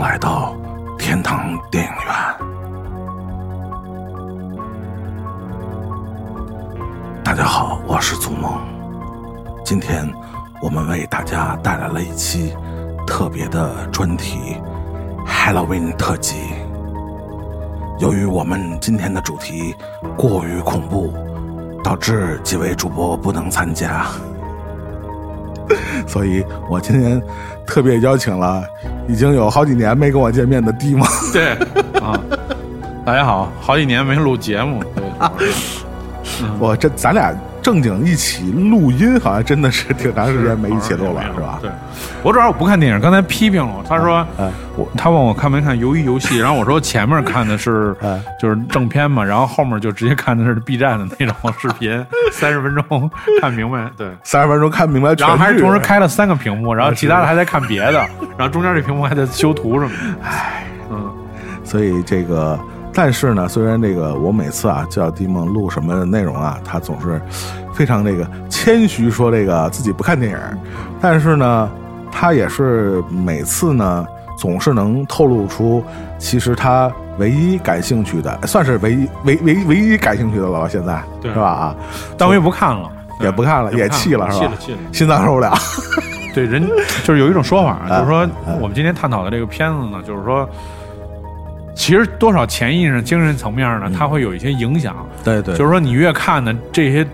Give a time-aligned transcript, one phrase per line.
[0.00, 0.56] 来到
[0.98, 2.08] 天堂电影院。
[7.22, 8.58] 大家好，我是祖梦。
[9.62, 10.10] 今天
[10.62, 12.56] 我们为大家带来了一期
[13.06, 14.56] 特别的专题
[15.26, 16.36] ——Halloween 特辑。
[17.98, 19.74] 由于我们今天的主题
[20.16, 21.12] 过于恐怖，
[21.84, 24.06] 导致几位主播不能参加，
[26.08, 27.22] 所以我今天
[27.66, 28.64] 特别邀请了
[29.10, 31.04] 已经有好几年没跟我见面的迪吗。
[31.32, 31.50] 对
[32.00, 32.18] 啊，
[33.04, 34.80] 大家好，好几年没录节目，
[35.36, 35.48] 对，
[36.60, 41.58] 我这咱俩正经一起录音，好像真的是挺长时间没一起录了，是吧？
[41.60, 41.70] 对，
[42.22, 54.08] 我主要我不看电影，刚才批评了我，他说哎我他问我看没看《鱿鱼游戏》，然后我说前面看的是哎就是正片嘛，然后后面就直接看的是 B 站的那种视频， 三十分钟看明白，对。
[54.22, 57.92] 三十分钟看明白全然后还是同时开了三个屏幕，然后其他的还在看别的，
[58.38, 60.28] 然后中间这屏幕还在修图什么的。
[60.28, 61.12] 唉，嗯，
[61.64, 62.58] 所以这个，
[62.92, 67.20] 但是呢，虽然这个我每次啊叫迪梦录什么内容啊，他总是
[67.72, 70.38] 非常这个谦虚说这个自己不看电影，
[71.00, 71.70] 但是呢，
[72.10, 75.82] 他也是每次呢总是能透露出
[76.18, 81.42] 其实他唯一感兴趣的，算是唯一唯唯唯一感兴趣的了吧，现在是吧？
[81.48, 81.76] 啊，
[82.18, 84.44] 但我也不看了，也不看了，也气了是吧？
[84.44, 84.78] 气了，气了。
[84.92, 85.52] 心脏受不了。
[86.34, 86.66] 对，人
[87.02, 88.28] 就是有一种说法，啊就是说
[88.60, 90.48] 我们今天探讨的这个片子呢，就是说，
[91.74, 94.94] 其实多少潜意识、精神层面呢，它会有一些影响。
[95.24, 97.06] 对对，就是说，你越看呢，这些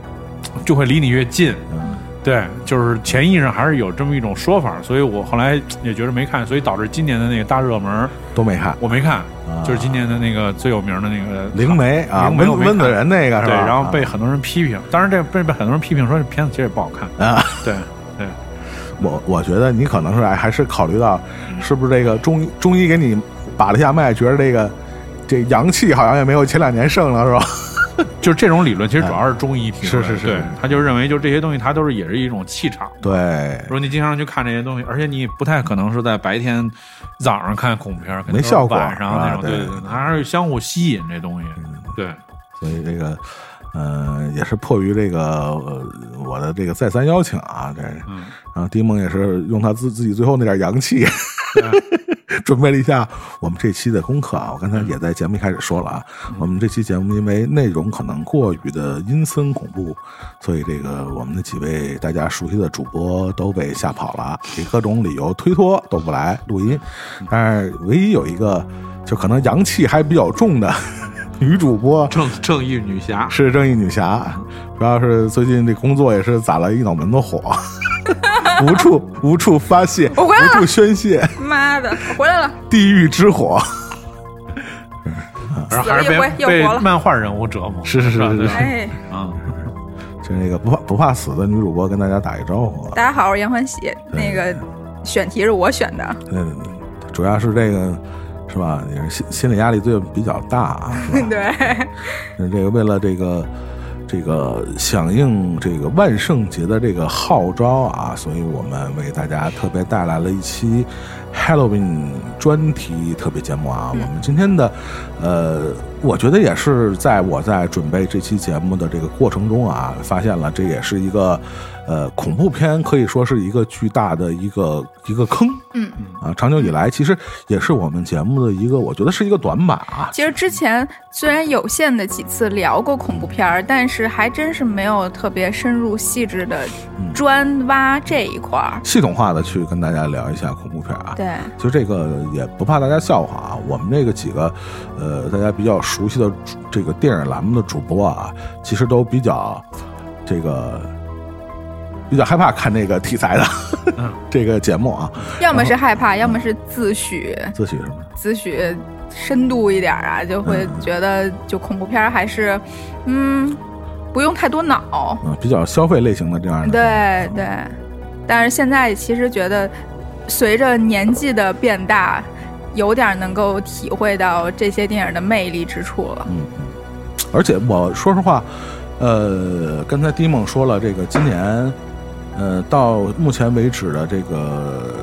[0.65, 1.53] 就会离你越近。
[1.73, 1.81] 嗯
[2.27, 8.77] 对，就是潜意识还是有这么一种说法，所以我后来也觉得没看，所以导致今年的那个大热门都没看。
[8.81, 13.65] 我没看，啊就是今年的那个最有名的那个灵媒啊，没看温温子仁那个是对，吧？
[13.65, 17.29] 然后被很多人批评，当然这被被很多人批评说这片子其实也不好看。
[17.29, 17.41] 啊。
[17.65, 17.73] 对
[18.19, 18.27] 对，
[19.01, 23.17] 我我觉得你可能是哎还是考虑到，嗯是不是这个中医中医给你
[23.57, 24.71] 把了一下脉，觉得这个
[25.27, 28.05] 这阳气好像也没有前两年盛了，是吧？
[28.21, 32.87] 就是这种理论，其实主要是中医提出来的是 是是对，他就认为就这些东西，它都是也是一种气场。
[33.01, 36.71] 对如，果你经常去看这些东西，而且你不太可能是在白天
[37.21, 41.49] 早上看恐怖片，没效果晚上那种，对对对，它还是相互吸引这东西。
[41.97, 42.09] 对，
[42.61, 43.17] 所以这个。
[43.77, 45.87] 呃，也是迫于这个、呃、
[46.25, 51.05] 我的这个再三邀请啊，这，嗯然后丁梦也是用他自自己最后那点阳气，
[52.43, 53.07] 准备了一下
[53.39, 54.51] 我们这期的功课啊。
[54.55, 56.03] 我刚才也在节目一开始说了啊，
[56.39, 59.95] 我们这期节目因为内容可能过于的阴森恐怖，
[60.41, 66.81] 所以这个我们的几位大家熟悉的主播都被吓跑了，给各种理由推脱都不来录音。
[67.29, 68.67] 但是唯一有一个，
[69.05, 70.73] 就可能阳气还比较重的
[71.39, 73.29] 女主播，正正义女侠。
[73.29, 74.27] 是正义女侠，
[74.79, 77.55] 主要是最近这工作也是攒了一脑门子火，
[78.67, 80.49] 无处无处发泄，我回来了。
[80.49, 83.61] 无处宣泄，妈的，我回来了，地狱之火。
[85.71, 86.81] 然后还是被被又活了。
[86.81, 87.85] 漫画人物折磨。
[87.85, 89.29] 是是是是是哎，啊，
[90.23, 92.89] 就那个不怕不怕死的女主播跟大家打一招呼。
[92.95, 93.93] 大家好，我是严欢喜。
[94.11, 94.55] 那个
[95.03, 96.57] 选题是我选的，嗯，
[97.13, 97.99] 主要是这个
[98.49, 98.83] 是吧？
[98.95, 100.93] 也是心心理压力最比较大啊。
[101.07, 101.89] 是吧 对，
[102.39, 103.47] 那这个为了这个
[104.07, 110.87] 这个响应这个万圣节的这个号召啊，所以我们为大家特别带来了一期
[111.35, 113.91] Halloween 专题特别节目啊。
[113.91, 114.73] 我们今天的
[115.21, 121.39] 呃，我觉得也是在我在准备这期节目的这个过程中啊，发现了这也是一个
[121.87, 125.49] 呃恐怖片，可以说是一个巨大的一个一个坑。
[125.75, 127.17] 嗯，啊，长久以来其实
[127.49, 130.11] 也是我们节目的一个，我觉得是一个短板啊。
[130.13, 136.67] 其实之前虽然有限的几次聊过恐怖片儿，但是还真是没有特别深入细致的
[137.15, 138.81] 专挖这一块儿。
[138.83, 141.15] 系统化的去跟大家聊一下恐怖片啊。
[141.17, 144.53] 对，就这个也不怕大家笑话啊，我们这个几个，
[144.99, 146.33] 呃，大家比较熟悉的
[146.71, 148.33] 这个电影栏目的主播啊，
[148.63, 149.63] 其实都比较
[150.25, 150.81] 这个
[152.09, 153.45] 比较害怕看这个题材的、
[153.99, 155.11] 嗯 这个节目啊。
[155.41, 157.97] 要么是害怕，要么是自诩自诩什么？
[158.15, 158.75] 自诩
[159.11, 162.61] 深度一点啊，就会觉得就恐怖片还是，
[163.07, 163.57] 嗯，
[164.13, 165.19] 不用太多脑。
[165.25, 166.69] 嗯，比较消费类型的这样的。
[166.71, 167.47] 对对，
[168.27, 169.69] 但是现在其实觉得，
[170.29, 172.23] 随着年纪的变大，
[172.75, 176.27] 有点能够体会到这些电影的魅力之处了。
[176.29, 176.67] 嗯，嗯，
[177.33, 178.43] 而且我说实话，
[178.99, 181.73] 呃，刚才迪梦说了，这个今年，
[182.39, 184.95] 呃，到目前为止的这个，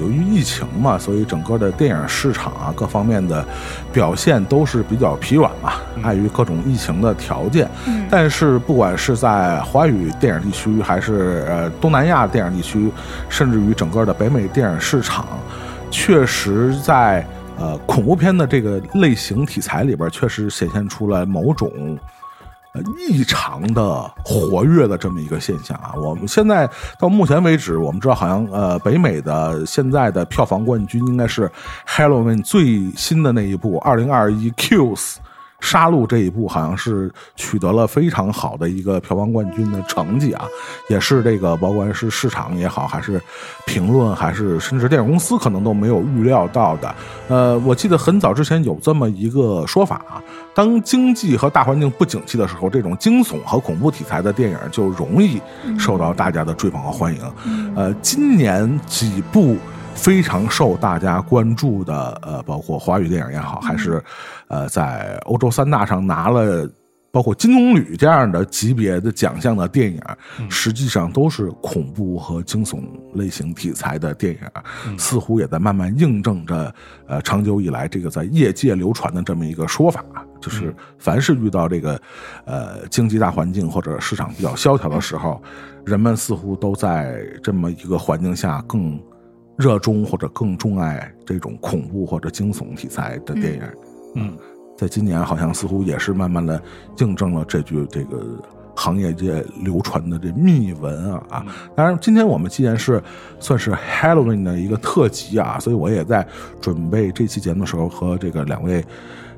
[0.00, 3.44] 由于疫情嘛，所以整个的电影市场啊各方面的
[3.92, 5.72] 表现都是比较疲软嘛，
[6.02, 7.68] 碍于各种疫情的条件。
[7.86, 12.92] 嗯但是不管是在华语电影地区，还是呃东南亚电影地区，
[13.30, 15.26] 甚至于整个的北美电影市场，
[15.90, 17.26] 确实在
[17.58, 21.98] 呃恐怖片的这个类型题材里边，确实显现出来某种。
[22.98, 25.92] 异常的活跃的这么一个现象啊！
[25.94, 31.46] 我们现在到目前为止，我们知道好像呃，北美的现在的票房冠军应该是
[31.86, 35.14] 《Halloween》最新的那一部《二零二一 Kills》。
[35.62, 40.44] 杀戮这一部好像是取得了非常好的一个票房冠军的成绩啊，
[40.90, 43.22] 也是这个，甭管是市场也好，还是
[43.64, 46.94] 评论，还是甚至电影公司可能都没有预料到的。
[47.28, 50.20] 呃，我记得很早之前有这么一个说法啊，
[50.52, 55.40] 当经济和大环境不景气的时候，这种惊悚和恐怖题材的电影就容易
[55.78, 57.20] 受到大家的追捧和欢迎。
[57.76, 59.56] 呃，今年几部。
[59.94, 64.02] 非常受大家关注的，呃，包括华语电影也好，还是，
[64.48, 66.68] 呃，在欧洲三大上拿了
[67.12, 70.00] 包括金棕榈这样的级别的奖项的电影，
[70.48, 72.82] 实际上都是恐怖和惊悚
[73.14, 76.74] 类型题材的电影，似乎也在慢慢印证着，
[77.06, 80.02] 呃，长久以来这个在业界流传的这么一个说法，
[80.40, 82.00] 就是凡是遇到这个，
[82.46, 85.40] 呃，经济大环境或者市场比较萧条的时候，
[85.84, 88.98] 人们似乎都在这么一个环境下更。
[89.56, 93.62] 热衷或者更钟爱这种恐怖或者惊悚题材的电影，
[94.14, 94.36] 嗯，
[94.76, 96.60] 在今年好像似乎也是慢慢的
[96.98, 98.42] 印证了这句这个
[98.74, 101.46] 行业界流传的这秘闻啊啊！
[101.76, 103.02] 当然，今天我们既然是
[103.38, 106.26] 算是 Halloween 的一个特辑啊，所以我也在
[106.60, 108.84] 准备这期节目的时候和这个两位。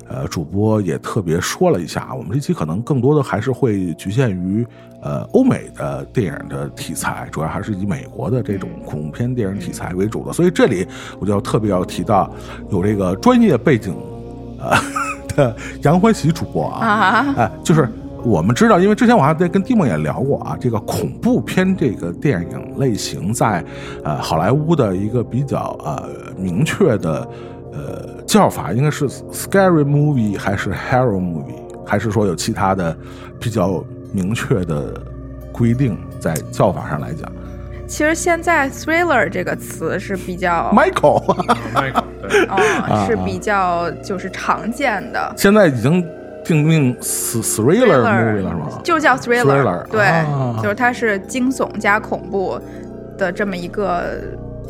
[0.08, 4.66] 呃，主播也特别说了一下，我们这期可能更多的还是会局限于
[5.00, 10.32] 呃欧美的电影的题材，主要还是以美国的这种恐怖片电影题材为主的。
[10.32, 10.86] 所以这里
[11.18, 12.30] 我就要特别要提到
[12.70, 13.94] 有这个专业背景
[14.60, 14.78] 啊
[15.28, 17.88] 的杨欢喜主播啊，哎，就是
[18.22, 23.64] 我们知道，因为之前我还在跟蒂梦也聊过啊，这个恐怖片这个电影类型在
[24.04, 27.26] 呃好莱坞的一个比较呃明确的。
[27.76, 31.54] 呃，叫法应该是 scary movie 还是 horror movie，
[31.86, 32.96] 还是说有其他的
[33.38, 34.92] 比较明确的
[35.52, 37.30] 规定在叫法上来讲？
[37.86, 42.02] 其实现在 thriller 这个词是比较 Michael，Michael
[42.50, 45.32] 哦，是比较就是常见的。
[45.36, 46.04] 现在已经
[46.44, 48.80] 定名 thriller movie 了是吗？
[48.82, 50.26] 就叫 thriller，对，
[50.60, 52.60] 就是它是惊悚加恐怖
[53.16, 54.18] 的这么一个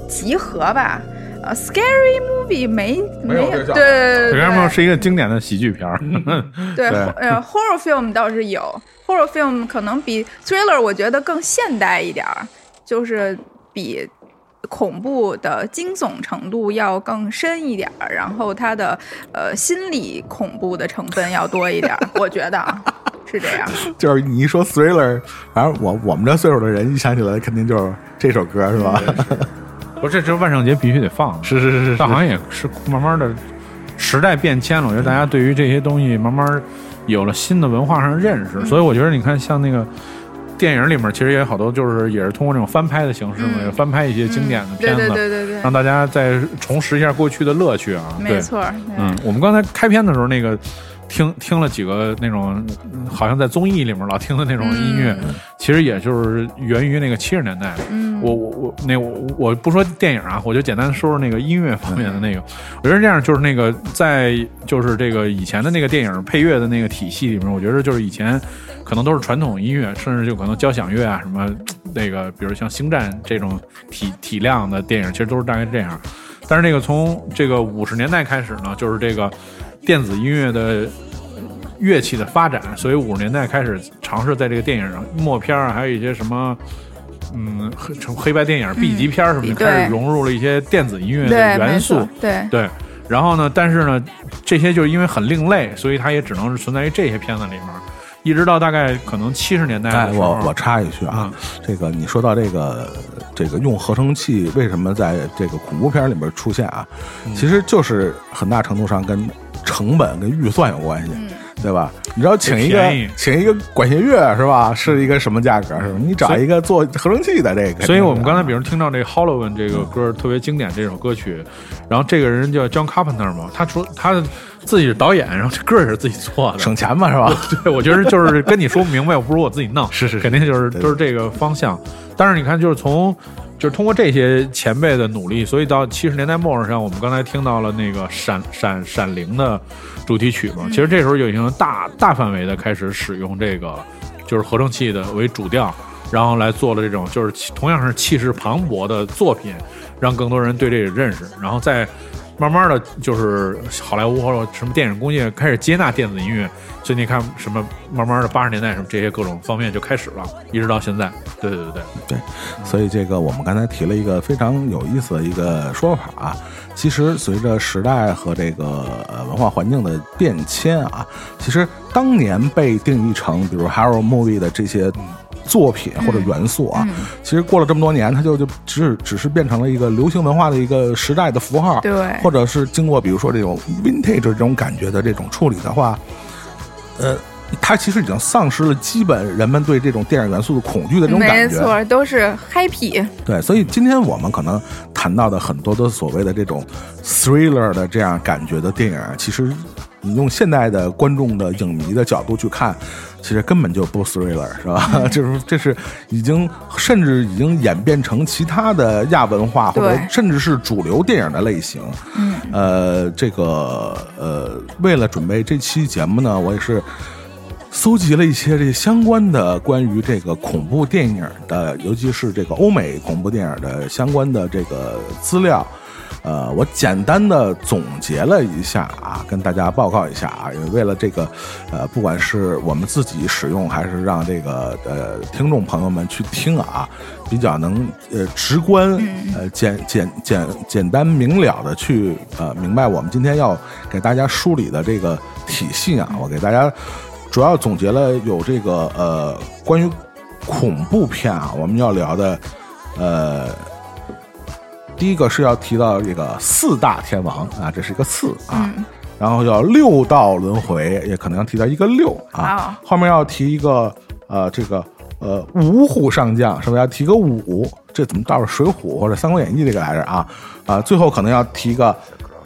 [0.07, 1.01] 集合吧。
[1.45, 5.99] 呃，scary movie 没没有，对对对，scary movie 是一个经典的喜剧片儿。
[6.75, 12.47] 对，呃，horror film 倒是有，horror film 可能比 thriller 我觉得更现代一点儿，
[12.85, 13.39] 就是
[13.73, 14.09] 比
[14.71, 18.99] 恐怖的惊悚程度要更深一点儿，然后它的
[19.33, 22.83] 呃心理恐怖的成分要多一点儿，我觉得啊
[23.27, 23.69] 是这样。
[23.99, 25.21] 就是你一说 thriller，
[25.53, 29.03] 反正我我们这岁数的人一想起来，肯定就是这首歌，是吧？
[30.05, 31.43] 不，这这万圣节必须得放。
[31.43, 33.31] 是是是是，但好像也是慢慢的，
[33.97, 34.87] 时代变迁了。
[34.87, 36.63] 我觉得大家对于这些东西慢慢
[37.07, 39.87] 有了新的文化上认识，所以我觉得你看，像那个
[40.59, 48.05] 电影里面，其实也有好多，就是也是通过这种翻拍的形式嘛，翻拍一些经典的片子，对对对对，让大家再重拾一下过去的乐趣啊。
[48.21, 48.63] 没错，
[48.99, 50.59] 嗯，我们刚才开篇的时候那个。
[51.09, 52.65] 听听了几个那种，
[53.09, 55.17] 好像在综艺里面老听的那种音乐，
[55.59, 57.75] 其实也就是源于那个七十年代。
[57.91, 62.43] 嗯，我我我那我我不说电影啊，我就简单说说那个音乐方面的那个。
[62.83, 64.35] 我觉得这样就是那个在
[64.67, 68.41] 就是这个以前的那个电影配乐的那个体系里面，我觉得就是以前
[68.85, 71.49] 可能都是传统音乐，甚至就可能交响乐啊什么
[71.95, 76.01] 那个，比如像《星战》这种体 体量的电影，其实都是大概这样。
[76.47, 79.31] 但是那个从这个五十年代开始呢，就是这个。
[79.87, 80.87] 电子音乐的
[81.79, 86.57] 乐器的发展，所以五十年代开始尝试在这个电影上默片啊，还有一些什么，
[87.35, 92.09] 嗯，黑黑白电影 B 级片什么的，开始融入了一些电子音乐的元素。
[92.21, 92.69] 对对，
[93.09, 94.03] 然后呢，但是呢，
[94.45, 97.63] 这些就是因为很另类，所以它也只能是存在于这些片子里面。
[98.25, 101.31] 一直到大概可能七十年代，哎，我我插一句啊，
[101.63, 102.91] 这个你说到这个
[103.35, 106.89] 这个用合成器为什么在这个恐怖片里面出现啊？
[107.37, 109.29] 其实就是很大程度上跟
[109.63, 111.13] 成本跟预算有关系，
[111.63, 111.93] 对吧？
[112.15, 114.73] 你知道请一个请一个管弦乐是吧？
[114.75, 115.79] 是一个什么价格？
[115.83, 115.99] 是吧？
[115.99, 121.45] 你找一个做合成器的这个，所以我们刚才比如听到这个 Halloween 这个歌特别经典这首歌曲，
[121.91, 124.23] 然后这个人叫 John Carpenter 嘛，他说他。
[124.65, 127.33] 自己是导演，然后这歌也是自己做的，省钱嘛，是吧？
[127.63, 131.79] 对，我觉得就是跟你说不明白，我不如我自己弄， 是是，肯定就是就是这个方向。
[132.17, 133.15] 但是你看，就是从
[133.59, 139.61] 就是通过这些前辈的努力，所以到七十年代末上，我们刚才听到了那个《闪闪闪灵》的
[140.07, 143.79] 主题曲嘛，其实这时候就已经大大范围的开始使用这个
[144.27, 145.75] 就是合成器的为主调。
[146.13, 149.53] 然后来做了这种就是同样是气势磅礴的作品，
[150.01, 151.87] 让更多人对这个认识，然后再
[152.37, 156.51] 慢慢的就是好莱坞或者什么电影工业开始接纳电子音乐，
[156.83, 161.13] 所以你看什么慢慢的八十年代什么这些各种方面就开始了，一直到现在。
[161.41, 162.19] 对对对对对，
[162.65, 166.37] 所以这个我们刚才提了一个非常有意思的一个说法啊。
[166.75, 168.65] 其实随着时代和这个
[169.09, 171.07] 呃文化环境的变迁啊，
[171.39, 174.91] 其实当年被定义成比如 Hero Movie 的这些
[175.45, 176.89] 作品或者元素啊，
[177.23, 185.99] 其实过了这么多年，它就就只只是变成了一个流行文化的一个时代的符号，对，或者是经过比如说这种 Vintage 这种感觉的这种处理的话，
[186.99, 187.17] 呃。
[187.61, 193.07] 它其实已经丧失了基本人们对这种电影元素的恐惧的这种感觉，没错，都是 happy。
[193.25, 194.61] 对，所以今天我们可能
[194.93, 196.65] 谈到的很多的所谓的这种
[197.05, 199.53] thriller 的这样感觉的电影，其实
[200.01, 202.75] 你用现代的观众的影迷的角度去看，
[203.25, 205.03] 其实根本就不 thriller，是吧？
[205.11, 205.75] 就是这是
[206.11, 211.81] 已经甚至已经演变成其他的亚文化或者甚至是主流电影的类型。
[212.15, 216.83] 嗯，呃，这个呃，为了准备这期节目呢，我也是。
[217.77, 225.67] 搜集了一些这相关的关于这个恐怖电影的，尤其是这个欧美恐怖电影的相关的这个资料，
[226.25, 231.31] 呃，我简单的总结了一下啊，跟大家报告一下啊，因为为了这个，
[231.71, 236.89] 呃，不管是我们自己使用，还是让这个呃听众朋友们去听啊，
[237.29, 238.99] 比较能呃直观
[239.37, 243.57] 呃简简简简单明了的去呃明白我们今天要
[243.91, 246.73] 给大家梳理的这个体系啊，我给大家。
[247.31, 249.91] 主要总结了有这个呃关于
[250.47, 252.39] 恐怖片啊，我们要聊的
[252.97, 253.49] 呃
[254.97, 258.73] 第一个是要提到这个四大天王啊，这是一个四啊，
[259.19, 263.95] 然后叫六道轮回，也可能要提到一个六啊，后面要提一个
[264.27, 264.85] 呃这个
[265.19, 267.69] 呃五虎上将，是不是要提个五？
[267.93, 270.27] 这怎么倒是水浒或者三国演义这个来着啊？
[270.67, 271.95] 啊，最后可能要提一个。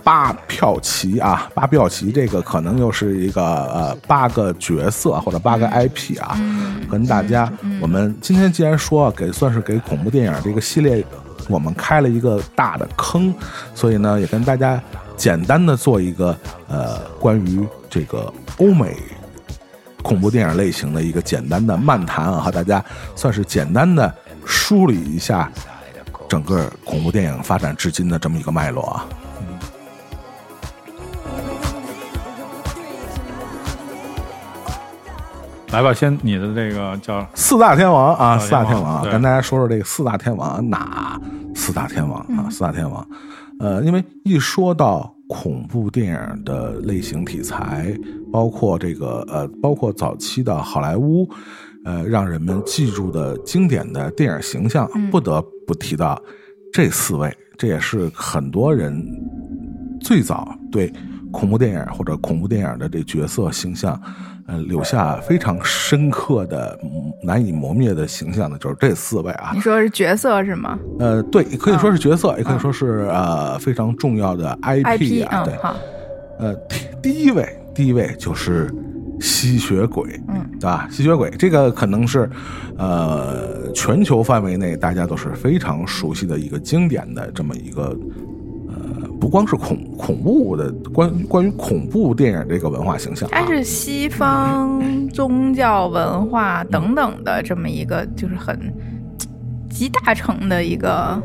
[0.05, 6.35] 八票旗啊，八票旗，这个可能又是一个呃八个角色或者八个 IP 啊，
[6.91, 7.53] 跟大家，
[7.83, 11.05] 我们今天既然说给算是给恐怖电影这个系列，
[11.49, 13.33] 我们开了一个大的坑，
[13.75, 14.81] 所以呢，也跟大家
[15.17, 16.37] 简单的做一个
[16.69, 18.97] 呃关于这个欧美
[20.03, 22.85] 恐怖电影类型的一个简单的漫谈啊，和大家
[23.17, 24.13] 算是简单的
[24.45, 25.51] 梳理一下
[26.29, 29.07] 整个恐怖电影发展至今的这么一个脉络啊。
[35.71, 41.21] 来吧，先你的这个叫四大天王啊，四大天王，跟大家说说这个四大天王哪
[41.55, 42.49] 四大天王啊？
[42.51, 43.07] 四大天王，
[43.61, 47.95] 呃，因为一说到恐怖电影的类型题材，
[48.33, 51.29] 包括这个呃，包括早期的好莱坞，
[51.85, 56.19] 呃，让人们记住的经典的电影形象，不得不提到
[56.73, 59.05] 这四位，这也是很多人
[60.01, 60.91] 最早对
[61.31, 64.01] 恐怖电影或者恐怖电影的这角色形象。
[64.49, 66.79] 呃，留下非常深刻的、
[67.23, 69.51] 难以磨灭的形象的，就是这四位啊。
[69.55, 70.79] 你说是角色是吗？
[70.99, 75.45] 呃，对，可以说是角色，也可以说是呃非常重要的 IP 啊。
[75.45, 75.55] 对，
[76.39, 76.55] 呃，
[77.03, 78.73] 第一位，第一位就是
[79.21, 80.89] 吸血鬼，嗯，对吧？
[80.91, 82.31] 吸血鬼这个可能是
[82.79, 87.95] 呃全球范围内大家都是非常熟悉的一个经典的这么一个。
[89.21, 98.73] 不光是恐恐怖的关关于恐怖电影这个文化形象，它是西方宗教文化等等的这么一个，就是很
[99.69, 101.21] 集大成的一个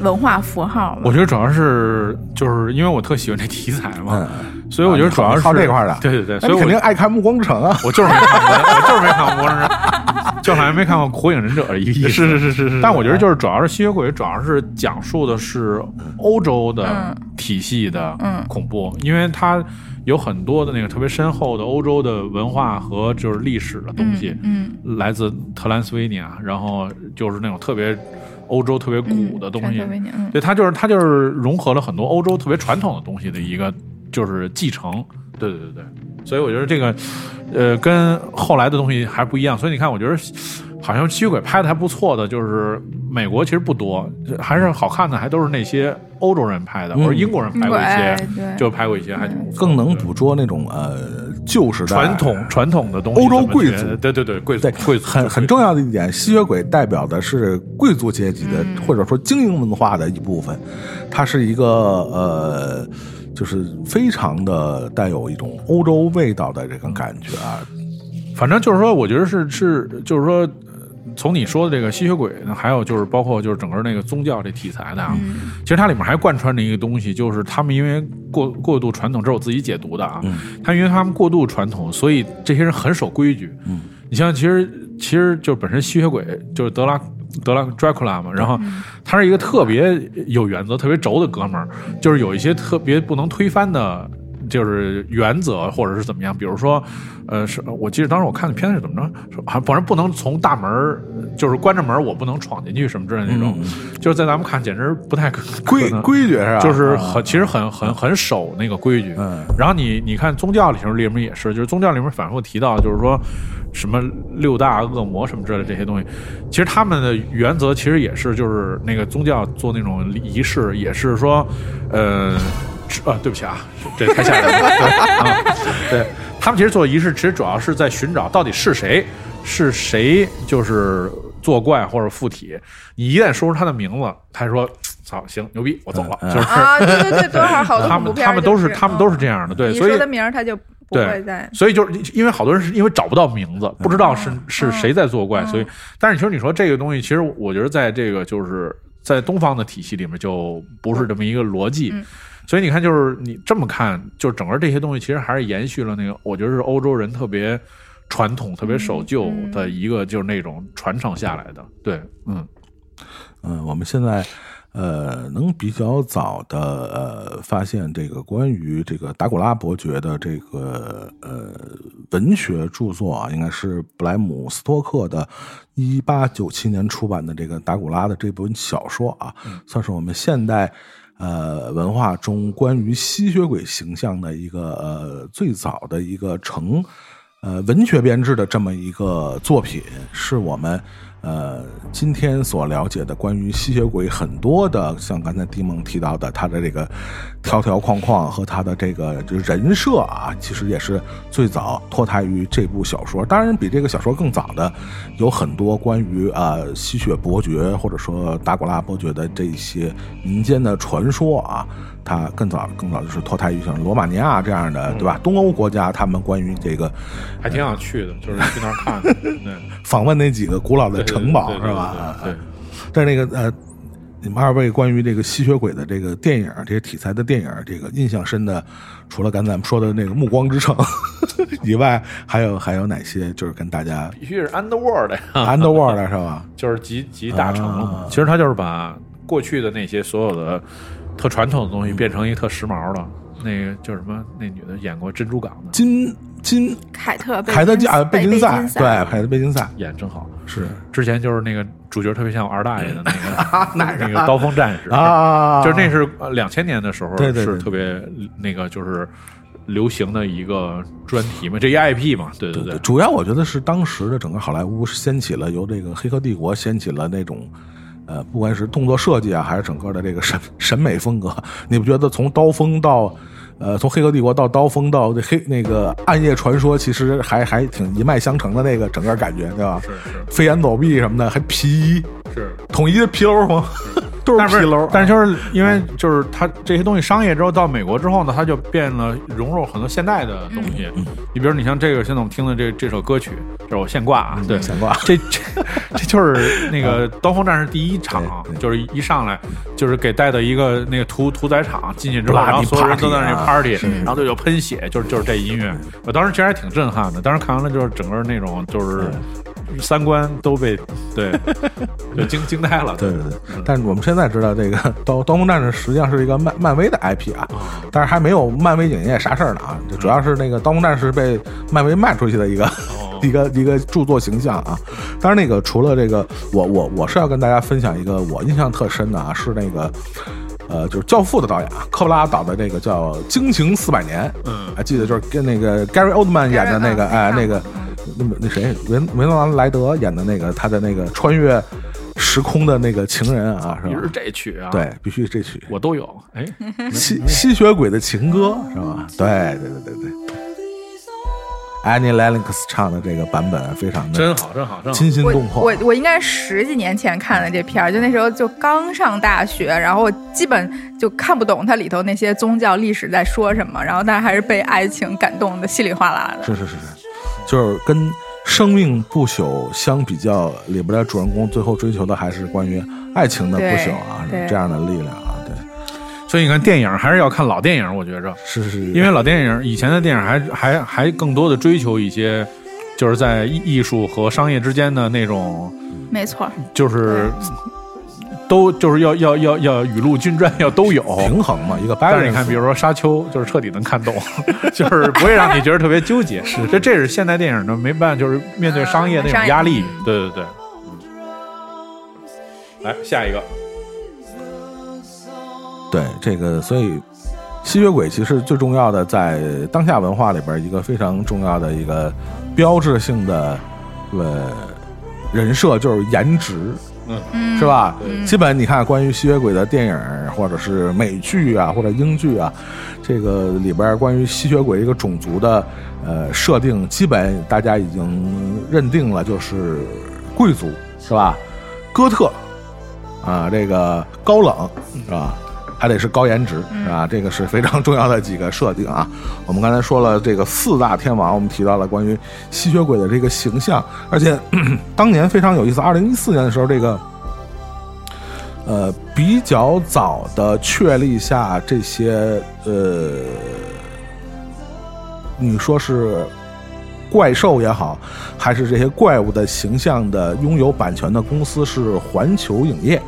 [0.00, 0.98] 文化符号。
[1.04, 4.28] 我觉得主要是就是因为我特喜欢这题材嘛，
[4.70, 5.96] 所以我觉得主要是靠这块的。
[6.00, 7.76] 对对对，所以肯定爱看《暮光之城》啊！
[7.84, 9.76] 我就是没看过，我就是没看过《暮光之城》。
[10.42, 12.80] 就好像没看过《火影忍者》一个意思，是是是是是。
[12.80, 15.82] 但我觉得就是主要是吸血鬼，主要是讲述的是
[16.18, 18.16] 欧洲的体系的
[18.48, 19.62] 恐怖，因为它
[20.04, 27.96] 有很多的那个特别深厚的欧洲的文化和就是历史的东西，嗯，来自特兰斯维尼亚，然后就是那种特别
[28.48, 29.78] 欧洲特别古的东西，
[30.32, 33.72] 对，它就是它就是融合了很多欧洲特别传统的东西的一个
[34.10, 35.04] 就是继承，
[35.38, 35.84] 对对对对。
[36.24, 36.94] 所以我觉得这个，
[37.52, 39.56] 呃，跟后来的东西还不一样。
[39.56, 40.14] 所以你看，我觉得
[40.82, 49.26] 好像吸血鬼拍的还不错的，就是美国其实不多，还是好看的，还都是那些欧洲人拍的，或者英国人拍过一些，就拍过一些，还
[49.56, 53.20] 更能捕捉那种呃旧时代传统传统的东西。
[53.22, 60.54] 欧洲贵族，对对对，贵族贵族很很重要的一点，吸血鬼代表的是贵族阶级的，或者说精英文化的一部分，
[61.10, 62.86] 它是一个呃。
[63.34, 67.60] 就是非常的带有一种欧洲味道的这个感觉啊，
[68.34, 70.48] 反正就是说，我觉得是是，就是说，
[71.16, 75.16] 从你说的这个吸血鬼，还有就是包括就是整个那个宗教这题材的啊，
[75.62, 80.20] 其实它里面还贯穿着一个东西，就是他们因为过过度传统，这是我自己解读的啊，
[80.62, 83.52] 他因为他们过度传统，所以这些人很守规矩。
[83.66, 87.00] 嗯，你像其实其实就本身吸血鬼就是德拉
[87.44, 88.58] 德拉 Dracula 嘛，然后
[89.04, 91.68] 他是一个特别有原则、特别轴的哥们儿，
[92.00, 94.10] 就是有一些特别不能推翻的。
[94.50, 96.82] 就是原则或者是怎么样，比如说，
[97.26, 100.68] 呃，是我记得当时我看的片子是怎么着，说反正不能从大门
[101.38, 103.56] 就是关着门我不能闯进去什么之类的那种，
[104.00, 105.30] 就是在咱们看简直不太
[105.64, 106.58] 规规矩是吧？
[106.58, 109.14] 就是很其实很很很守那个规矩。
[109.16, 113.18] 嗯，然后你你看宗教里头里面也是，就是宗教里面反复提到，就是说
[113.72, 114.02] 什么
[114.34, 116.06] 六大恶魔什么之类的这些东西，
[116.50, 121.46] 其实他们的原则其实也是就是那个宗教做那种仪式也是说，
[121.90, 122.36] 呃。
[123.04, 123.58] 呃，对不起啊，
[123.98, 124.58] 这太吓人了。
[124.58, 125.56] 对 啊，
[125.90, 126.06] 对
[126.40, 129.04] 他们其实做仪式，其实主要是在寻找到底是谁，
[129.44, 131.10] 是谁就是
[131.42, 132.58] 作怪或者附体。
[132.94, 134.68] 你一旦说出他的名字，他说
[135.04, 139.54] ：“操，行，牛逼，我走了。”就是啊，对对对，多少好多他们他们都是他们都是这样的。
[139.54, 141.48] 对，所以说的名他就不会在。
[141.52, 145.66] 所以就是因为好多人是因为找不到名字，不知道是是谁在作怪，所以。
[145.98, 151.92] 但是其实你说这个东西，其实我觉得在这个就是在东方的体系里面就不是这么一个逻辑。
[152.50, 157.56] 所以你看，就是你这么看，就整个这些东西其实还是延续了那个，我觉得是欧洲人特别
[158.08, 161.64] 传统、特别守旧的一个，就是那种传承下来的。
[161.84, 162.44] 对，嗯
[163.44, 164.26] 嗯，我们现在
[164.72, 171.54] 呃能比较早的呃发现这个关于这个达古拉伯爵的这个呃
[172.10, 175.28] 文学著作啊，应该是布莱姆斯托克的
[175.76, 179.32] 一八九七年出版的这个达古拉的这本小说啊，
[179.68, 180.72] 算是我们现代。
[181.20, 186.82] 呃，文化中关于吸血鬼形象的一个呃最早的一个成
[187.42, 190.82] 呃文学编制的这么一个作品，是我们。
[191.22, 196.90] 呃，今天所了解的关于吸血鬼很多的，像刚才迪蒙提到的，他的这个
[197.42, 203.24] 条条框框和他的这个就人设啊，其实也是最早脱胎于这部小说。
[203.26, 204.72] 当然，比这个小说更早的，
[205.18, 211.66] 有很多关于啊吸血伯爵或者说达古拉伯爵的这些民间的传说啊。
[212.10, 215.20] 它更早更早就是脱胎于像罗马尼亚这样的，对吧？
[215.22, 216.90] 东欧国家，他们关于这个
[217.40, 219.38] 还挺想去的，就是去那儿看， 对，
[219.84, 222.16] 访问那几个古老的城堡，是吧？
[222.24, 222.34] 对。
[222.92, 223.52] 但是那个呃，
[224.20, 228.64] 你们二位关于这个吸血鬼的这个电影，这些题材的电影，这个印象深的，
[229.08, 230.74] 除了刚才咱们说的那个《暮光之城》
[231.62, 233.32] 以外，还有还有哪些？
[233.34, 236.44] 就是跟大家必须是 Underworld》呀，《Underworld 是吧？
[236.56, 238.08] 就是集集大成了。
[238.08, 240.60] 其实他就是把过去的那些所有的。
[241.16, 243.06] 特传统的东西变成一个特时髦的，
[243.44, 244.24] 那个叫什么？
[244.38, 250.28] 那女的演过《珍珠港》的金金凯特凯特啊贝金赛，对凯特贝金赛演真好。
[250.46, 258.02] 是之前就是那个主角特别像我二大爷的那个 那个刀锋战士啊，就是那是两千年的时候是特别
[258.36, 259.08] 那个就是
[259.66, 262.76] 流行的一个专题嘛，这一 IP 嘛，对对对。
[262.78, 267.48] 主要我觉得是当时的整个好莱坞掀起了由这个《黑客帝国》掀起了那种。
[268.10, 271.32] 呃，不管是动作设计啊，还是整个的这个审审美风格，
[271.68, 273.14] 你不觉得从刀锋到，
[273.58, 279.80] 呃，从黑客帝国到刀锋到这黑那个暗夜传说，其实还还挺一脉相承的那个整个感觉，对吧？
[279.80, 280.24] 是是。
[280.28, 282.02] 飞檐走壁什么的，还皮衣，
[282.34, 283.64] 是统一的皮褛吗？
[284.24, 284.88] 都是皮楼。
[284.92, 290.88] 但是就是因为就是它这些东西商业之后到美国之后呢，它就变了融入很多现代的东西。
[291.32, 294.92] 你比如你像这个现在我们听的这这首歌曲，这是我现挂啊，对，现挂。
[295.04, 295.40] 这这
[295.96, 299.38] 这就是那个刀锋战士第一场，就是一上来
[299.76, 305.74] 就是给带到一个那个屠屠宰场进去之后，然后所有人都在那 party，然后就有喷血，就是就是这音乐。
[306.04, 309.10] 我当时其实还挺震撼的，当时看完了就是整个那种就是。
[309.80, 310.78] 三观都被
[311.14, 311.32] 对，
[312.16, 312.94] 就惊惊呆了。
[312.96, 317.46] 对对对，但是我们现在知道，这个《刀刀锋战士》实际上是一个漫漫威的 IP 啊，
[317.90, 319.78] 但是还没有漫威影业啥事儿呢啊。
[319.98, 321.38] 主要是那个《刀锋战士》被
[321.70, 322.70] 漫威卖出去的一个
[323.22, 324.78] 一个一个著作形象啊。
[325.20, 329.90] 当然，那个除了这个，我我我是要跟大家分享一个我印象特深的啊，是那个
[330.68, 334.28] 呃，就是《教父》的导演啊，科布拉导的那个叫《惊情四百年》。
[334.44, 337.62] 嗯，还记得就是跟那个 Gary Oldman 演的那个，哎，那个。
[338.18, 341.62] 那么那谁维维诺兰莱德演的那个他的那个穿越
[342.16, 344.00] 时空的那个情人啊，是吧？
[344.02, 346.22] 是这曲啊，对，必须这曲，我都有。
[346.34, 346.44] 哎，
[346.92, 349.06] 吸吸血鬼的情歌是吧？
[349.16, 349.26] 对
[349.58, 350.10] 对对对对
[351.84, 355.62] ，Annie Lennox 唱的这个版本非常的真好，真好，真好，惊心动魄。
[355.62, 366.44] 我我应该十几年前看的这片儿，就那时候就刚上大学，然后我基本就看不懂它里头那些宗教历史在说什么，然后但是还是被爱情感动的稀里哗啦的。
[366.44, 367.06] 是是是是。
[367.46, 368.10] 就是跟
[368.44, 372.82] 生命不朽相比较，里边的主人公最后追求的还是关于
[373.14, 375.54] 爱情的不朽啊，这样的力量啊，对，
[376.28, 382.46] 所以你看，电影还是要看老电影，我觉着，是是是，因为老电影以前的电影还还还更多的追求一些，
[382.96, 385.72] 就是在艺艺术和商业之间的那种，
[386.10, 387.30] 没错，就是
[388.50, 391.00] 都就是要要要要雨露均沾，要都有。
[391.18, 392.18] 平衡嘛，一个但 balance。
[392.18, 394.12] 是你看，比如说《沙丘》，就是彻底能看懂，
[394.74, 396.42] 就是不会让你觉得特别纠结。
[396.44, 399.84] 是，这这是现代电影的没办法，就是面对商业那种压力。
[400.04, 400.44] 对对对。
[402.82, 403.40] 来下一个，
[405.92, 407.00] 对这个，所以
[407.62, 412.12] 吸血鬼其实最重要的，在当下文化里边，一个非常重要的一个
[412.56, 413.56] 标志性的
[414.10, 414.50] 呃
[415.32, 416.74] 人设就是颜值，
[417.32, 417.96] 嗯，是吧？
[418.26, 419.98] 基本你看关于吸血鬼的电影
[420.34, 422.52] 或者是美剧啊，或者英剧啊，
[423.02, 425.66] 这个里边关于吸血鬼这个种族的
[426.04, 429.78] 呃设定，基本大家已经认定了，就是
[430.34, 431.36] 贵族，是吧？
[431.92, 432.30] 哥特
[433.24, 434.70] 啊，这个高冷
[435.04, 435.34] 是吧？
[435.80, 437.06] 还得是高颜值，是吧？
[437.06, 439.08] 这个是非常重要的几个设定啊。
[439.46, 442.16] 我们刚才说了这个四大天王，我们提到了关于
[442.50, 444.38] 吸血鬼的这个形象，而且
[444.94, 445.80] 当年非常有意思。
[445.80, 447.00] 二零一四年的时候，这个
[448.66, 453.22] 呃比较早的确立下这些呃，
[455.38, 456.26] 你说是
[457.10, 457.98] 怪兽也好，
[458.36, 463.00] 还是这些怪物的形象的拥有版权的公司是环球影业。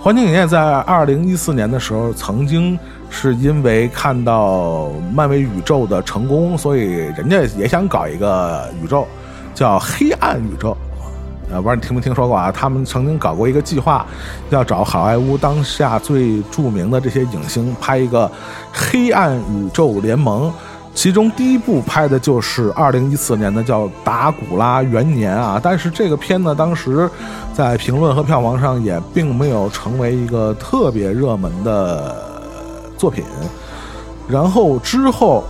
[0.00, 2.78] 环球影业在二零一四年的时候，曾经
[3.10, 6.82] 是因为看到漫威宇宙的成功，所以
[7.16, 9.04] 人家也想搞一个宇宙，
[9.54, 10.76] 叫黑暗宇宙。
[11.50, 12.52] 呃，不知道你听没听说过啊？
[12.52, 14.06] 他们曾经搞过一个计划，
[14.50, 18.30] 要找好莱坞当下最著名的这些影星拍一个
[18.72, 20.52] 黑暗宇宙联盟。
[20.98, 27.08] 其中第一部拍的就是二零一四年的叫《达古拉元年》啊，但是这个片呢，当时
[27.54, 32.16] 在评论和票房上也并没有成为一个特别热门的
[32.96, 33.22] 作品。
[34.28, 35.44] 然后之后，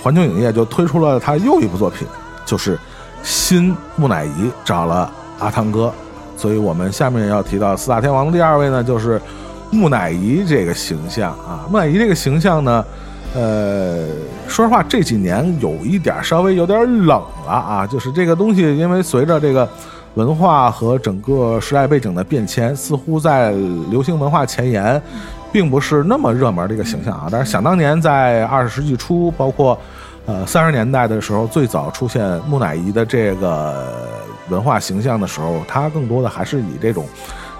[0.00, 2.06] 环球影业就推出了他又一部作品，
[2.46, 2.78] 就是
[3.24, 5.92] 新木乃伊找了阿汤哥，
[6.36, 9.20] 所以我们下面要提到四大天王的第二位呢，就是
[9.72, 11.66] 木乃伊这个形象啊。
[11.68, 12.84] 木乃伊这个形象呢，
[13.34, 14.06] 呃，
[14.46, 19.68] 说实话这几年有一点稍微有点冷了啊，就是这个东西，因为随着这个
[20.14, 23.50] 文化和整个时代背景的变迁，似乎在
[23.90, 25.02] 流行文化前沿，
[25.52, 27.26] 并不是那么热门的一个形象啊。
[27.28, 29.76] 但是想当年在二十世纪初，包括
[30.26, 33.92] 呃三十年代的时候，最早出现木乃伊的这个
[34.48, 37.04] 文化形象的时候，它更多的还是以这种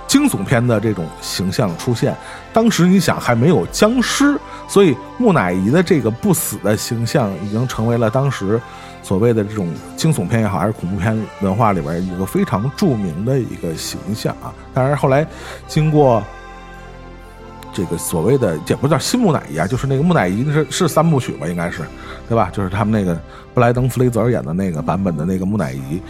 [0.06, 2.14] 惊悚片的这种形象出现。
[2.52, 8.60] 当时你想还没有僵尸，所以木乃伊的这个不死的形象已经成为了当时
[9.02, 14.52] 所谓的这种惊悚片也好，还是恐怖片文化里边一个非常著名的一个形象啊。
[14.72, 15.26] 当然后来
[15.66, 16.22] 经过。
[17.76, 21.82] 这个所谓的也不叫新木乃伊啊，就是那个木乃伊是是三部曲吧，应该是，
[22.28, 22.50] 对吧？
[22.52, 23.18] 就是他们那个
[23.52, 26.00] 布莱登·弗雷泽演的那个版本的那个木乃伊，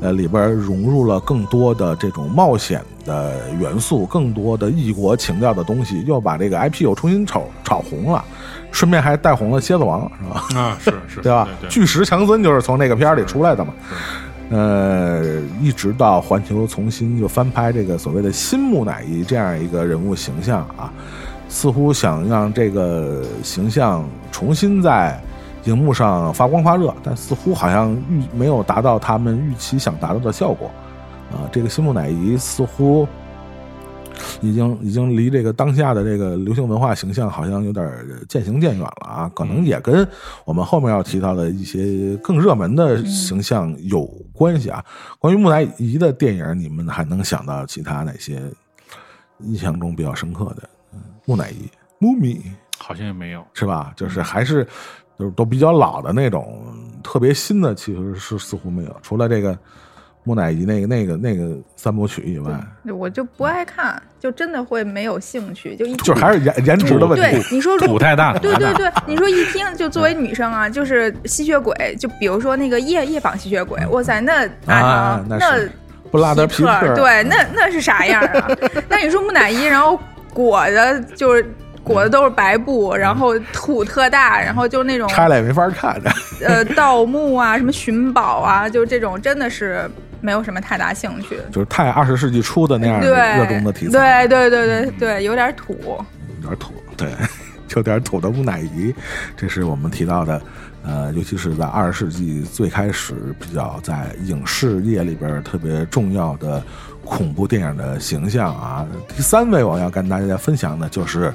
[0.00, 8.24] 呃，里边融入了更多的这种冒险的元素，更多的异国情调的东西，又把这个 IP 又重新炒炒红了，
[8.70, 10.60] 顺便还带红了蝎子王，是吧？
[10.60, 11.48] 啊，是是， 对吧？
[11.60, 13.72] 对巨石强森就是从那个片儿里出来的嘛。
[14.50, 20.92] 呃，一直到环球重新就翻拍这个所谓的新木乃伊这样一个人物形象啊，
[21.48, 25.18] 似乎想让这个形象重新在
[25.64, 30.70] 荧幕上发光发热，但似乎好像预没有达到他们预期想达到的效果
[31.30, 31.48] 啊。
[31.52, 33.06] 这个新木乃伊似乎
[34.40, 37.90] 已经已经离这个当下的这个流行文化形象好像有点
[38.28, 40.06] 渐行渐远了啊，可能也跟
[40.44, 44.84] 我们后面要提到的一些更热门的形象有关系啊。
[45.18, 48.42] 关于木乃伊的电影，你们还能想到其他哪些
[49.38, 50.68] 印象中比较深刻的？
[50.92, 51.70] 嗯木乃伊
[52.04, 52.40] （Mummy）
[52.78, 53.44] 好像也没有。
[53.54, 53.92] 是吧？
[53.96, 54.66] 就是还是
[55.22, 56.60] 就是都比较老的那种，
[57.02, 59.56] 特别新的其实是似乎没有，除了这个
[60.24, 62.52] 木乃伊那个那个那个三部曲以外，
[62.92, 67.42] 我就不爱看，就真的会没有兴趣，就一就还是颜颜值的问题对。
[67.52, 75.70] 你说如土太大，对对对，你说一听就作为女生啊，就是吸血鬼，就比如说那个夜夜访吸血鬼，哇塞，那啊那那是
[76.10, 78.50] 布拉德皮特，对，那那是啥样啊？
[78.90, 79.96] 那你说木乃伊，然后
[80.34, 81.46] 裹着就是
[81.82, 86.10] 裹的都是白布，然后土特大，然后就那种拆了也没法看着。
[86.46, 89.90] 呃盗墓啊，什么寻宝啊，就这种真的是
[90.20, 91.36] 没有什么太大兴趣。
[91.50, 95.74] 就是太二十世纪初的那样的对，热衷的题材，对对对对对，有点土。
[96.42, 96.72] 有点土。
[96.96, 97.10] 对，
[97.76, 98.94] 有点土的木乃伊，
[99.36, 100.40] 这是我们提到的。
[100.84, 106.60] 呃，尤其是在二十世纪最开始比较在影视业里边特别重要的
[107.04, 108.84] 恐怖电影的形象啊。
[109.16, 111.32] 第三位我要跟大家分享的就是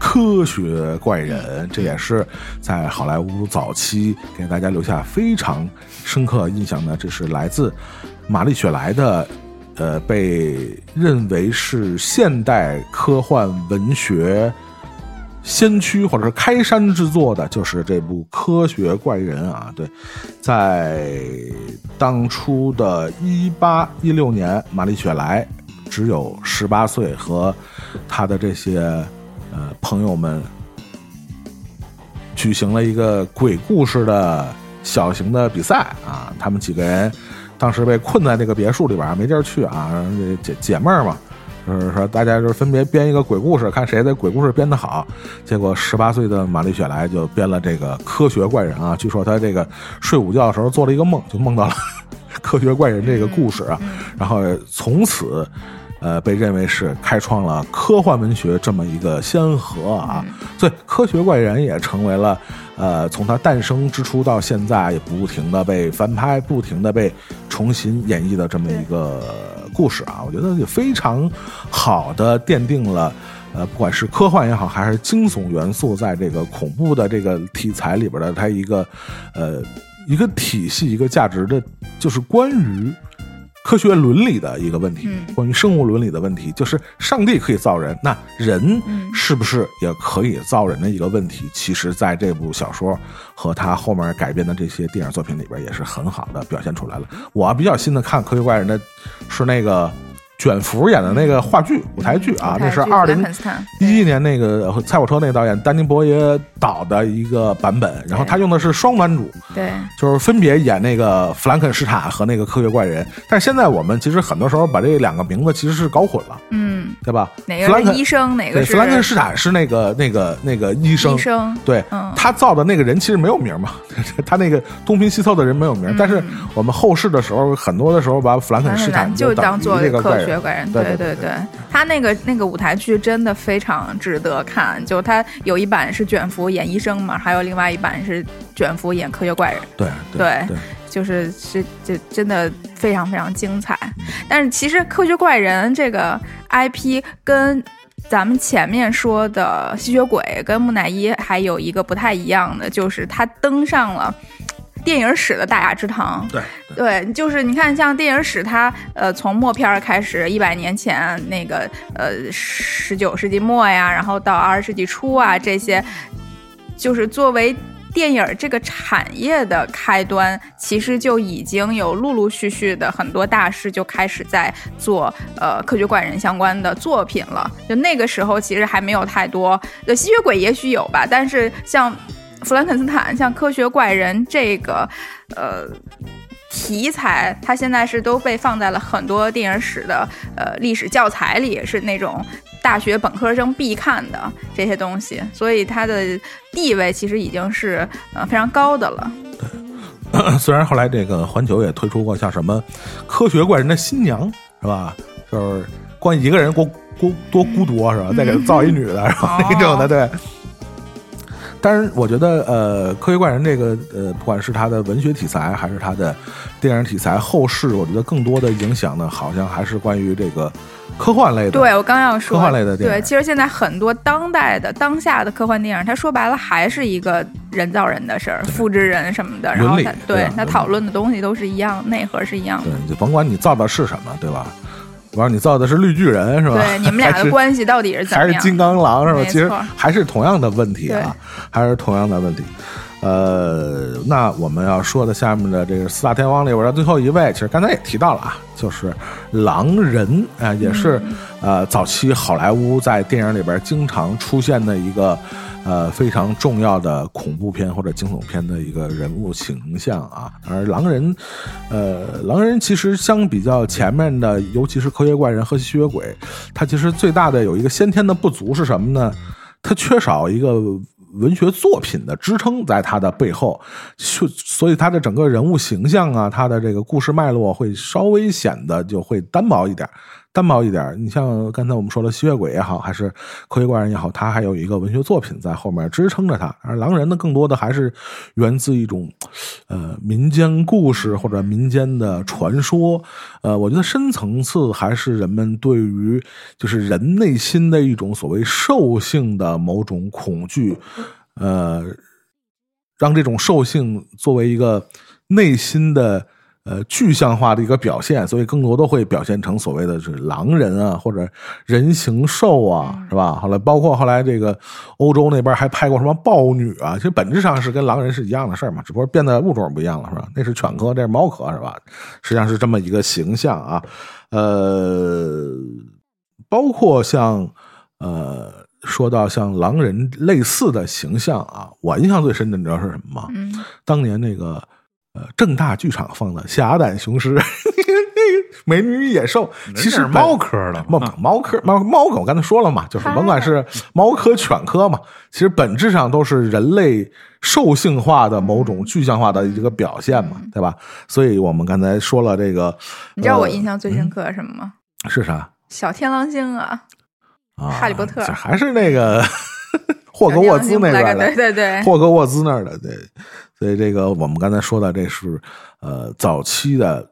[0.00, 2.26] 科学怪人，这也是
[2.60, 5.68] 在好莱坞早期给大家留下非常
[6.04, 6.96] 深刻印象的。
[6.96, 7.72] 这是来自
[8.26, 9.28] 玛丽雪莱的，
[9.76, 14.52] 呃，被认为是现代科幻文学。
[15.42, 19.72] 先驱或者是开山之作的，就是这部《科学怪人》啊。
[19.74, 19.90] 对，
[20.38, 21.10] 在
[21.96, 25.46] 当初的一八一六年，玛丽雪莱
[25.88, 27.54] 只有十八岁，和
[28.06, 29.02] 他的这些
[29.52, 30.42] 呃朋友们
[32.34, 34.46] 举行了一个鬼故事的
[34.82, 36.32] 小型的比赛啊。
[36.38, 37.12] 他们几个人
[37.58, 40.04] 当时被困在那个别墅里边，没地儿去啊，
[40.42, 41.16] 姐姐妹儿嘛。
[41.66, 45.06] 就是说，大家就是分别编一个鬼故事，看谁的鬼故事编得好。
[45.44, 48.96] 结果十八岁的玛丽雪莱就编了这个科学怪人啊。
[48.96, 49.68] 据说他这个
[50.00, 51.74] 睡午觉的时候做了一个梦，就梦到了
[52.40, 53.78] 科学怪人这个故事啊。
[54.18, 55.46] 然后从此，
[56.00, 60.24] 呃，被认为是开创了科幻文学这么一个先河啊。
[60.58, 62.38] 所以，科学怪人也成为了
[62.76, 67.12] 呃，从它诞生之初到现在，也不停的被翻拍，不停的被
[67.48, 69.22] 重新演绎的这么一个。
[69.72, 71.30] 故事啊，我觉得也非常
[71.70, 73.10] 好的奠定了，
[73.54, 78.84] 呃，不管是科幻也好，还是惊悚元素，在这个恐怖的这个题材里边的它一个，
[79.32, 79.62] 呃，
[80.08, 81.62] 一个体系，一个价值的，
[82.00, 82.92] 就是关于。
[83.64, 88.80] 科学伦理的一个问题，关于生物伦理的问题，就是上帝可以造人，那人
[89.14, 91.48] 是不是也可以造人的一个问题？
[91.52, 92.98] 其实，在这部小说
[93.34, 97.06] 和他后面改编的这些电影作品里边，也是很好的表现出来了。
[97.32, 98.80] 我比较新的看《科学怪人》的
[99.28, 99.90] 是那个。
[100.40, 103.22] 卷福演的那个话剧舞台剧啊，那是二零
[103.78, 113.06] 一一年那个《菜火车》那个导演丹尼伯耶导的一个版本，然后他用的是双男主，对，就是分别演那个弗兰肯斯坦和那个科学怪人。
[113.28, 117.30] 但是现在我们其实很多时候把这两个名字其实是搞混了，嗯，对吧？
[117.44, 118.34] 哪个是医生？
[118.34, 121.14] 哪个是弗兰肯斯坦是那个那个那个医生？
[121.14, 121.84] 医生对，
[122.16, 123.72] 他造的那个人其实没有名嘛，
[124.24, 125.94] 他那个东拼西凑的人没有名。
[125.98, 126.24] 但是
[126.54, 130.29] 我们后世的时候，很多的时候把弗兰肯斯坦就当做这个怪人。
[130.72, 131.30] 对对对，
[131.70, 134.84] 他那个那个舞台剧真的非常值得看。
[134.84, 139.60] 就他有一版是卷福演医生嘛，还有另外一版是卷福演科学怪人。
[139.76, 140.46] 对对，
[140.88, 143.78] 就是是就真的非常非常精彩。
[144.28, 147.62] 但是其实科学怪人这个 IP 跟
[148.08, 154.14] 咱们前面说的吸血鬼跟木乃伊还有一个不太一样的，就是他登上了。
[154.84, 156.42] 电影史的大雅之堂，对
[156.74, 165.84] 对，就是你看，像电影史，它呃从默片开始，一百年前那个呃十九世纪末呀，然后到二十世纪初啊，这些
[166.76, 167.54] 就是作为
[167.92, 177.50] 电影这个产业的开端，其实就已经有陆陆续续的很多大师就开始在做呃科学怪人相关的作品了。
[177.68, 181.94] 就那个时候，其实还没有太多，呃吸血鬼也许有吧，但是像。
[182.42, 184.88] 弗兰肯斯坦像科学怪人这个，
[185.36, 185.66] 呃，
[186.50, 192.24] 题材，它现在是都被放在了很多电影史的呃历史教材里，是那种
[192.62, 196.18] 大学本科生必看的这些东西，所以它的
[196.52, 199.10] 地位其实已经是呃非常高的了。
[200.12, 202.62] 对， 虽然后来这个环球也推出过像什么
[203.06, 204.96] 科学怪人的新娘是吧？
[205.30, 205.64] 就是
[205.98, 206.64] 光一个人多
[206.98, 208.10] 孤多孤独是吧？
[208.16, 210.08] 再给他造一女的，然后那种的对。
[211.60, 216.14] 但是我觉得，呃，科学怪人这个，呃，不管是他的文学题材，还是他的
[216.60, 220.50] 电影题材，后世我觉得更多的影响呢，好像还是关于这个
[220.96, 221.50] 科幻类的。
[221.50, 222.96] 对我刚要说科幻类的电影。
[222.96, 229.54] 对，其实现在很多当代的、当下的科幻电影，它说白了还是一个人造人的事儿，复制人什么的。
[229.54, 232.70] 然后他对他讨论的东西都是一样，内核是一样的。
[232.70, 234.46] 对，就甭管你造的是什么，对吧？
[235.12, 236.56] 我说你造的是绿巨人是吧？
[236.56, 238.32] 对，你们俩的关系到底是怎么样？
[238.32, 239.24] 还是金刚狼是吧？
[239.24, 241.14] 其实还是同样的问题啊，
[241.50, 242.42] 还是同样的问题。
[243.00, 248.94] 呃，那我们要说的下面的这个四大天王里边的最后一位，其实刚才也提到了啊，就是
[249.30, 251.00] 狼人啊，也是
[251.40, 255.18] 呃早期好莱坞在电影里边经常出现的一个。
[255.64, 261.14] 呃，非常重要的恐怖片或者惊悚片的一个人物形象啊，而狼人，
[261.68, 266.16] 呃，狼人其实相比较前面的，尤其是科学怪人和吸血鬼，
[266.54, 269.12] 它其实最大的有一个先天的不足是什么呢？
[269.62, 270.60] 它缺少一个
[271.12, 273.60] 文学作品的支撑在它的背后，
[273.96, 279.88] 就所以它的整个人物形象啊，它的这个故事脉络会稍微显得就会单薄一点。
[280.32, 280.94] 单薄一点。
[280.98, 283.12] 你像刚才我们说的吸血鬼也好，还是
[283.48, 286.54] 科学怪人也好，它还有一个文学作品在后面支撑着它。
[286.62, 287.92] 而狼人呢，更多的还是
[288.34, 289.10] 源自一种
[289.66, 293.02] 呃民间故事或者民间的传说。
[293.42, 296.22] 呃，我觉得深层次还是人们对于
[296.56, 300.76] 就是人内心的一种所谓兽性的某种恐惧，
[301.34, 301.84] 呃，
[302.98, 304.86] 让这种兽性作为一个
[305.28, 306.26] 内心的。
[306.70, 311.28] 呃，具象化的一个表现，所以更多的会表现成所谓的是狼人啊，或者
[311.66, 313.32] 人形兽啊，是吧？
[313.32, 314.56] 后来包括后来这个
[314.98, 320.28] 欧洲那边还拍过什么豹女啊，其实本质上是跟狼人是一样的事儿嘛，只不过变的物种不一样了，是吧？
[320.36, 321.76] 那是犬科，这是猫科，是吧？
[322.22, 323.82] 实际上是这么一个形象啊。
[324.30, 325.52] 呃，
[326.48, 327.50] 包括像
[327.98, 328.48] 呃，
[328.84, 333.28] 说到像狼人类似的形象啊，我印象最深的你知道是什么吗？
[333.34, 333.52] 嗯，
[333.84, 334.62] 当年那个。
[335.12, 337.34] 呃，正大剧场放的《侠胆雄狮》，
[338.64, 345.00] 美女与野兽，其实猫科的，猫猫科猫猫科，我刚才说了嘛，就是甭管是猫科、犬科嘛，
[345.32, 350.76] 其实本质上都是人类兽性化的某种具象化的一个表现嘛，对吧？
[351.08, 352.76] 所以我们刚才说了这个，
[353.16, 354.74] 你知道我印象最深刻什么吗？
[355.08, 355.50] 是啥？
[355.68, 356.84] 小天狼星啊，
[357.56, 359.24] 哈利波特还是那个
[360.12, 362.96] 霍格沃兹那边的，对对对，霍格沃兹那儿的，对。
[363.60, 365.40] 所以这个我们刚才说的，这是
[365.80, 367.08] 呃早期的，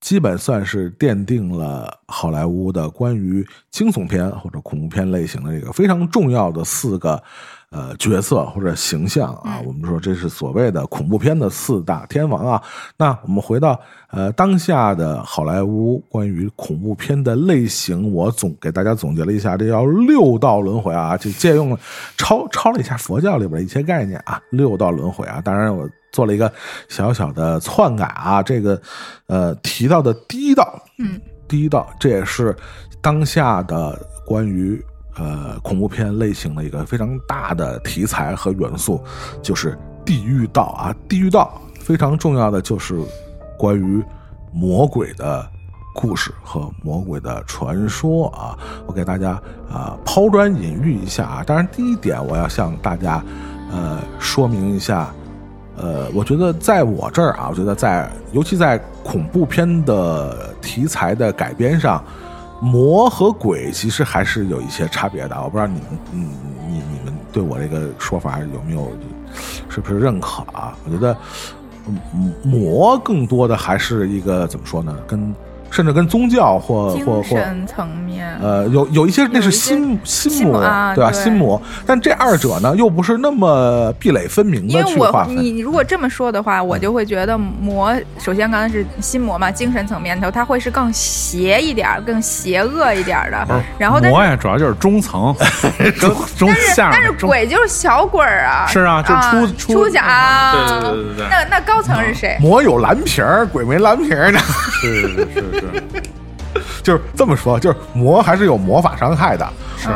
[0.00, 7.22] 基本算是奠定了好莱坞的关于惊悚片或者恐怖片类型的这个非常重要的四个。
[7.74, 12.62] 呃，角色或者形象啊，我们说这是所谓的恐怖片的四大天王啊。
[12.96, 13.76] 那我们回到
[14.12, 21.78] 呃当下的好莱坞关于恐怖片的类型，我总给大家总结了一下，这叫六道轮回啊，就借用了
[22.16, 25.40] 抄抄了一下佛教里边一些概念啊， 六道轮回啊。
[25.40, 26.52] 当然我做了一个
[26.88, 28.80] 小小的篡改啊，这个
[29.26, 32.54] 呃提到的第一道，嗯，第一道，这也是
[33.02, 34.80] 当下的关于。
[35.16, 39.00] 呃，恐怖片类型的一个非常大的题材和元素，
[39.40, 40.94] 就是地狱道啊。
[41.08, 43.00] 地狱道非常重要的就是
[43.56, 44.02] 关于
[44.52, 45.48] 魔鬼的
[45.94, 48.58] 故事和魔鬼的传说啊。
[48.86, 51.44] 我给大家啊抛砖引玉一下啊。
[51.46, 53.22] 当然，第一点我要向大家
[53.70, 55.14] 呃说明一下，
[55.76, 62.02] 呃，我觉得在我这儿啊，我觉得在尤其在恐怖片的题材的改编上。
[62.64, 66.18] 魔和鬼其实还是有一些差别的，我不知道你们，你，
[66.66, 68.90] 你你们对我这个说法有没有，
[69.68, 70.76] 是不是认可啊？
[70.84, 71.14] 我觉得，
[72.42, 74.96] 魔更多的还是一个怎么说呢？
[75.06, 75.34] 跟。
[75.74, 80.60] 甚至跟宗教或或或层面，呃，有有一些那是心心魔，
[80.94, 81.10] 对吧？
[81.10, 85.36] 心魔，但这二者呢，又不是那么壁垒分明的去划分。
[85.36, 93.60] 你你如果这么说的话，我就会觉得魔，首先刚才是心魔嘛，精神层面头，它会是更邪一点、更邪恶一点的。
[93.76, 95.34] 然后魔呀，主要就是中层，
[95.98, 96.90] 中中下。
[96.92, 99.12] 但是鬼就是小鬼啊，是啊，就
[99.48, 100.52] 出出甲。
[100.52, 101.26] 对对对对。
[101.28, 102.38] 那那高层是谁？
[102.40, 104.38] 魔有蓝瓶儿，鬼没蓝瓶儿呢。
[104.80, 105.02] 是
[105.34, 105.63] 是是。
[106.82, 109.46] 就是这么说，就是魔还是有魔法伤害的，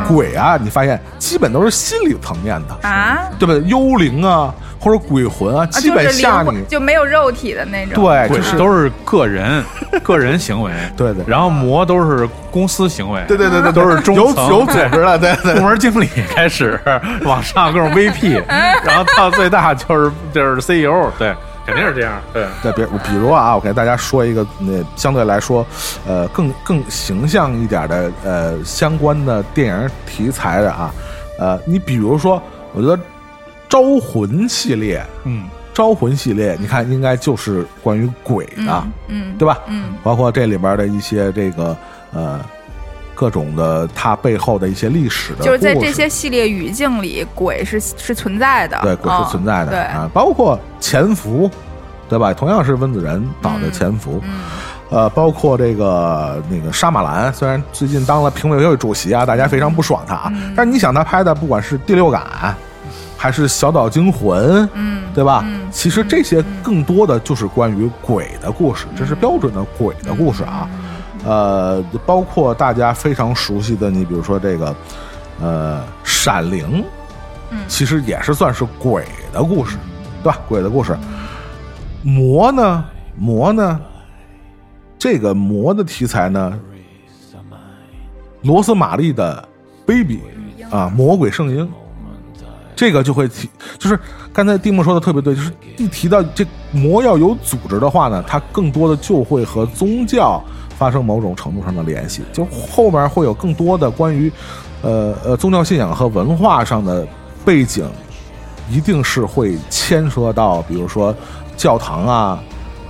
[0.07, 2.87] 鬼啊，你发现基本都是心理层面的。
[2.89, 3.61] 啊，对不对？
[3.69, 6.61] 幽灵啊，或者鬼魂啊，基本吓你。
[6.67, 9.63] 就没有肉体的那种，对，就是都是个人
[10.03, 11.23] 个人行为，对对。
[11.25, 14.47] 然后魔都是公司行为，对对对对，都是中层。
[14.49, 15.55] 有组织的，对对。
[15.55, 16.77] 部门经理开始
[17.23, 18.43] 往上各种 VP，
[18.83, 21.33] 然后到最大就是就是 CEO，对。
[21.69, 25.65] 肯定是这样，对对，比比如啊，我给大家说一个那相对来说，
[26.07, 30.91] 呃，更更形象一点的呃相关的电影题材的啊，
[31.39, 32.41] 呃，你比如说，
[32.73, 32.97] 我觉得
[33.69, 39.59] 《招魂》系列，嗯，《招魂》系列，你看应该就是关于鬼的，嗯，对吧？
[39.67, 41.77] 嗯，包括这里边的一些这个
[42.13, 42.39] 呃。
[43.19, 49.79] 各种的，它背后的一些历史的，就是在这些系列语境里，鬼是是存在的，对，鬼是存在的，对。
[49.79, 51.51] 啊，包括潜伏，
[52.07, 52.33] 对吧？
[52.33, 54.23] 同样是温子仁导的潜伏，
[54.89, 62.55] 呃，包括这个那个沙马兰，虽然最近当了评委会主席啊，大家非常不爽他啊，但是你想他拍的，不管是第六感，
[63.17, 65.43] 还是小岛惊魂，嗯，对吧？
[65.69, 70.69] 其实这些更多的就是关于鬼的故事，这是标准的鬼的故事啊。
[71.25, 74.75] 呃，包括大家非常熟悉的，你比如说这个，
[75.41, 76.81] 呃，《闪灵》，
[77.49, 79.77] 嗯，其实也是算是鬼的故事，
[80.23, 80.39] 对吧？
[80.47, 80.97] 鬼的故事。
[82.03, 82.85] 魔呢？
[83.17, 83.79] 魔呢？
[84.97, 86.57] 这个魔的题材呢？
[88.41, 89.45] 罗斯玛丽的
[89.85, 90.21] baby
[90.71, 91.69] 啊，魔鬼圣婴，
[92.73, 93.99] 这个就会提，就是
[94.31, 100.41] 刚才蒂莫说的特别对，就是一提到这魔要有组织的话呢，它更多的就会和宗教。
[100.79, 104.31] 发生某种程度上的联系，就后面会有更多的关于
[104.81, 107.05] 呃呃宗教信仰和文化上的
[107.43, 107.85] 背景，
[108.71, 111.13] 一定是会牵涉到，比如说
[111.57, 112.39] 教堂啊。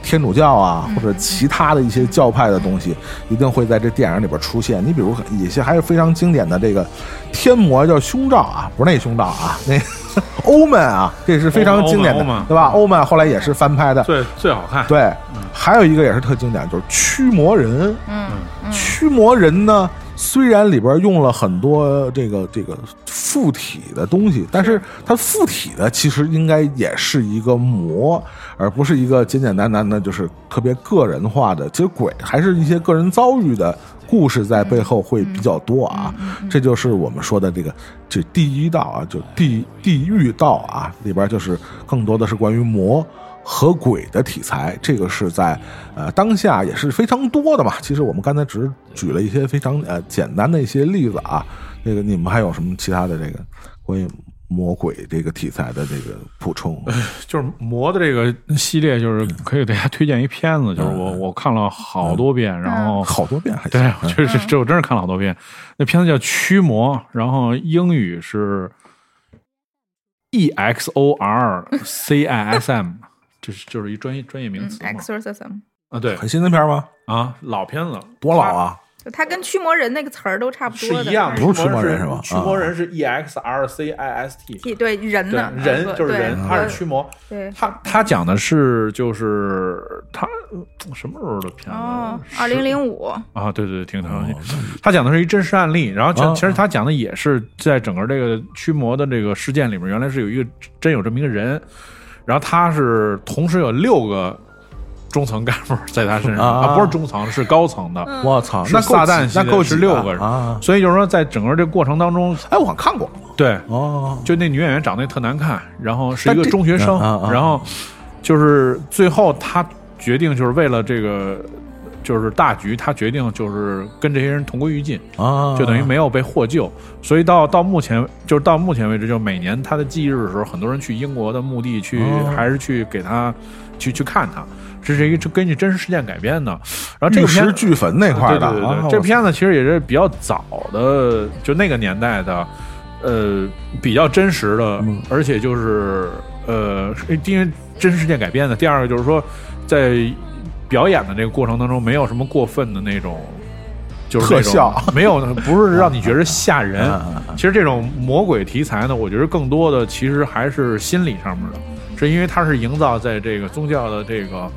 [0.02, 2.96] 天主教啊，或者其他的一些教派的东西，
[3.30, 4.84] 一定会在这电影里边出现。
[4.86, 6.86] 你比如一些还是非常经典的这个
[7.32, 9.80] 天魔叫胸罩啊，不是那胸罩啊， 那
[10.44, 12.72] 欧曼啊，这是非常经典的，对吧？
[12.74, 14.86] 欧曼后来也是翻拍的，最最好看。
[14.88, 15.12] 对，
[15.54, 17.96] 还有一个也是特经典，就是驱魔人。
[18.08, 18.28] 嗯，
[18.72, 19.90] 驱魔人呢？
[20.22, 28.22] 虽然里边用了很多这个这个附体的东西，但是它附体的其实应该也是一个魔，
[28.58, 31.70] 而不是一个简简单单的，就是特别个人化的。
[31.70, 33.76] 其实鬼还是一些个人遭遇的
[34.10, 36.14] 故事在背后会比较多啊。
[36.50, 37.74] 这就是我们说的这个
[38.10, 43.08] 这第一道啊，就地地狱道啊，里边就是更多的是关于魔。
[43.44, 45.60] 和鬼的题材，这个是在
[45.96, 47.74] 呃当下也是非常多的嘛。
[47.82, 51.46] 其实我们刚才只是举了一些非常呃简单的一些例子啊。
[51.82, 53.40] 那个你们还有什么其他的这个
[53.82, 54.06] 关于
[54.50, 56.84] 魔鬼这个题材的这个补充？
[57.26, 65.36] 就是魔的这个系列，就是可以给大家推荐一片子，就是我我看了好多遍，然后好多遍还对，确实这我真是看了好多遍。
[65.78, 68.70] 那片子叫《驱魔》，然后英语是
[70.32, 72.94] E X O R C I S M。
[73.50, 76.86] 就是就是一专业专业名词，exorcism 啊，对，很新的片吗？
[77.08, 78.78] 啊，老片子，多老啊！
[79.04, 82.20] 就它跟驱魔人那个词儿都差不多，是一样的，不是驱魔人是吧？
[82.22, 87.10] 驱魔人是 e x r c i s t，对人呢，人就是人，他是驱魔。
[87.28, 89.82] 对，他他讲的是就是
[90.12, 90.28] 他
[90.94, 91.72] 什么时候的片子？
[91.72, 94.36] 哦，二零零五啊，对对对，挺挺。
[94.84, 100.48] 他讲的是一真实案例，然后其实他讲的也是在整个这个驱魔的这个事件里面，原来是有一个
[100.80, 101.60] 真有这么一个人。
[102.30, 104.38] 然后他是同时有六个
[105.10, 108.06] 中层干部在他身上啊，不是中层，是高层的。
[108.24, 110.22] 我操，那撒旦那够是六个人。
[110.22, 110.56] 啊！
[110.62, 117.00] 所以就是说，在整个这过程当中，哎，我看过，对，哦，就那女演员长得也特难看，然后是一个中学生，
[117.32, 117.60] 然后
[118.22, 119.68] 就是最后他
[119.98, 121.36] 决定就是为了这个。
[122.10, 126.72] 就是大局，他决定就是跟这些人同归于尽啊，就等于没有被获救。
[127.04, 132.02] 所以到到目前，就是到目前为止，就每年他的忌日的时候，很多人去英国的墓地去，
[132.36, 133.32] 还是去给他
[133.78, 134.44] 去去看他。
[134.82, 136.52] 这是一个根据真实事件改编的。
[137.00, 140.44] 然后这个片巨坟那块的，对对对，这片子其实也是比较早
[140.74, 142.48] 的，就那个年代的，
[143.04, 143.48] 呃，
[143.84, 146.10] 比较真实的，而且就是
[146.48, 146.92] 呃，
[147.24, 147.48] 因为
[147.78, 148.56] 真实事件改编的。
[148.56, 149.24] 第二个就是说，
[149.68, 150.12] 在
[150.70, 153.20] 表演的这个过程当中，没有什么过分的那种，
[154.08, 156.90] 就是特效， 没有，不是让你觉得吓人。
[157.36, 161.60] 其实这种魔鬼题材呢，我觉得更多的其实还是心理上面的，
[161.98, 164.52] 是因为它是营造在这个宗教的这个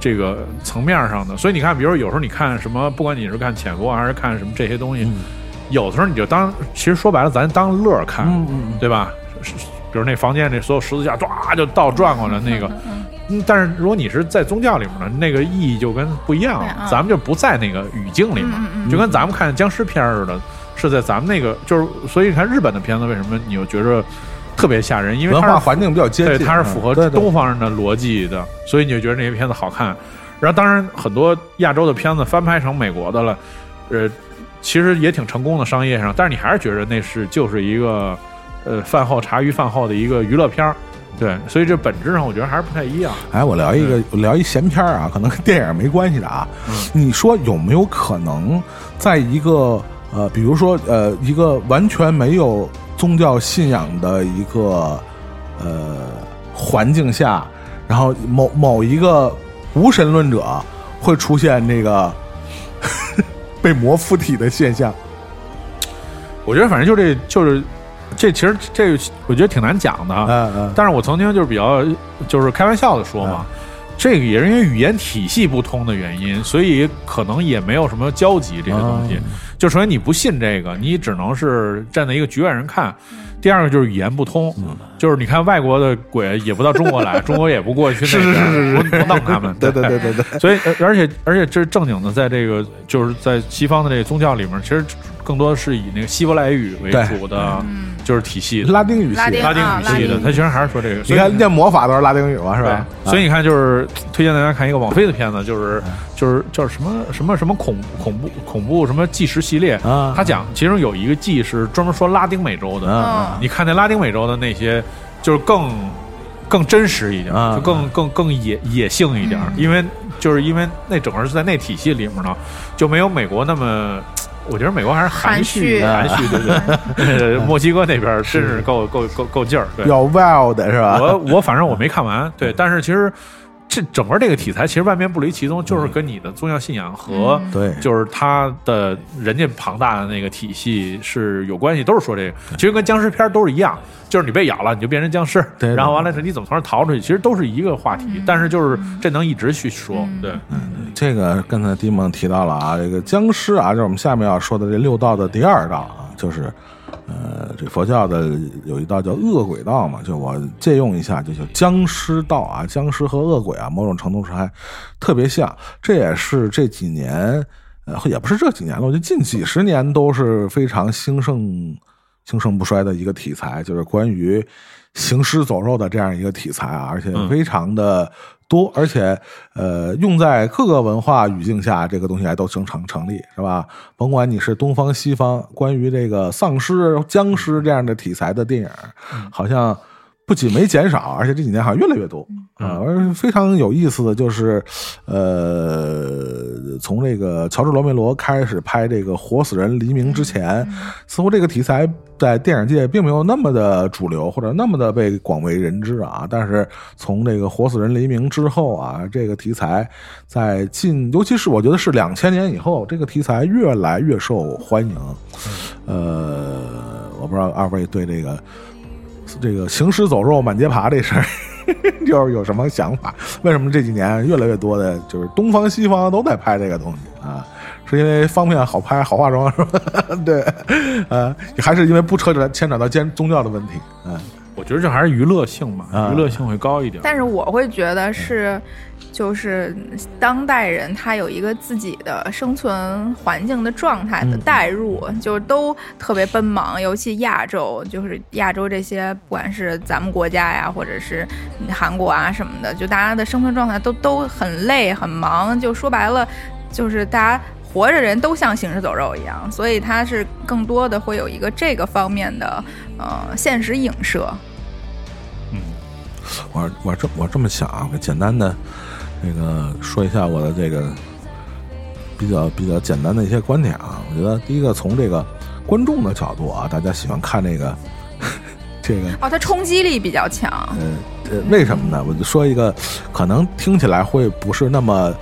[0.00, 1.36] 这个层面上的。
[1.36, 5.06] 所以你看，比如有时候你看什么，不管你是看潜伏还是看什么这些东西，
[5.68, 8.26] 有的时候你就当，其实说白了，咱当乐看，
[8.78, 9.10] 对吧？
[9.92, 12.70] 比如那房间那所有十字架，唰就倒转过来那个。
[13.46, 16.88] 但是如果你是在宗教里面呢，那个意义就跟不一样了。
[16.90, 20.40] 咱们就不在那个语境里面，就跟咱们看僵尸片似的，
[20.76, 21.86] 是在咱们那个就是。
[22.08, 24.02] 所以你看日本的片子，为什么你又觉着
[24.56, 25.18] 特别吓人？
[25.18, 29.94] 因为文化环境比较接近，对它是符合东方人的逻辑的，所以你就觉得那些片子好看。
[30.40, 33.38] 然后当然很多亚洲的片子翻拍成美国的了，
[33.90, 34.08] 呃，
[34.62, 38.18] 其实也挺成功的商业上，但是你还是觉得那是就是一个
[38.64, 40.74] 呃饭后茶余饭后的一个娱乐片儿。
[41.20, 43.12] 对，所以这本质上我觉得还是不太一样。
[43.30, 46.48] 哎，我聊一个，聊一闲篇啊，可能跟电影没关系的啊。
[46.94, 48.62] 你说有没有可能，
[48.98, 49.78] 在一个
[50.14, 52.66] 呃，比如说呃，一个完全没有
[52.96, 54.98] 宗教信仰的一个
[55.62, 55.98] 呃
[56.54, 57.46] 环境下，
[57.86, 59.30] 然后某某一个
[59.74, 60.42] 无神论者
[61.02, 62.10] 会出现这个
[63.60, 64.90] 被魔附体的现象？
[66.46, 67.62] 我觉得反正就这就是。
[68.16, 68.92] 这其实这
[69.26, 71.84] 我觉得挺难讲的，嗯嗯，但是我曾经就是比较
[72.28, 73.46] 就是开玩笑的说嘛，
[73.96, 79.18] 这个也是因为语言体系不通的原因，所以可能也没有什么交集这些东西。
[79.58, 82.94] 就首先你不信这个，你只能是站在一个局外人看。
[83.42, 84.54] 第二个就是语言不通，
[84.98, 89.54] 就是你看外国的鬼也不到中国来， 中国也不过去，是是是是，不弄他们。
[89.60, 90.24] 对对对对对。
[90.38, 94.84] 所以而且而且这是正经的，在这个就是在西方的这个宗教里面，其实。
[95.22, 97.64] 更多的是以那个希伯来语为主的，
[98.10, 100.18] 就是体系拉丁语系、拉丁语系的。
[100.18, 101.02] 他居然还是说这个。
[101.06, 102.84] 你看练魔法都是拉丁语嘛，是吧？
[103.04, 105.80] 所以你看，就是推荐大家看一个网飞的片子，就是
[106.16, 109.78] 就是叫什么什么什么恐恐怖恐怖什么纪实系列。
[110.16, 113.38] 他讲其中有一个纪是专门说拉丁美洲的。
[113.40, 114.82] 你看那拉丁美洲的那些，
[115.22, 115.70] 就是更
[116.48, 119.84] 更真实一点，啊就更更更野野性一点，因为
[120.18, 122.34] 就是因为那整个是在那体系里面呢，
[122.76, 124.00] 就没有美国那么。
[124.50, 126.40] 我觉得美国还是含蓄，含含蓄，对
[127.06, 127.34] 对。
[127.36, 129.88] 呃， 墨西哥那边真是够够够够劲儿，对比。
[129.90, 130.98] 较 wild 是吧？
[131.00, 133.12] 我我反正我没看完，对，但是其实
[133.70, 137.50] 这整个这个题材其实万变不离其宗，就是跟你的宗教信仰和嗯。
[137.52, 156.52] 对，就是他的人家庞大的那个体系是有关系，都是说这个，其实跟僵尸片都是一样，就是你被咬了你就变成僵尸，对然后完了是你怎么从那儿逃出去，其实都是一个话题，但是就是这能一直去说，对，嗯这个刚才迪蒙提到了啊，这个僵尸啊，就是我们下面要说的这六道的第二道啊，就是
[157.10, 164.48] 呃，这佛教的有一道叫恶鬼道嘛，就我借用一下，就叫僵尸道啊，僵尸和恶鬼啊，某种程度上还
[165.00, 167.44] 特别像，这也是这几年，
[167.86, 171.76] 呃，也不是这几年了，我觉得近几十年都是非常兴盛、
[172.24, 174.46] 兴盛不衰的一个题材，就是关于
[174.94, 178.10] 行尸走肉的这样一个题材啊，而且非常的
[178.50, 179.18] 多，而且
[179.54, 183.64] 呃，用在各个文化语境下，这个东西还都正常成立，是吧？
[183.96, 188.68] 甭管你是东方西方，关于这个丧尸、僵尸这样的题材的电影，
[189.30, 189.78] 好像。
[190.30, 192.24] 不仅没减少，而且这几年好像越来越多
[192.54, 192.78] 啊！
[192.78, 194.64] 而非常有意思的就是，
[195.06, 200.64] 呃，从这个乔治罗梅罗开始拍这个《活死人黎明》之前，
[201.08, 201.84] 似乎这个题材
[202.16, 206.28] 在电影界并没有那么的主流，或者那么的被广为人知啊。
[206.30, 206.64] 但是
[206.94, 209.90] 从这个《活死人黎明》之后啊，这个题材
[210.28, 214.96] 在近，尤其是我觉得是两千年以后，这个题材越来越受欢迎。
[215.86, 218.40] 呃，我不知道二位对这个
[219.40, 221.24] 这个行尸走肉满街爬这事儿，
[222.06, 223.14] 就是有什么想法？
[223.42, 227.46] 为什么这几年越来越多的就是东方西方都在拍这个东西啊？
[227.86, 229.80] 是因为方便好拍、好化妆是吧？
[230.24, 230.44] 对，
[231.08, 233.74] 呃，还是因为不扯扯牵扯到兼宗教的问题？
[234.06, 234.16] 嗯、
[234.54, 237.00] 我觉得这还是娱乐性吧，啊娱乐性会高一点。
[237.02, 238.60] 但是我会觉得是，
[239.12, 239.76] 就是
[240.18, 251.26] 当代人他有一个自己的生存环境的状态的代入，就是都特别奔忙，尤其亚洲，就是亚洲这些，不管是咱们国家呀，或者是
[251.68, 256.26] 韩国啊什么的，就大家的生存状态都都很累很忙，就说白了，
[256.72, 257.42] 就是大家。
[257.72, 262.64] 活着人都像行尸走肉一样，所以它是更多的会有一个这个方面的
[262.98, 264.28] 呃现实影射。
[265.52, 265.60] 嗯
[266.52, 268.52] 我我这我这么想啊，我简单的
[269.22, 270.88] 这个说一下我的这个
[272.18, 274.00] 比较比较简单的一些观点啊。
[274.10, 275.24] 我觉得第一个从这个
[275.66, 277.76] 观众的角度啊，大家喜欢看这个
[278.82, 280.50] 这个哦，它冲击力比较强。
[280.80, 280.96] 嗯
[281.30, 282.04] 呃，为什么呢？
[282.08, 282.74] 我就说一个
[283.12, 285.14] 可能听起来会不是那么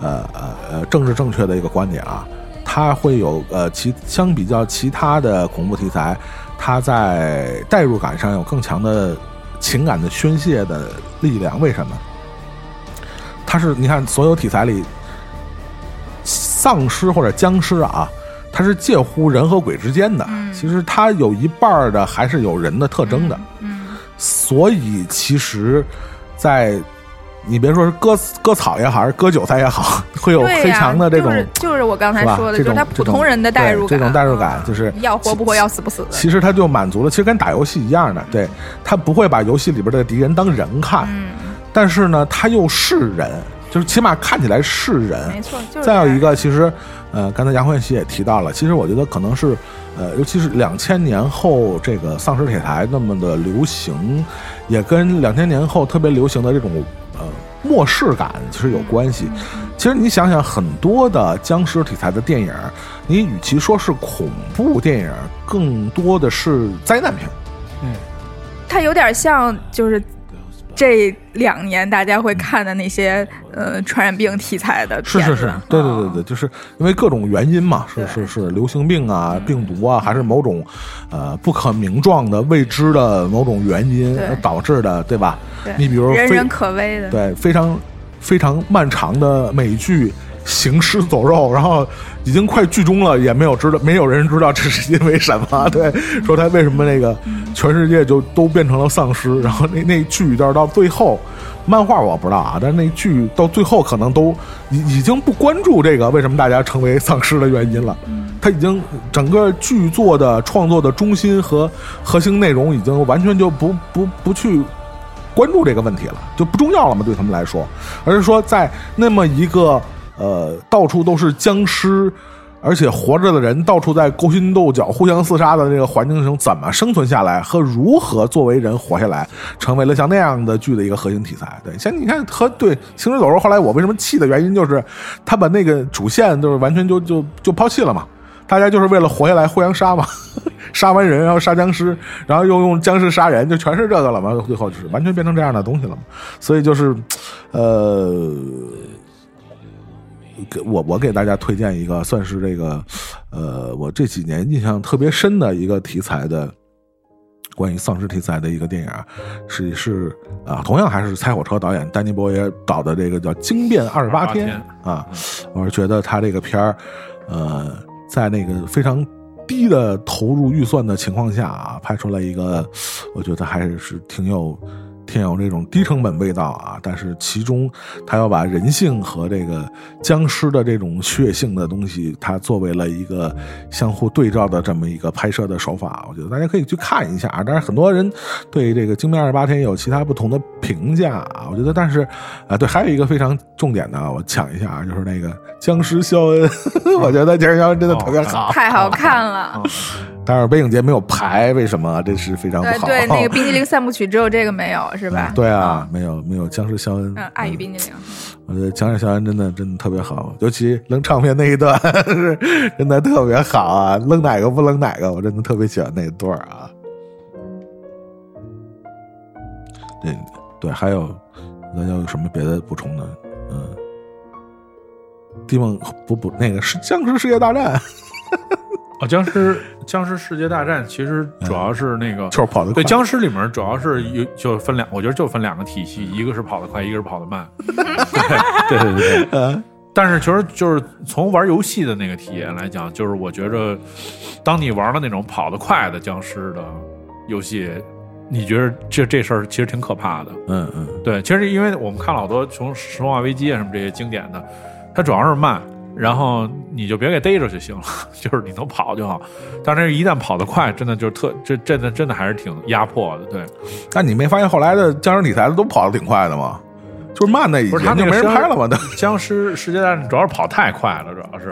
[0.00, 2.24] 呃呃呃政治正确的一个观点啊，
[2.64, 6.16] 它会有呃其相比较其他的恐怖题材，
[6.56, 9.16] 它在代入感上有更强的
[9.58, 10.90] 情感的宣泄的
[11.20, 11.58] 力量。
[11.58, 11.98] 为什么？
[13.46, 14.82] 它是你看所有题材里，
[16.24, 18.08] 丧尸或者僵尸啊，
[18.52, 20.26] 它是介乎人和鬼之间的。
[20.28, 23.38] 嗯其实它有一半儿的还是有人的特征的。
[23.60, 23.88] 嗯
[24.18, 25.84] 所以其实，
[26.38, 26.78] 在
[27.44, 36.08] 你别说是割割草也好，还是割韭菜也好， 会有非常的这种、就是就是我刚才说的，这种就是他普通人的代入感，这种代入感嗯就是要活不活，要死不死的。
[36.10, 38.48] 其实他就满足了，其实跟打游戏一样的，对，
[38.82, 41.28] 他不会把游戏里边的敌人当人看，嗯，
[41.76, 43.30] 但是呢，他又是人，
[43.70, 46.72] 就是起码看起来是人，没错，就是再有一个，其实，
[47.12, 49.54] 呃，刚才杨焕喜也提到了，其实我觉得可能是，
[49.98, 54.24] 呃，尤其是两千年后这个丧尸铁台那么的流行，
[54.68, 56.70] 也跟两千年后特别流行的这种
[57.18, 57.26] 呃
[57.62, 59.28] 末世感其实有关系。
[59.76, 62.50] 其实你想想，很多的僵尸题材的电影，
[63.06, 65.12] 你与其说是恐怖电影，
[65.44, 67.28] 更多的是灾难片。
[67.82, 67.92] 嗯
[68.66, 70.02] 它有点像就是。
[70.76, 76.48] 这两年大家会看的那些呃传染病题材的是是是，对对对嗯对，就是
[76.78, 80.64] 因为各种原因嘛，是是是流行病啊、病毒啊，还是某种
[81.10, 85.38] 呃不可名状的未知的某种原因对导致的，对吧？
[85.64, 87.80] 对你比如非人人可危的，对非常
[88.20, 90.08] 非常漫长的美剧
[90.46, 91.86] 《行尸走肉》，然后
[92.24, 95.68] 已经快剧终了，也没有知道，没有人知道这是因为什么。
[95.68, 95.92] 对，
[96.24, 97.14] 说他为什么那个
[97.52, 101.20] 全世界就都变成了丧尸，然后那那剧到到最后。
[101.68, 104.32] 漫画我不知道啊，但是那剧到最后可能都
[104.70, 107.98] 已已经不关注这个为什么大家成为丧尸的原因了。
[108.40, 108.80] 他已经
[109.10, 111.68] 整个剧作的创作的中心和
[112.04, 114.62] 核心内容已经完全就不不不去
[115.34, 117.66] 关注这个问题了，就不重要了嘛，对他们来说，
[118.04, 119.82] 而是说在那么一个
[120.16, 122.12] 呃到处都是僵尸，
[122.60, 131.60] 而且活着的人到处在勾心斗角、互相厮杀的这个环境中，怎么生存下来和如何作为人活下来，成为了像那样的剧的一个核心题材。
[131.62, 134.82] 对，像你看和对《行尸走肉》，后来我为什么气的原因就是
[135.24, 138.04] 他把那个主线就是完全就就就抛弃了嘛。
[138.48, 140.06] 大家就是为了活下来互相杀嘛，
[140.72, 141.96] 杀完人然后杀僵尸，
[142.28, 144.32] 然后又用僵尸杀人，就全是这个了嘛。
[144.46, 145.98] 最后就是完全变成这样的东西了嘛。
[146.38, 146.94] 所以就是，
[147.50, 148.32] 呃。
[150.50, 152.84] 给我我给大家推荐一个，算是这个，
[153.30, 156.52] 呃，我这几年印象特别深的一个题材的，
[157.54, 158.90] 关于丧尸题材的一个电影，
[159.48, 165.06] 是是啊，同样还是猜火车导演丹尼博耶导的这个叫《惊变二十八天》啊，
[165.54, 166.76] 我是觉得他这个片儿，
[167.28, 167.76] 呃，
[168.08, 169.06] 在那个非常
[169.46, 172.68] 低的投入预算的情况下啊，拍出来一个，
[173.14, 174.58] 我觉得还是挺有。
[175.06, 177.70] 挺有这种低成本味道啊，但是其中
[178.06, 179.66] 他要把人性和这个
[180.02, 183.34] 僵尸的这种血性的东西，它作为了一个
[183.70, 187.42] 相互对照的这么一个拍摄的手法，我觉得大家可以去看一下。
[187.46, 188.12] 但是很多人
[188.50, 192.06] 对这个《惊变二十八天》有其他不同的评价啊，我觉得，但是
[192.48, 196.50] 啊，对，还有一个非常重点的，我抢一下啊，就是那个僵尸肖恩，
[197.00, 199.62] 我觉得僵尸肖恩真的特别好，太好看了。
[200.26, 202.02] 但是北影节没有排，为什么？
[202.02, 202.86] 这是非常不好。
[202.88, 205.32] 对， 那个冰激凌三部曲只有这个没有，是吧？
[205.34, 207.14] 对啊，没有没有僵尸肖恩。
[207.16, 207.96] 嗯，爱与冰激凌。
[208.46, 212.36] 我觉得僵尸肖恩真的真的特别好，尤其扔唱片那一段是，
[212.76, 213.98] 真的特别好啊！
[213.98, 216.68] 扔哪个不扔哪个，我真的特别喜欢那一段啊。
[220.02, 220.16] 对
[220.60, 221.08] 对，还有
[221.76, 223.08] 大家有什么别的补充的？
[223.50, 223.68] 嗯，
[225.46, 227.80] 地梦不不，那个是僵尸世界大战。
[229.00, 237.46] 啊，僵尸僵尸世界大战其实主要是那个，就是跑得对僵尸里面主要是有就分两，我觉得就分两个体系，一个是跑得快，一个是跑得慢。
[238.68, 239.62] 对对对对，嗯。
[239.94, 243.78] 但是其实就是从玩游戏的那个体验来讲，就是我觉着，
[244.44, 246.62] 当你玩了那种跑得快的僵尸的
[247.28, 247.70] 游戏，
[248.28, 250.32] 你觉得这这事儿其实挺可怕的。
[250.48, 254.44] 嗯嗯，对，其实因为我们看了好多从《生化危机》啊什么这些经典的，
[254.94, 255.62] 它主要是慢。
[255.96, 257.82] 然后你就别给逮着就行了，
[258.12, 259.20] 就是你能跑就好。
[259.64, 263.24] 但是，一旦跑得快，真的就是特这真的真的还是挺压迫的。
[263.24, 263.46] 对，
[263.90, 266.60] 但你没发现后来的僵尸题材的都跑得挺快的吗？
[267.14, 268.68] 就是慢的，不是他就没人拍了吗？
[268.96, 271.50] 僵尸世界大战主要是跑太快了，主要是。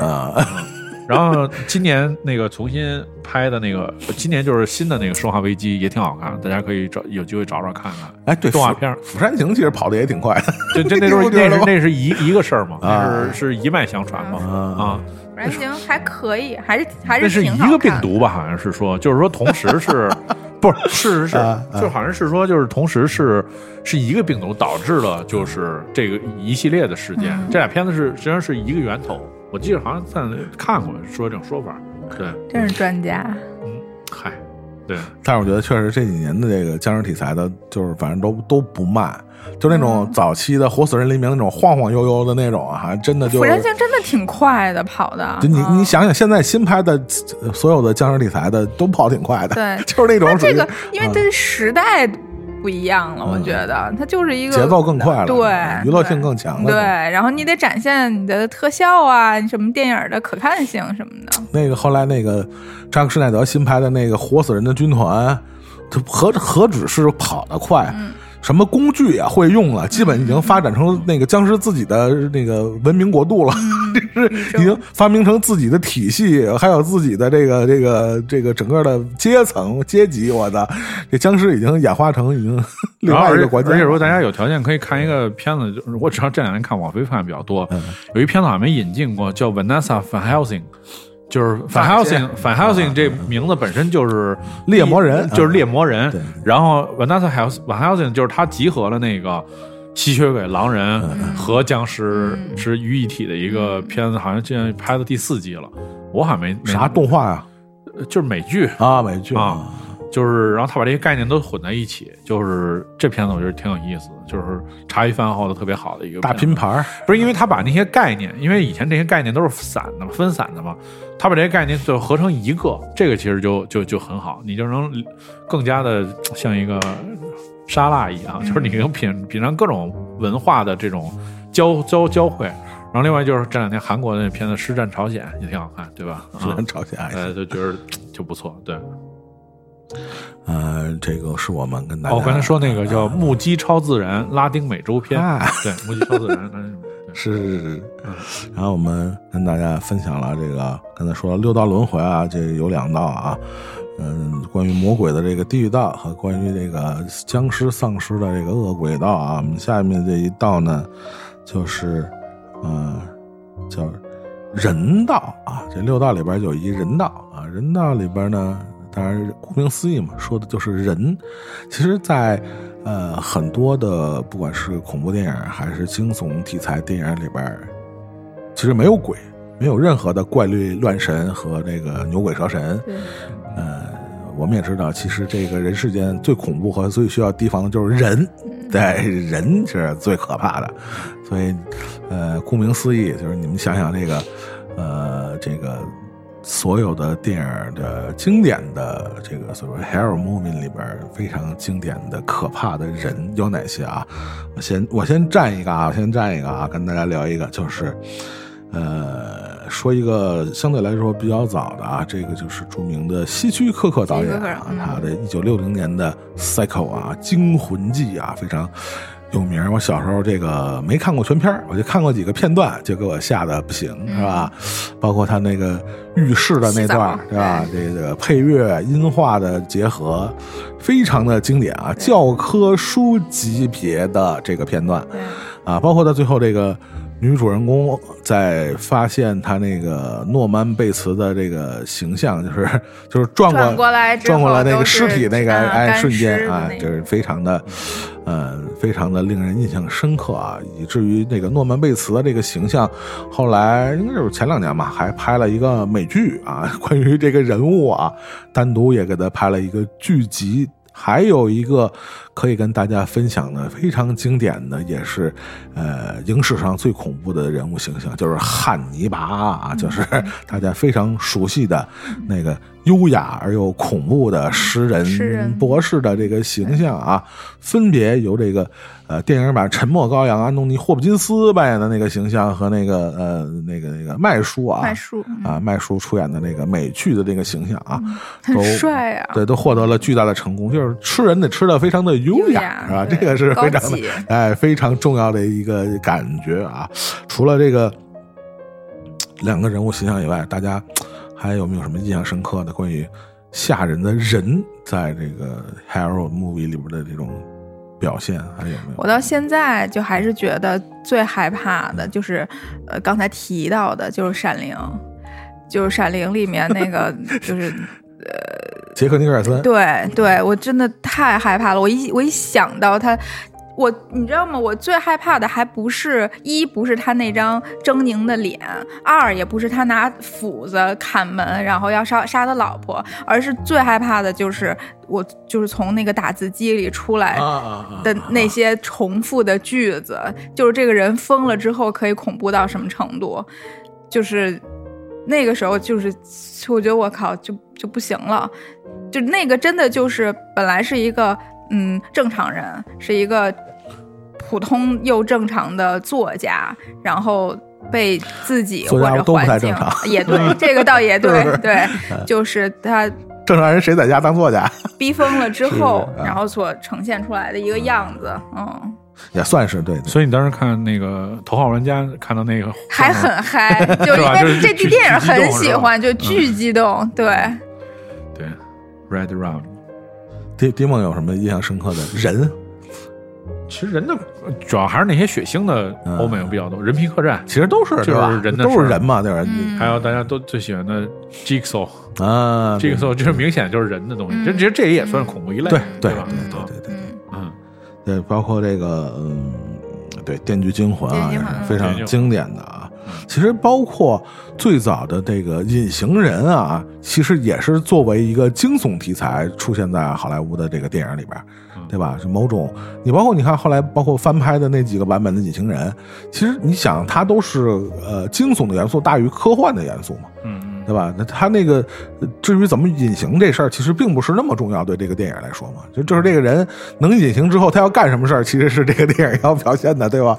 [1.09, 8.11] 然后今年那个重新拍的那个，今年就是新的那个《生化危机》也挺好看，大家可以找有机会找找看看。
[8.27, 12.79] 哎，对，动画片《釜山行》其实跑的也挺快的，这这 那是那是那是一一个事儿嘛，
[13.33, 15.01] 是是一脉相传嘛啊。
[15.45, 18.29] 《釜山行》还可以，还是还是那是一个病毒吧？
[18.29, 20.11] 好像是说，就是说同时是，
[20.61, 23.45] 不是是是是，就好像是说，就是同时是
[23.83, 27.39] 是一个病毒导致了就是这个一系列的事件。
[27.51, 29.29] 这俩片子是实际上是一个源头。
[29.55, 31.81] 我记得好像在看过说这种说法，
[32.19, 33.25] 对，真是专家。
[33.63, 33.71] 嗯，
[34.11, 34.33] 嗨，
[34.85, 34.99] 对。
[35.23, 39.17] 但是我觉得确实这几年的这个僵尸题材的，就是反正都都不慢，
[39.61, 43.39] 就那种早期的《活死人黎明》那种晃晃悠悠的那种啊，真的就。
[43.39, 45.39] 釜山行真的挺快的，跑的。
[45.41, 47.01] 就你你想想，现在新拍的
[47.53, 50.37] 所有的僵尸题材的都跑挺快的，对， 就是那种。
[50.37, 52.11] 这个因为这时代。
[52.65, 56.81] 不一样了，我觉得它就是一个节奏更快了，对，娱乐性更强了，对。
[57.11, 61.43] 然后你得展现你的特效啊，什么电影的可看性什么的。
[61.53, 62.43] 那个后来那个
[62.91, 65.37] 扎克施奈德新拍的那个《活死人的军团》，
[65.91, 67.95] 它何何止是跑得快。
[68.45, 73.55] 什么工具也会用了，基本已经发展成那个僵尸自己的那个文明国度了，
[74.13, 80.31] 是已经发明成自己的体系，还有自己的这个这个这个整个的阶层阶级。
[80.31, 80.69] 我的
[81.11, 82.63] 这僵尸已经演化成已经
[83.01, 83.71] 另外一个国家。
[83.71, 87.67] 而且如果大家有条件，可以看一个片子，就是我只要这两年看网飞看的比较多，
[88.15, 90.61] 有一片子好像没引进过，叫《Vanessa Van Helsing》。
[91.35, 96.13] 就是反 Helsing，反 Helsing 这名字本身就是猎魔人，就是猎魔人。
[96.45, 99.45] 然后 Vanessa Helsing，反 Helsing 就是他集合了那个
[99.97, 101.03] 吸血鬼、狼人
[101.35, 105.69] 和僵尸是于一体的一个片子，好像现在拍到第四季了。
[106.13, 107.45] 我好像没啥动画呀，
[108.09, 108.71] 就是美剧。
[108.79, 109.69] 啊，美剧啊。
[110.15, 120.77] 就是，然后他把这些概念都混在一起，就是这片子我觉得挺有意思的，就是茶余饭后的特别好的一个大拼盘不是因为他把那些概念，因为以前这些概念都是散的、分散的嘛，
[121.19, 124.89] 他把这些概念最后合成一个，这个其实就就就很好，你就能
[125.49, 126.81] 更加的像一个
[127.67, 131.13] 沙拉一样，就是你能品品尝各种文化的这种
[131.51, 132.47] 交交交汇。
[132.47, 136.25] 然后另外就是这两天韩国那片子《师战朝鲜》也挺好看，对吧？
[136.39, 137.75] 师战朝鲜，呃，就觉得
[138.13, 138.79] 就不错，对。
[140.47, 142.17] 呃，这个是我们跟大家。
[142.17, 145.21] 我刚才说那个叫《目击超自然》拉丁美洲篇，
[145.63, 146.51] 对，《目击超自然》。
[147.17, 147.83] 是是是。
[148.55, 153.39] 然后我们跟大家分享了这个，刚才说了六道轮回啊，这有两道啊，
[154.01, 159.37] 嗯，关于魔鬼的这个地狱道和关于这个僵尸丧尸的这个恶鬼道啊。
[159.37, 160.85] 我们下面这一道呢，
[161.45, 162.05] 就是
[162.65, 163.01] 嗯，
[163.71, 163.89] 叫
[164.53, 165.63] 人道啊。
[165.73, 168.59] 这六道里边有一人道啊，人道里边呢，
[168.95, 171.19] 当然顾名思义嘛，说的就是人。
[171.69, 172.41] 其实，在
[172.85, 177.59] 呃，很多的不管是恐怖电影还是惊悚题材电影里边，
[178.55, 179.19] 其实没有鬼，
[179.59, 182.79] 没有任何的怪力乱神和这个牛鬼蛇神。
[183.57, 183.83] 呃，
[184.37, 188.29] 我们也知道，其实这个人世间最恐怖和最需要提防的就是人，
[188.71, 188.81] 对，
[189.11, 190.73] 人是最可怕的。
[191.29, 191.53] 所以，
[192.11, 194.23] 呃，顾名思义，就是你们想想这个，
[194.77, 195.81] 呃，这个。
[196.47, 204.07] 所有的电影的经典的这个所谓 horror movie 里边非常经典的可怕的人有哪些啊？
[204.55, 207.97] 我先我先占一个啊，我先占一个啊，跟大家聊一个，就是
[208.73, 218.69] 呃，说一个相对来说比较早的啊，这个就是著名的希区柯克导演啊，他的一九六零年的 Psycho 啊，惊魂记啊，非常。
[219.35, 224.51] 有名我小时候这个没看过全片我就看过几个片段，就给我吓得不行，是吧？
[225.01, 225.79] 包括他那个
[226.15, 227.67] 浴室的那段，是吧？
[227.73, 230.33] 这个配乐音画的结合，
[230.79, 235.05] 非常的经典啊，教科书级别的这个片段，
[235.65, 236.77] 啊，包括到最后这个。
[237.21, 242.69] 女主人公在发现他那个诺曼贝茨的这个形象，就是
[243.09, 247.65] 就是转过来转过来那个尸体那个哎瞬间啊，就是非常的，
[248.27, 252.91] 呃，非常的令人印象深刻啊，以至于那个诺曼贝茨的这个形象，
[253.31, 258.13] 后来应该就是前两年吧，还拍了一个美剧啊， 关于这个人物啊，
[258.53, 260.69] 单独也给他拍了一个剧集。
[260.97, 261.93] 还有一个
[262.35, 265.33] 可以跟大家分享的非常经典的，也是
[265.75, 270.05] 呃影史上最恐怖的人物形象，就是汉尼拔啊，就是
[270.47, 271.89] 大家非常熟悉的
[272.27, 277.23] 那个优雅而又恐怖的诗人博士的这个形象啊，
[277.61, 278.69] 分别由这个。
[279.07, 288.01] 呃，电影版《沉默羔羊》安东尼·霍普金斯扮演的那个形象和那个呃那个那个麦叔啊，麦叔啊，麦叔出演的那个美剧的那个形象啊，
[288.43, 290.73] 很帅啊，对，都获得了巨大的成功。
[290.73, 293.07] 就是吃人得吃的非常的优雅，是吧？
[293.09, 293.99] 这个是非常的
[294.29, 296.89] 哎非常重要的一个感觉啊。
[297.29, 297.93] 除了这个
[299.43, 300.83] 两个人物形象以外，大家
[301.37, 303.07] 还有没有什么印象深刻的关于
[303.53, 307.31] 吓人的人在这个 Hero Movie 里边的这种？
[308.01, 308.95] 表现还有没有？
[308.97, 312.47] 我到现在就还是觉得最害怕的就是，
[312.89, 314.75] 呃，刚才提到的就是《闪灵》，
[315.71, 317.73] 就是《闪灵》里面那个， 就是
[318.27, 318.64] 呃，
[318.95, 319.61] 杰克尼克尔森。
[319.63, 321.81] 对对，我真的太害怕了。
[321.81, 323.19] 我一我一想到他。
[323.77, 324.57] 我你知道吗？
[324.57, 328.57] 我最害怕的还不是一，不是他那张狰狞的脸；
[329.05, 334.77] 二，也不是他拿斧子砍门，然后要杀杀他老婆，而是最害怕的就是
[335.09, 337.37] 我，就是从那个打字机里出来
[338.05, 340.17] 的那些重复的句子。
[340.55, 343.45] 就是这个人疯了之后可以恐怖到什么程度？
[344.09, 344.57] 就是
[345.27, 346.15] 那个时候，就是
[346.69, 348.51] 我觉得我靠，就就不行了。
[349.11, 351.37] 就那个真的就是本来是一个。
[351.71, 352.63] 嗯，正常人
[352.99, 353.53] 是一个
[354.39, 357.57] 普通又正常的作家，然后
[357.91, 361.89] 被自己或者环境也对，这个倒也 对，对，
[362.27, 363.09] 就是他
[363.47, 364.71] 正常人谁在家当作家？
[364.99, 368.94] 逼疯了之后，然后所呈现出来的一个样子，嗯，
[369.33, 369.99] 也算是对。
[370.05, 377.27] 所以你当时看那个《头号玩家》，看到那个还很嗨，就 因为这部电影很喜欢，就巨激动，对，
[378.35, 378.47] 对
[379.11, 379.63] ，Red Round。
[380.57, 382.51] 迪迪梦有什么印象深刻的人？
[383.69, 384.17] 其实人的
[384.67, 387.43] 主要还是那些血腥的欧美比较多，人皮客栈。
[387.47, 389.45] 其实都是就是人的都是人嘛，对吧？
[389.79, 391.07] 还有大家都最喜欢的
[391.45, 391.89] Jigsaw
[392.23, 396.27] 啊，Jigsaw 就是明显就是人的东西，这其实这也算是恐怖一类，对对吧？
[396.29, 396.95] 对对对
[398.05, 399.53] 对，包括这个嗯，
[400.25, 402.91] 对《电锯惊魂》啊，也是非常经典的啊。
[403.27, 404.23] 其实包括
[404.57, 411.41] 最早的这个隐形人啊，其实也是作为一个惊悚题材出现在好莱坞的这个电影里边，
[411.89, 412.17] 对吧？
[412.21, 415.93] 是某种你包括你看后来包括翻拍的那几个版本的隐形人，
[416.31, 417.69] 其实你想它都是
[418.07, 421.13] 呃惊悚的元素大于科幻的元素嘛，嗯对吧？
[421.17, 421.85] 那他那个
[422.43, 426.67] 至于怎么隐形这事儿，其实并不是那么重要，对这个电影来说嘛，就就是这个人
[426.99, 430.39] 能隐形之后，他要干什么事儿，其实是这个电影要表现的，对吧？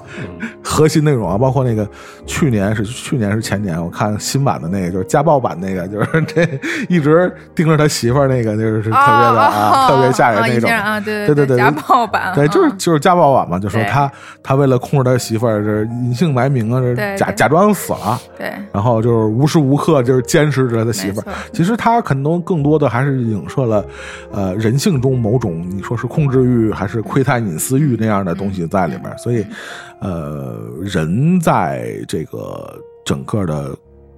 [0.62, 1.88] 核心内容啊，包括那个
[2.26, 6.46] 去年是去年是前年，我看新版的那个就是家暴版那个，就是这
[6.88, 14.10] 一直盯着他媳妇儿那个，就是特别的啊，特别吓人那种啊，对对对对，家暴版，对，就是就是家暴版嘛，就说他
[14.42, 21.26] 他为了控制他媳妇儿，这隐姓埋名啊，这假假装死了，对，然后就是无时无刻就是监视着他媳妇儿。
[21.50, 23.82] 其实他可能更多的还是影射了，
[24.30, 29.16] 呃，人性中某种你说是控制欲还是窥探隐私欲那样的东西在里面。
[29.16, 29.46] 所以，
[30.00, 33.74] 呃，人在这个整个的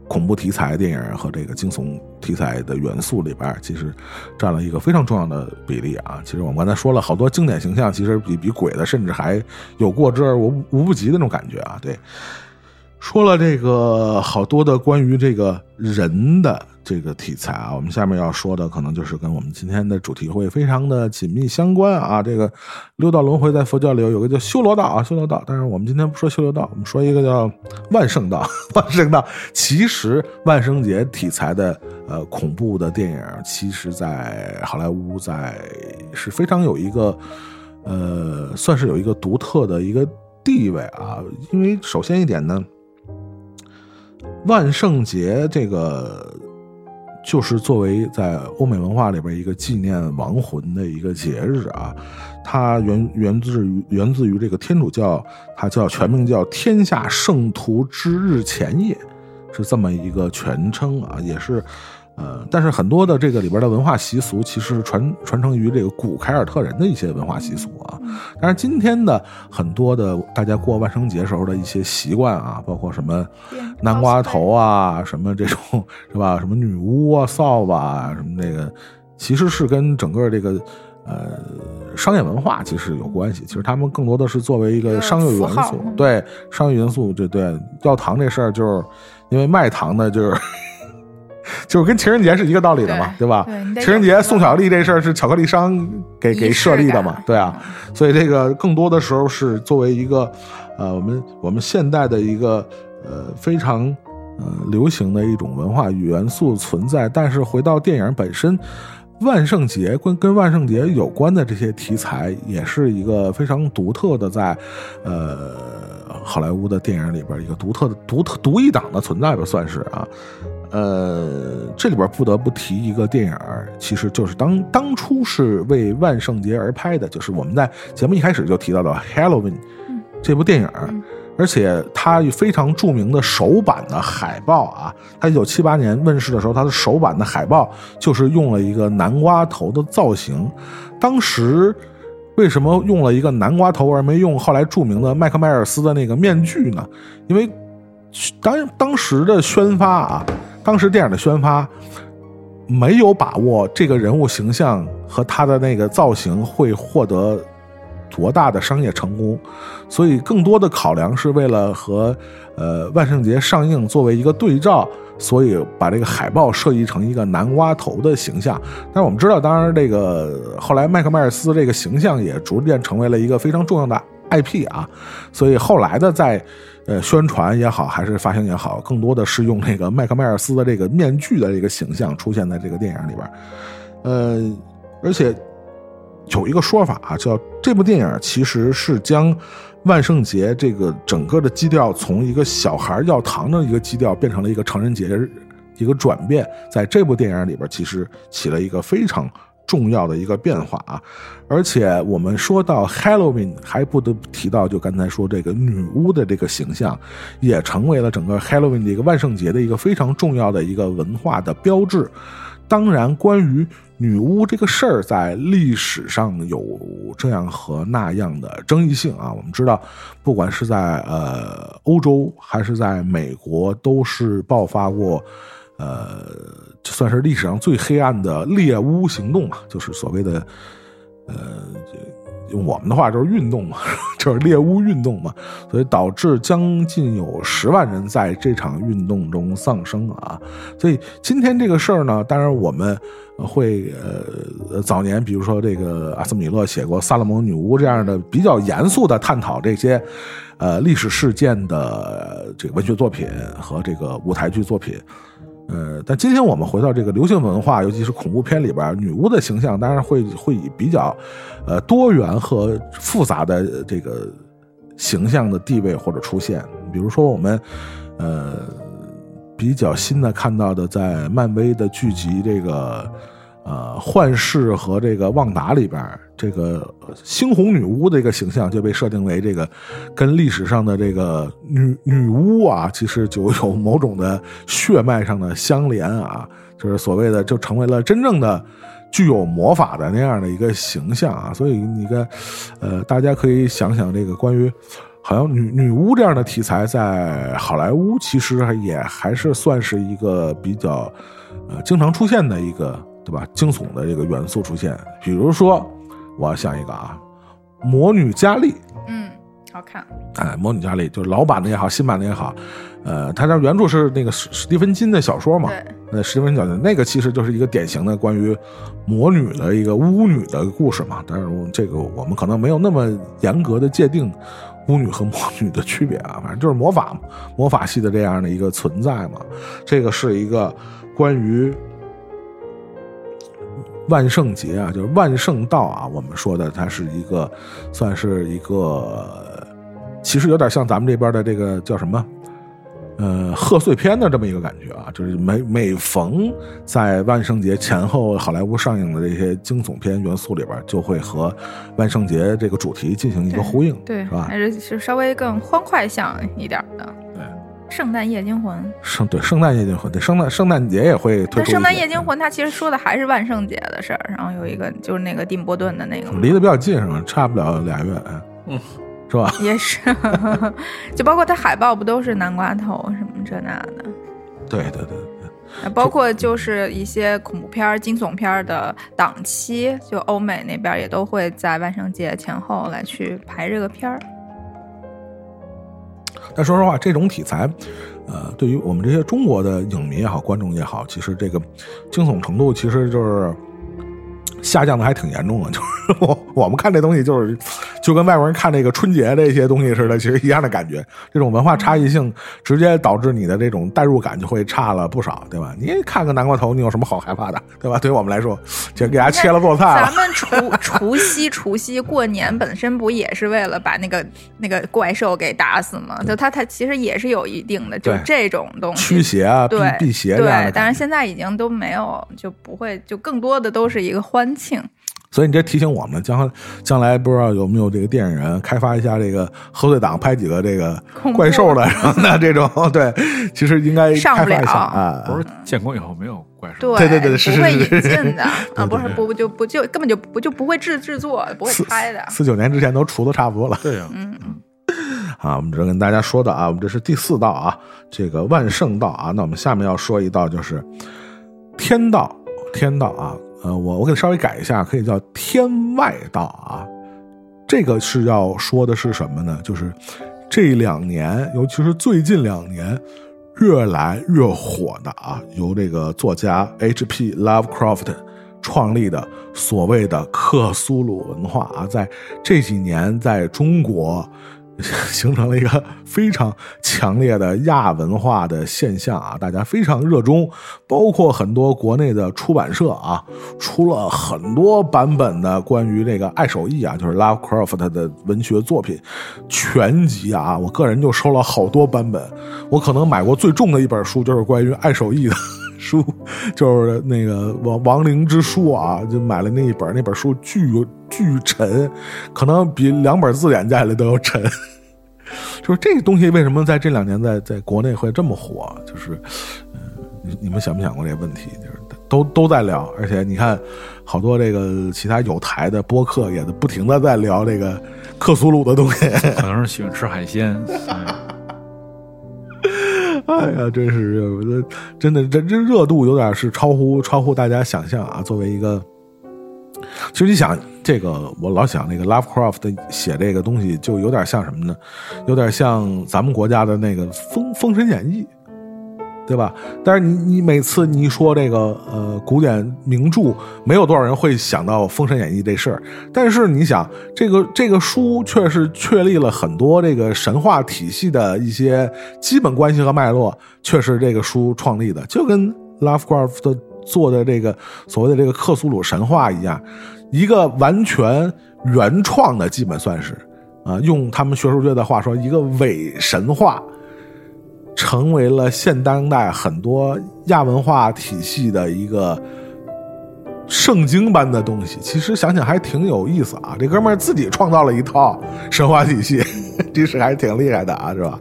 [0.09, 3.95] 恐怖题材电影和这个惊悚题材的元素里边，其实
[4.37, 6.21] 占了一个非常重要的比例啊。
[6.25, 9.41] 其实我们刚才说了好多经典形象，其实比比鬼的甚至还
[9.77, 11.79] 有过之而无无不及的那种感觉啊。
[11.81, 11.97] 对。
[13.01, 22.23] 说了这个好多的关于这个人的这个题材啊，我们下面要说的可能就是跟我们今天的主题会非常的紧密相关啊。
[22.23, 22.51] 这个
[22.97, 25.43] 六道轮回在佛教里有个叫修罗道啊，修罗道。
[25.47, 27.51] 但是我们今天不说修罗道，我们说一个叫
[27.91, 28.45] 万圣道。
[28.75, 35.57] 万圣道其实万圣节题材的呃恐怖的电影，其实在好莱坞在
[36.13, 37.17] 是非常有一个
[37.85, 40.07] 呃算是有一个独特的一个
[40.43, 41.23] 地位啊。
[41.53, 42.63] 因为首先一点呢。
[44.49, 46.35] 万圣节这个，
[47.23, 51.95] 就是作为在欧美文化里边一个纪念亡魂的一个节日啊，
[52.43, 55.23] 它源源自于源自于这个天主教，
[55.55, 58.97] 它叫全名叫天下圣徒之日前夜，
[59.53, 61.63] 是这么一个全称啊，也是。
[62.19, 67.97] 呃，但是很多的这个里边的文化习俗，其实传传承于这个古凯尔特人的一些文化习俗啊。
[68.43, 73.25] 但是今天的很多的大家过万圣节时候的一些习惯啊，包括什么
[73.81, 75.59] 南瓜头啊，什么这种
[76.11, 76.41] 是吧？
[76.41, 78.73] 什么女巫啊、扫把啊，什么这个，
[79.17, 80.61] 其实是跟整个这个
[81.05, 81.39] 呃
[81.97, 83.45] 商业文化其实有关系。
[83.47, 88.85] 其实他们更多的是作为一个商业元素，对商业元素，对对，要糖这事儿就是
[89.29, 90.37] 因为卖糖的，就是。
[91.67, 93.47] 就是跟情人节是一个道理的嘛，对吧？
[93.81, 95.89] 情人节送巧克力这事儿是巧克力商
[96.21, 97.61] 给给设立的嘛，对啊。
[97.95, 100.31] 所以这个更多的时候是作为一个，
[100.79, 102.67] 呃，我们我们现代的一个
[103.05, 103.87] 呃非常
[104.39, 107.09] 呃流行的一种文化元素存在。
[107.09, 108.59] 但是回到电影本身，
[109.21, 114.57] 万圣节跟跟万圣节有关的这些题材，也是一个非常独特的在
[115.05, 115.57] 呃
[116.29, 120.07] 好莱坞的电影里边一个独特的独特独一档的存在吧，算是啊。
[120.71, 123.35] 呃，这里边不得不提一个电影，
[123.79, 129.53] 其实就是当当初是为万圣节而拍的，就是我们在节目一开始就提到的《Halloween》
[130.21, 130.69] 这部电影，
[131.39, 140.51] 而且它非常著名的首版的海报啊，它一九七八年问世的时候，它的首版的海报就是用了一个南瓜头的造型。
[141.01, 141.75] 当时
[142.39, 146.89] 为什么用了一个南瓜头而没用后来著名的麦克迈尔斯的那个面具呢？
[147.27, 147.51] 因为
[148.41, 150.25] 当当时的宣发啊。
[150.63, 151.67] 当时电影的宣发
[152.67, 157.43] 没有把握这个人物形象和他的那个造型会获得
[158.11, 159.39] 多大的商业成功，
[159.89, 162.15] 所以更多的考量是为了和
[162.57, 164.87] 呃万圣节上映作为一个对照，
[165.19, 168.61] 所以把这个海报设计成一个南瓜头的形象。
[168.93, 174.01] 但是我们知道，当然这个后来麦克迈尔斯这个形象也逐渐成为了一个非常重要的
[174.31, 174.89] IP 啊，
[175.33, 176.43] 所以后来的在。
[176.89, 183.31] 呃，宣传也好，还是发行也好，更多的是用那个麦克迈尔斯的这个面具的这个形象出现在这个电影里边。
[184.05, 184.57] 呃，
[185.03, 185.35] 而且
[186.29, 189.37] 有一个说法啊，叫这部电影其实是将
[189.89, 195.09] 万圣节这个整个的基调从一个小孩要糖的一个基调变成了一个成人节，
[195.79, 199.29] 一个转变，在这部电影里边其实起了一个非常。
[199.67, 200.99] 重要的一个变化啊，
[201.47, 206.99] 而且我们说到 Halloween，还不得不提到，就刚才说这个女巫的这个形象，
[207.39, 212.11] 也成为了整个 Halloween 的一个万圣节的一个非常重要的一个文化的标志。
[212.69, 213.67] 当然，关于
[213.97, 216.63] 女巫这个事儿，在历史上有
[217.17, 219.33] 这样和那样的争议性啊。
[219.33, 219.81] 我们知道，
[220.23, 225.25] 不管是在呃欧洲还是在美国，都是爆发过。
[225.79, 226.27] 呃，
[226.83, 230.45] 算是历史上最黑暗的猎巫行动嘛，就是所谓的，
[231.29, 231.37] 呃，
[232.51, 233.79] 用我们的话就是运动嘛，
[234.19, 235.35] 就是猎巫运动嘛，
[235.71, 240.41] 所以导致将近有十万人在这场运动中丧生啊。
[240.79, 242.99] 所以今天这个事儿呢，当然我们
[243.37, 243.93] 会
[244.71, 250.03] 呃，早年比如说这个阿斯米勒写过《萨勒蒙女巫》这样的比较严肃的探讨这些
[250.57, 253.29] 呃历史事件的这个文学作品
[253.61, 254.99] 和这个舞台剧作品。
[255.69, 261.17] 呃，但今天我们回到这个流行文化，尤其是恐怖片里边，女巫的形象当然会会以比较
[261.67, 264.27] 呃多元和复杂的这个
[264.97, 266.65] 形象的地位或者出现。
[266.93, 267.61] 比如说我们
[268.17, 268.55] 呃
[269.57, 273.09] 比较新的看到的，在漫威的剧集这个。
[273.65, 276.03] 呃，幻视和这个旺达里边，
[276.39, 279.69] 这个猩红女巫的一个形象就被设定为这个
[280.15, 288.65] 跟历史上的这个女女巫啊，其实就有某种的血脉上的相连啊，就是所谓的就成为了真正的
[289.11, 291.53] 具有魔法的那样的一个形象啊。
[291.53, 292.29] 所以你看
[292.79, 294.73] 呃，大家可以想想这个关于
[295.21, 301.13] 好像女女巫这样的题材，在好莱坞其实也还是算是一个比较
[301.69, 303.05] 呃经常出现的一个。
[303.29, 303.47] 对吧？
[303.53, 305.87] 惊悚的这个元素出现，比如说，
[306.39, 307.19] 我想一个啊，
[307.83, 308.75] 魔女佳丽，
[309.09, 309.29] 嗯，
[309.73, 310.07] 好看。
[310.37, 312.55] 哎，魔女佳丽就是老版的也好，新版的也好，
[313.05, 315.69] 呃，它这原著是那个史史蒂芬金的小说嘛？
[315.69, 315.85] 对。
[316.13, 318.57] 那史蒂芬金小说那个其实就是一个典型的关于
[319.05, 321.23] 魔女的一个巫女的故事嘛。
[321.27, 323.07] 但是这个我们可能没有那么
[323.41, 324.33] 严格的界定
[324.87, 327.19] 巫女和魔女的区别啊， 反正就是魔法
[327.57, 329.41] 魔法系的这样的一个存在嘛。
[329.85, 330.75] 这个是一个
[331.17, 331.75] 关于。
[334.09, 337.51] 万圣节啊，就是万圣道啊，我们说的它是一个，
[337.93, 339.67] 算是一个，
[340.23, 342.25] 其实有点像咱们这边的这个叫什么，
[343.19, 346.53] 呃，贺岁片的这么一个感觉啊，就是每每逢
[346.85, 351.55] 在万圣节前后，好莱坞上映的这些惊悚片元素里边，就会和
[351.97, 354.47] 万圣节这个主题进行一个呼应，对，是吧？
[354.49, 357.15] 还是是稍微更欢快向一点的。
[357.89, 361.71] 圣诞夜惊魂，圣对圣诞夜惊魂，对圣诞圣诞节也会推出。
[361.71, 364.35] 圣诞夜惊魂，它其实说的还是万圣节的事儿。
[364.37, 367.23] 然后有一个就是那个蒂姆波顿的那个，离得比较近是吗？
[367.27, 368.13] 差不了俩月，
[368.67, 368.79] 嗯，
[369.29, 369.53] 是吧？
[369.61, 369.99] 也是，
[371.17, 374.05] 就包括它海报不都是南瓜头什么这那的？
[374.69, 375.19] 对对对
[375.83, 384.21] 对，包括就是一些恐怖片、惊悚片的档期，就欧美那边也都会在万圣节前后来去排这个片儿。
[386.59, 387.71] 但说实话，这种题材，
[388.27, 391.63] 呃，对于我们这些中国的影迷也好，观众也好，其实这个
[392.11, 393.55] 惊悚程度，其实就是。
[394.63, 397.57] 下降的还挺严重的， 就是我我们看这东西就是
[398.03, 401.05] 就跟外国人看这个春节这些东西似的，其实一样的感觉。
[401.33, 402.33] 这种文化差异性
[402.65, 405.75] 直接导致你的这种代入感就会差了不少，对吧？
[405.79, 407.99] 你看个南瓜头，你有什么好害怕的，对吧？
[407.99, 408.59] 对于我们来说，
[408.95, 410.07] 就给他切了做菜了。
[410.07, 414.25] 咱们除除夕除夕过年本身不也是为了把那个
[414.59, 416.19] 那个怪兽给打死吗？
[416.27, 424.48] 就它它其实也是有一定的就这种东西驱邪啊，避辟邪对，但是现在已经都没有，就不会，就更多的都是一个欢。
[424.55, 424.83] 庆，
[425.31, 426.51] 所以你这提醒我们，将
[426.83, 431.03] 将来不知道有没有这个电影人开发一下这个贺岁档拍几个这个
[431.35, 431.87] 怪兽的，
[432.17, 433.13] 那这种 对，
[433.55, 434.59] 其实应该上不了。
[434.71, 435.23] 啊。
[435.27, 438.43] 不是建国以后没有怪兽，对对对，是不会引进的。
[438.75, 442.25] 啊，不是不不就不就根本就不就不会制制作，不会拍的。
[442.31, 444.39] 四九年之前都出的差不多了，对呀，嗯。
[444.45, 444.55] 嗯。
[445.39, 447.79] 啊，我们这跟大家说的啊，我们这是第四道啊，
[448.11, 450.85] 这个万圣道啊，那我们下面要说一道就是
[451.77, 452.35] 天道，
[452.73, 453.37] 天道啊。
[453.63, 456.87] 呃，我我给稍微改一下，可以叫天外道啊。
[457.67, 459.59] 这个是要说的是什么呢？
[459.63, 459.93] 就是
[460.49, 462.99] 这两年，尤其是最近两年，
[463.61, 467.35] 越来越火的啊，由这个作家 H.P.
[467.35, 468.15] Lovecraft
[468.63, 472.09] 创立的所谓的克苏鲁文化啊，在
[472.43, 474.29] 这几年在中国。
[475.11, 479.37] 形成了一个非常强烈的亚文化的现象啊！
[479.39, 480.49] 大家非常热衷，
[480.87, 483.25] 包括很多国内的出版社啊，
[483.59, 488.99] 出了很多版本的关于这个爱手艺啊，就是 Lovecraft 的文学作品
[489.49, 490.57] 全集啊。
[490.57, 492.23] 我个人就收了好多版本，
[492.71, 495.35] 我可能买过最重的一本书就是关于爱手艺的
[495.79, 496.05] 书，
[496.55, 500.71] 就是那个《亡亡灵之书》啊，就买了那一本，那本书巨
[501.11, 501.91] 巨沉，
[502.33, 504.43] 可能比两本字典加起来都要沉。
[505.63, 508.75] 就是这个东西为什么在这两年在在国内会这么火？
[508.87, 509.21] 就是，
[509.75, 509.81] 嗯，
[510.23, 511.51] 你你们想没想过这个问题？
[511.57, 511.73] 就是
[512.09, 513.59] 都都在聊，而且你看，
[514.05, 517.79] 好多这个其他有台的播客也不停的在聊这个
[518.19, 519.07] 克苏鲁的东西。
[519.37, 520.59] 可能是喜欢吃海鲜。
[523.27, 524.65] 哎呀，真是，我觉得
[524.99, 528.23] 真的这这热度有点是超乎超乎大家想象啊！
[528.23, 528.83] 作为一个。
[530.13, 534.75] 其实你想，这个我老想那个 Lovecraft 写这个东西，就有点像什么呢？
[535.27, 538.23] 有点像咱们国家的那个《封封神演义》，
[539.27, 539.53] 对吧？
[539.85, 541.59] 但是你你每次你一说这个
[541.91, 543.35] 呃古典名著，
[543.65, 545.83] 没有多少人会想到《封神演义》这事儿。
[546.13, 551.91] 但是你想，这个这个书却是确立了很多这个神话体系的一些
[552.21, 556.59] 基本关系和脉络，却是这个书创立的，就跟 Lovecraft 的
[556.89, 559.61] 做的这个所谓的这个克苏鲁神话一样，
[560.11, 561.33] 一个完全
[561.67, 563.17] 原创的，基本算是
[563.65, 566.63] 啊，用他们学术界的话说，一个伪神话。
[567.81, 572.21] 成为了现当代很多亚文化体系的一个
[573.47, 574.81] 圣经般的东西。
[574.81, 576.57] 其实想想还挺有意思啊！
[576.59, 578.21] 这哥们儿自己创造了一套
[578.51, 579.23] 神话体系，
[579.73, 581.21] 这是还是挺厉害的啊，是吧？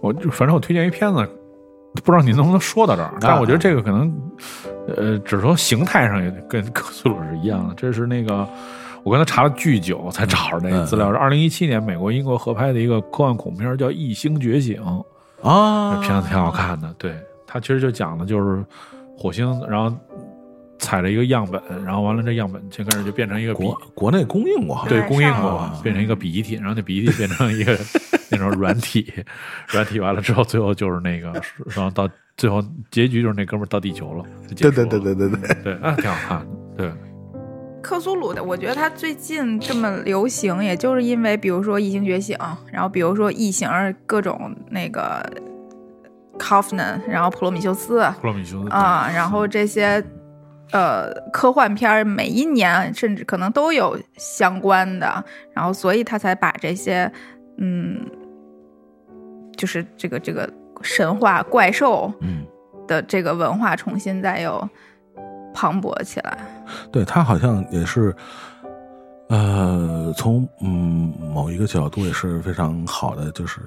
[0.00, 1.24] 我就反正我推荐一片子，
[2.02, 3.14] 不知道你能不能说到这儿？
[3.20, 4.12] 但我觉得这个可能，
[4.96, 7.74] 呃，只是说形态上也跟克苏鲁是一样的。
[7.74, 8.48] 这是那个。
[9.02, 14.82] 我刚才查了巨久才找着那个资料，是二零一七年美国英国合拍的一个科幻恐怖片，叫《异星觉醒》
[15.46, 16.90] 啊，这片子挺好看的。
[16.96, 17.14] 对，
[17.46, 18.64] 它其实就讲的就是
[19.14, 19.94] 火星，然后
[20.78, 27.78] 采了一个样本，然后完了这样本先开始就变成一个国国内供应过，对，供应过，变成一个鼻涕，然后那鼻涕变成一个
[28.30, 29.12] 那种软体，
[29.68, 31.32] 软体完了之后，最后就是那个，
[31.74, 34.24] 然后到最后结局就是那哥们儿到地球了，
[34.56, 36.46] 对对对对对对对，啊，挺好看的，
[36.76, 36.92] 对。
[37.82, 42.34] 克苏鲁的，我觉得它最近这么流行，也就是因为，比如说《异形觉醒》，
[42.72, 43.68] 然后比如说《异形》
[44.06, 45.22] 各种那个
[46.38, 50.02] c o f f n 然后《普罗米修斯》，普罗米修斯啊，然后这些
[50.74, 57.10] 呃科幻片每一年甚至可能都有相关的，然后所以他才把这些
[57.56, 58.04] 嗯，
[59.56, 60.52] 就是这个这个
[60.82, 62.44] 神话怪兽嗯
[62.86, 64.68] 的这个文化重新再又。
[65.56, 66.36] 磅礴起来，
[66.90, 68.12] 对他好像也是，
[69.28, 73.60] 呃，从嗯某一个角度也是非常好的，就是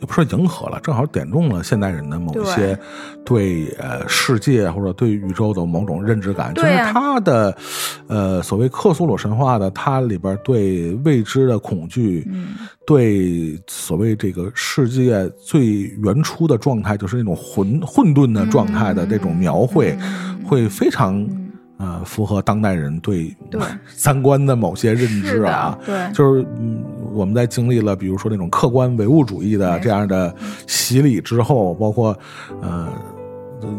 [0.00, 2.78] 也不说迎合了，正好点中了现代人的某一些
[3.24, 6.52] 对呃世界或者对宇宙的某种认知感。
[6.54, 7.56] 就是他的
[8.06, 12.26] 呃所谓克苏鲁神话的，它里边对未知的恐惧，
[12.86, 19.96] 对所谓这个世界最原初的状态，就是那种混混沌的状态的这种描绘。
[20.46, 21.26] 会非常
[21.78, 23.34] 呃符合当代人对
[23.88, 30.34] 三观的某些认知啊，对，就是嗯我们在经历了比如说那种客观唯物主义的这样的
[30.66, 32.16] 洗礼之后，包括
[32.60, 32.88] 呃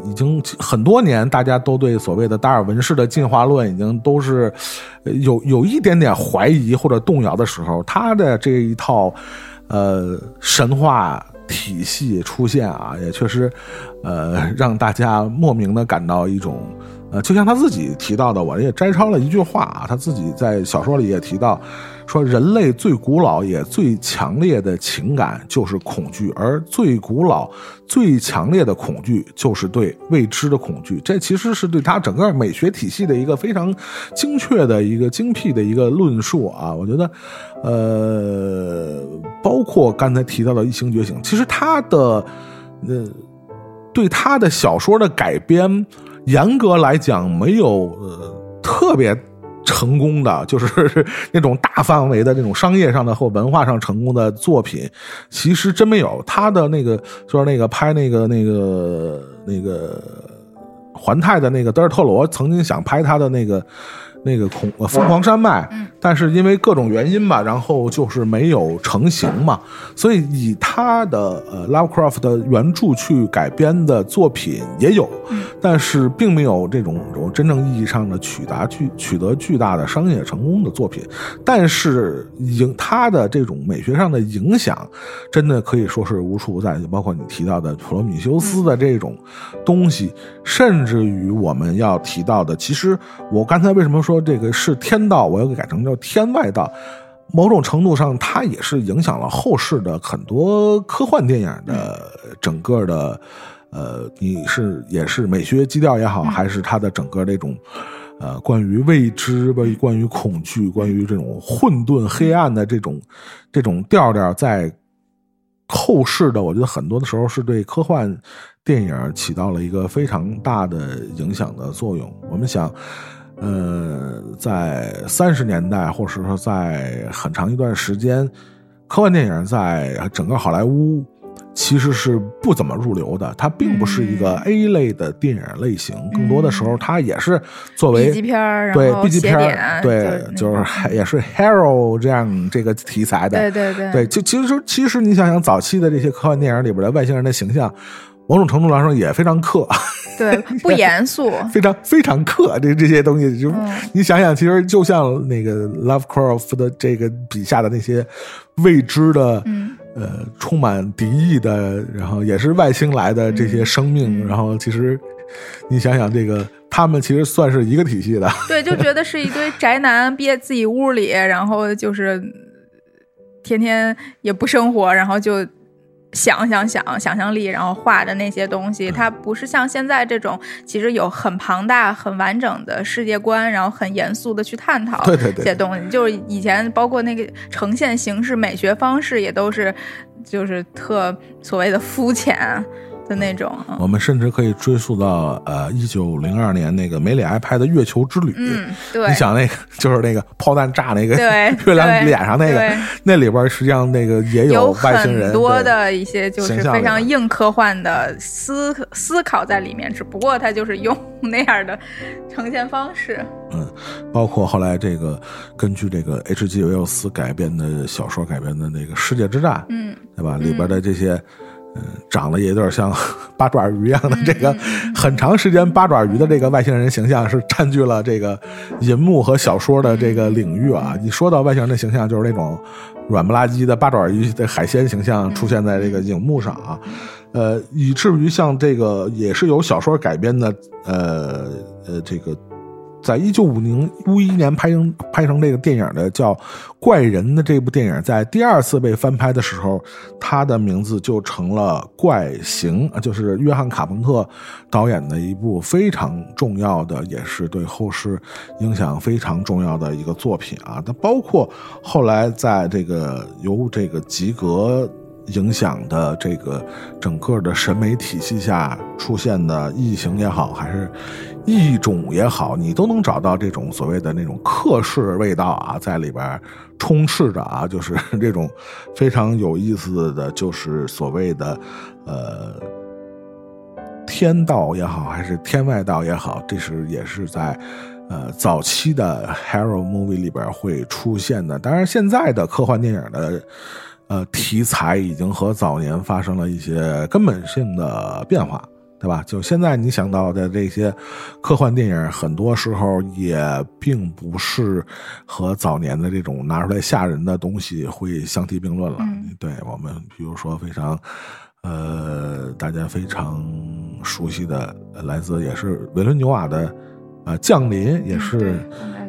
[0.06, 4.52] 已经很多年，大家都对所谓的达尔文式的进化论已经都是
[5.04, 9.14] 有有一点点怀疑或者动摇的时候，他的这一套
[9.68, 11.26] 呃神话。
[11.48, 13.52] 体系出现啊，也确实，
[14.04, 16.60] 呃，让大家莫名的感到一种，
[17.16, 21.60] 呃，就像他自己提到的，我也摘抄了一句话啊，他自己在小说里也提到。
[22.08, 27.50] 说人类最古老也最强烈的情感就是恐惧，而最古老、
[27.88, 31.02] 最强烈的恐惧就是对未知的恐惧。
[31.04, 33.74] 这其实是对他整个美学体系的一个非常
[34.14, 36.72] 精确的一个精辟的一个论述啊！
[36.72, 37.10] 我觉得，
[37.64, 39.02] 呃，
[39.42, 42.24] 包括刚才提到的《异星觉醒》，其实他的
[42.88, 43.04] 呃
[43.92, 45.84] 对他的小说的改编，
[46.26, 49.16] 严格来讲没有呃特别。
[49.68, 51.04] 成功的就是
[51.34, 54.88] 那种大范围的那种商业上的或文化上成功的作品，
[55.32, 56.24] 其实真没有。
[56.24, 56.96] 他的那个
[57.28, 60.00] 就是那个拍那个那个那个
[60.94, 63.66] 环太的那个德尔特罗曾经想拍他的那个。
[64.26, 65.70] 那个恐呃疯狂山脉，
[66.00, 69.60] 但是因为各种原因吧，然后就是没有成型嘛，
[69.96, 75.08] 所以以他的呃 Lovecraft 的原著去改编的作品也有，
[75.62, 77.00] 但是并没有这种
[77.32, 81.04] 真正意义上的取达巨取得巨大的商业成功的作品，
[81.46, 84.76] 但是影他的这种美学上的影响，
[85.32, 89.16] 真的可以说是无处不在，就包括你提到的普罗米修斯的这种
[89.64, 90.12] 东西，
[90.44, 92.98] 甚至于我们要提到的，其实
[93.32, 94.15] 我刚才为什么说。
[94.16, 96.72] 说这个是天道，我要给改成叫天外道。
[97.34, 103.20] 某种程度上，它也是影响了后世的很多科幻电影的整个的，
[103.72, 107.58] 呃，你是也是美学基调也好，还是它的整个这种，
[108.20, 113.02] 呃，关于未知、关于关于恐惧、关于这种混沌黑暗的这种
[113.52, 114.72] 这种调调，在
[115.68, 118.16] 后世的，我觉得很多的时候是对科幻
[118.64, 122.16] 电影起到了一个非常大的影响的作用。
[122.30, 122.72] 我们想。
[123.38, 128.28] 呃，在三十年代，或者说在很长一段时间，
[128.88, 131.04] 科幻电影在整个好莱坞
[131.54, 137.42] 其实是不怎么入流的，它并不是一个 A 类的电影类型，更多的时候它也是
[137.76, 143.92] 作为 B 级片儿，对 B 级片儿，对，就就是也是 hero 这样这个题材的，对对对。
[143.92, 147.74] 对，就其实其实你想想早期的这些科幻电影里边的外星人的形象，
[148.28, 149.68] 某种程度来说也非常克，
[150.18, 153.70] 对 不严肃，非常非常克，这这些东西就、嗯。
[153.94, 158.06] 你想想，其实就像那个 Lovecraft 的这个笔下的那些
[158.58, 159.78] 未知的，嗯。
[159.96, 164.28] 呃，充满敌意的，然后也是外星来的这些生命，嗯。
[164.28, 165.00] 然后其实
[165.70, 172.22] 你想想，这个他们其实算是一个体系的，对，就觉得是一堆宅男憋自己屋里，然后就是
[173.42, 175.48] 天天也不生活，然后就
[176.16, 178.74] 想想想想象力，然后画的那些东嗯。
[178.74, 185.34] 西，它不是像现在这种，其实有很庞大、很完整的世界观，然后很严肃的去探讨对对对。
[185.34, 185.90] 这些东西。
[185.90, 189.74] 就是以前包括那个呈现形式、美学方式，也都是
[190.24, 192.64] 就是特所谓的肤浅
[193.08, 193.52] 的那种。
[193.70, 198.32] 嗯我们甚至可以追溯到呃一九零二年那个梅里埃拍的《月球之旅》。
[198.38, 201.26] 嗯，对，你想那个就是那个炮弹炸那个对
[201.68, 211.78] 月亮脸上那个，那里边实际上那个也有外星人很多的一些就是非常硬科幻的思思考在里面，只不过它就是用那样的
[212.34, 213.24] 呈现方式。
[213.52, 213.68] 嗯，
[214.14, 215.20] 包括后来这个
[215.58, 216.64] 根据这个 H.G.
[216.64, 220.38] 威尔斯改编的小说改编的那个《世界之战》，嗯，对吧？
[220.38, 221.22] 里边的这些，嗯、
[222.10, 222.94] 长得也有点像
[223.38, 224.56] 八爪鱼一样的这个，
[224.96, 228.40] 很长时间八爪鱼的这个外星人形象是占据了这个
[228.80, 230.96] 银幕和小说的这个领域啊。
[231.02, 232.58] 你说到外星人的形象，就是那种
[233.10, 236.80] 软不拉几的八爪鱼的海鲜形象出现在这个荧幕上啊。
[237.34, 241.48] 呃，以至于像这个也是由小说改编的，呃
[241.86, 242.34] 呃，这个
[243.06, 246.34] 在一九五零五一年拍成拍成这个电影的叫
[246.80, 249.80] 《怪人》的这部电影，在第二次被翻拍的时候，
[250.20, 254.28] 它的名字就成了《怪形》，啊就是约翰卡彭特
[254.72, 258.20] 导演的一部非常重要的，也是对后世
[258.60, 260.82] 影响非常重要的一个作品啊。
[260.84, 261.48] 它包括
[261.84, 264.92] 后来在这个由这个吉格。
[265.28, 266.64] 影响的这个
[267.00, 270.92] 整个的审美体系下出现的异形也好，还是
[271.46, 276.40] 异种也好，你都能找到这种所谓的那种克式味道啊，在里边
[276.78, 278.50] 充斥着啊，就是 这种
[278.96, 281.60] 非常有意思的，就是所谓的
[282.06, 282.54] 呃
[284.06, 287.60] 天道也好，还是天外道也好，这是也是在。
[288.08, 293.42] 呃，早期的 hero movie 里边会出现的，当然现在的科幻电影的
[294.08, 298.64] 呃题材已经和早年发生了一些根本性的变化，
[299.00, 299.24] 对吧？
[299.26, 300.94] 就现在你想到的这些
[301.42, 303.38] 科幻电影，很多时候也
[303.80, 304.86] 并不是
[305.26, 308.98] 和早年的这种拿出来吓人的东西会相提并论了。
[309.02, 310.98] 嗯对我们，比如说非常。
[311.68, 313.44] 呃，大家非常
[314.04, 316.72] 熟悉的，来自也是维伦纽瓦的，
[317.26, 318.60] 呃，降临也是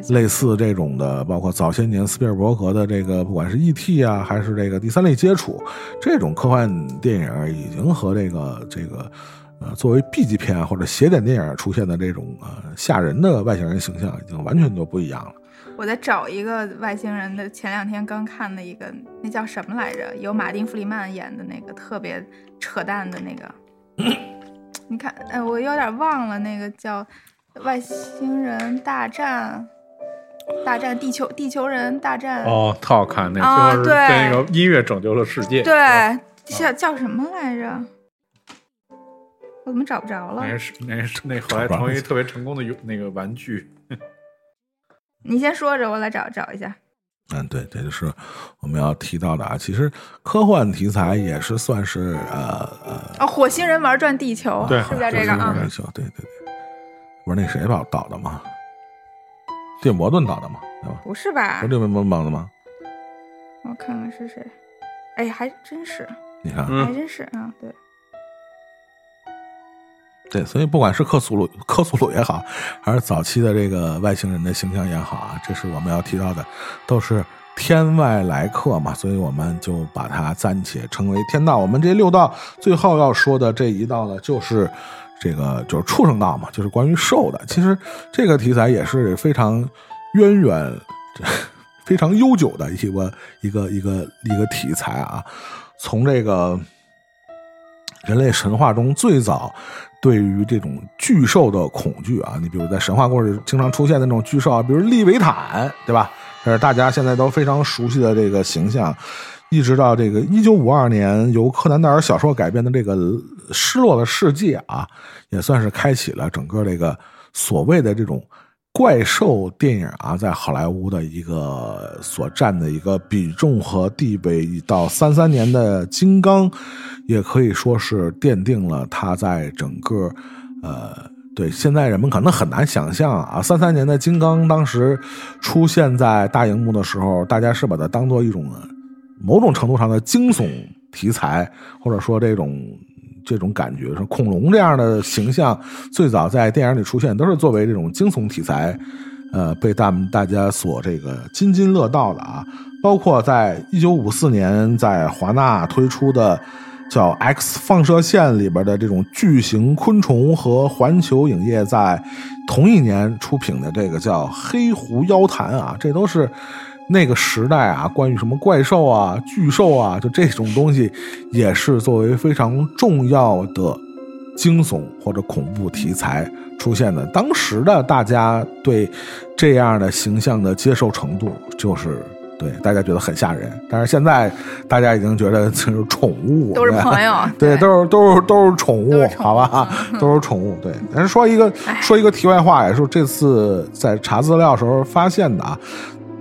[0.09, 4.03] 类似这种的，包括早些年斯皮尔伯格的这个，不管是 E.T.
[4.03, 5.61] 啊，还是这个第三类接触，
[6.01, 9.11] 这种科幻电影已经和这个这个
[9.59, 15.33] 呃作为 B 级片啊或者邪典电影出现的这种呃吓人的外星人形象，已经完全就不一样了。
[15.75, 18.91] 我在找一个外星人的，前两天刚看的一个，
[19.21, 20.15] 那叫什么来着？
[20.17, 22.25] 有马丁·弗里曼演的那个特别
[22.59, 23.53] 扯淡的那个。
[24.87, 27.03] 你看，哎，我有点忘了，那个叫
[27.61, 29.67] 《外星人大战》，
[30.65, 32.43] 大战地球，地球人大战。
[32.45, 35.61] 哦，特好看，那啊最后是对那个音乐拯救了世界。
[35.61, 37.83] 对，叫叫什么来着？
[39.65, 40.45] 我怎么找不着了？
[40.45, 43.69] 那是那是那后来成为特别成功的有那个玩具。
[45.23, 46.73] 你先说着，我来找找一下。
[47.35, 48.09] 嗯，对，这就是
[48.61, 49.57] 我们要提到的啊。
[49.57, 49.91] 其实
[50.23, 55.53] 科幻题材也是算是呃呃，哦，火星人玩转地球，对是不是叫这个啊？
[55.61, 56.53] 地球，对对对，
[57.25, 58.41] 不是那谁导导的吗？
[59.81, 60.59] 蒂姆·伯顿导的吗？
[60.81, 60.99] 对吧？
[61.03, 61.69] 不是吧不是？
[61.69, 62.49] 蒂姆·伯顿导的吗？
[63.63, 64.45] 我看看是谁。
[65.17, 66.07] 哎，还真是，
[66.41, 67.69] 你看，嗯还真是啊，对。
[70.29, 72.43] 对，所以不管是克苏鲁、克苏鲁也好，
[72.81, 76.45] 还是早期的这个外星人的形象也好啊，这是我们要提到的，
[76.85, 77.23] 都是
[77.55, 81.57] 天外来客嘛，所以我们就把它暂且称为天道。
[81.57, 84.69] 我们这六道最后要说的这一道呢，就是
[85.19, 87.41] 这个就是畜生道嘛，就是关于兽的。
[87.47, 87.77] 其实
[88.11, 89.67] 这个题材也是非常
[90.13, 90.73] 渊源、
[91.85, 95.23] 非常悠久的一个一个一个一个题材啊，
[95.79, 96.59] 从这个。
[98.05, 99.53] 人类神话中最早
[100.01, 106.09] 对于这种巨兽的恐惧啊，你比如在神话故事经常出现的那种巨兽啊，比如利维坦，对吧？
[106.45, 108.95] 这是大家现在都非常熟悉的这个形象，
[109.49, 112.95] 一直到这个一九五二年由柯南道尔小说改编的这个
[113.51, 114.87] 《失落的世界》啊，
[115.29, 116.97] 也算是开启了整个这个
[117.33, 118.21] 所谓的这种
[118.73, 124.47] 怪兽电影啊，在好莱坞的一个所占的一个比重和地位。
[124.67, 126.49] 到三三年的《金刚》，
[127.07, 130.09] 也可以说是奠定了他在整个
[130.61, 131.15] 呃。
[131.35, 134.99] 对，现在人们可能很难想象啊，三三年的金刚当时
[135.39, 138.51] 出现在大荧幕的时候，大家是把它当做一种
[139.19, 140.49] 某种程度上的惊悚
[140.91, 141.49] 题材，
[141.79, 142.59] 或者说这种
[143.25, 145.59] 这种感觉，说恐龙这样的形象
[145.91, 148.77] 最早在电影里出现，都是作为这种惊悚题材，
[149.33, 152.45] 呃，被大大家所这个津津乐道的啊。
[152.81, 156.39] 包括在一九五四年在华纳推出的。
[156.89, 162.01] 叫 X 放射线里边的这种巨型昆虫和环球影业在
[162.47, 166.29] 同一年出品的这个叫黑狐妖谈啊，这都是
[166.89, 170.91] 那个时代啊，关于什么怪兽啊、巨兽啊，就这种东西，
[171.31, 173.77] 也是作为非常重要的
[174.37, 177.05] 惊悚或者恐怖题材出现的。
[177.07, 178.89] 当时的大家对
[179.35, 182.01] 这样的形象的接受程度，就是。
[182.39, 184.31] 对，大家觉得很吓人，但是现在
[184.67, 189.67] 大家已经觉得这是 宠物，都是朋友， 对，都是都是都是宠物，好吧，
[189.99, 190.55] 都是宠物。
[190.61, 191.51] 对，但是说一个
[191.81, 195.57] 说一个题外话，也是这次在查资料时候发现的啊。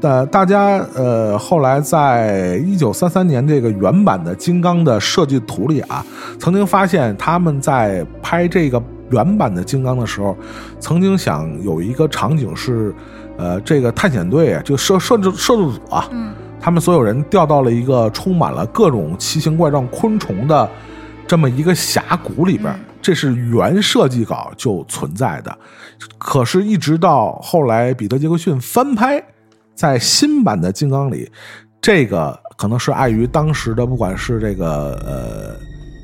[0.01, 6.05] 呃，大家呃后来在一九三三年这个原版的金刚的设计图里啊，
[6.39, 8.81] 曾经发现他们在拍这个
[9.11, 10.37] 原版的金刚的时候，
[10.81, 12.95] 曾经想有一个场景是。
[13.39, 20.69] 呃，这个探险队啊就摄摄制摄制组啊，嗯，他们所有人掉到了一个充满了各种奇形怪状昆虫的
[21.27, 25.59] 这么一个峡谷里边，这是原设计稿就存在的。
[26.19, 29.23] 可是，一直到后来彼得·杰克逊翻拍，
[29.75, 31.31] 在新版的金刚里，
[31.81, 35.57] 这个可能是碍于当时的不管是这个呃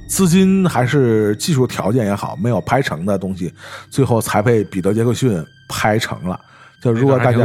[0.08, 3.52] 资金还是技术条件也好，没有拍成的东西，
[3.90, 6.38] 最后才被彼得·杰克逊拍成了。
[6.82, 7.38] 就如果大家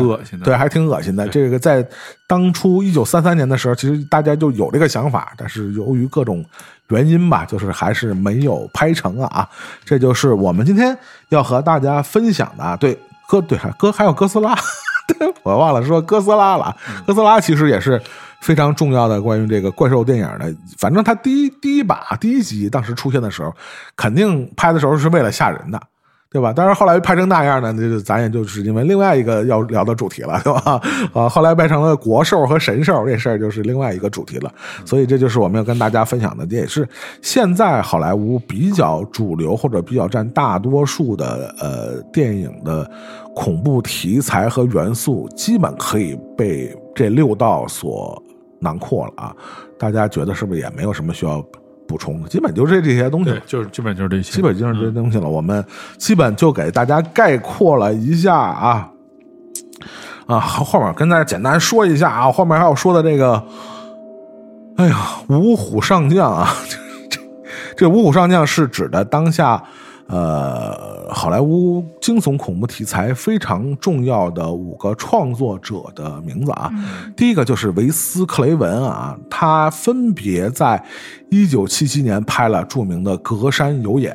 [0.44, 1.88] 对还挺恶心的，这个在
[2.26, 6.44] 当初一九三三年的时候，其实大家就有这个想法，但是由于各种
[6.88, 9.48] 原因吧，就是还是没有拍成啊。
[9.86, 10.98] 这就是我们今天
[11.30, 12.76] 要和大家分享的啊。
[12.76, 12.98] 对
[13.30, 14.58] 哥，对哥还有哥斯拉，
[15.44, 16.76] 我忘了说哥斯拉了。
[17.06, 18.02] 哥斯拉其实也是
[18.42, 20.52] 非常重要的关于这个怪兽电影的。
[20.80, 23.54] 反正它第一第一把第一集当时出现的时候，
[23.96, 25.80] 肯定拍的时候是为了吓人的。
[26.30, 26.54] 对吧？
[26.56, 30.82] 但是后来拍成那样呢，那就咱也就是因为另外一个要聊的主题了，对吧？
[31.14, 34.54] 啊，后来拍成了国兽和神兽这事儿，就是另外一个主题了。
[34.86, 36.88] 所以这就是我们要跟大家分享的，这也是
[37.22, 42.90] 现在好莱坞比较主流或者比较占大多数的呃电影的
[43.34, 48.22] 恐怖题材和元素，基本可以被这六道所
[48.60, 49.36] 囊括了啊！
[49.80, 51.44] 大家觉得是不是也没有什么需要？
[51.88, 55.28] 补充基本就是这些东西，就是基本就是这些，基本就是这些东西了。
[55.28, 55.64] 我们
[55.98, 58.90] 基本就给大家概括了一下啊
[60.28, 63.42] 啊，后面跟大家简单说一下啊，后面还有说的这个，
[64.76, 64.96] 哎呀，
[65.30, 66.54] 五虎上将啊，
[67.10, 67.20] 这
[67.78, 69.64] 这五虎上将是指的当下。
[70.08, 76.72] 呃，好莱坞惊悚恐怖题材非常重要的五个创作者的名字啊，
[77.16, 80.82] 第一个就是维斯·克雷文啊，他分别在
[81.30, 84.14] 一九七七年拍了著名的《隔山有眼》，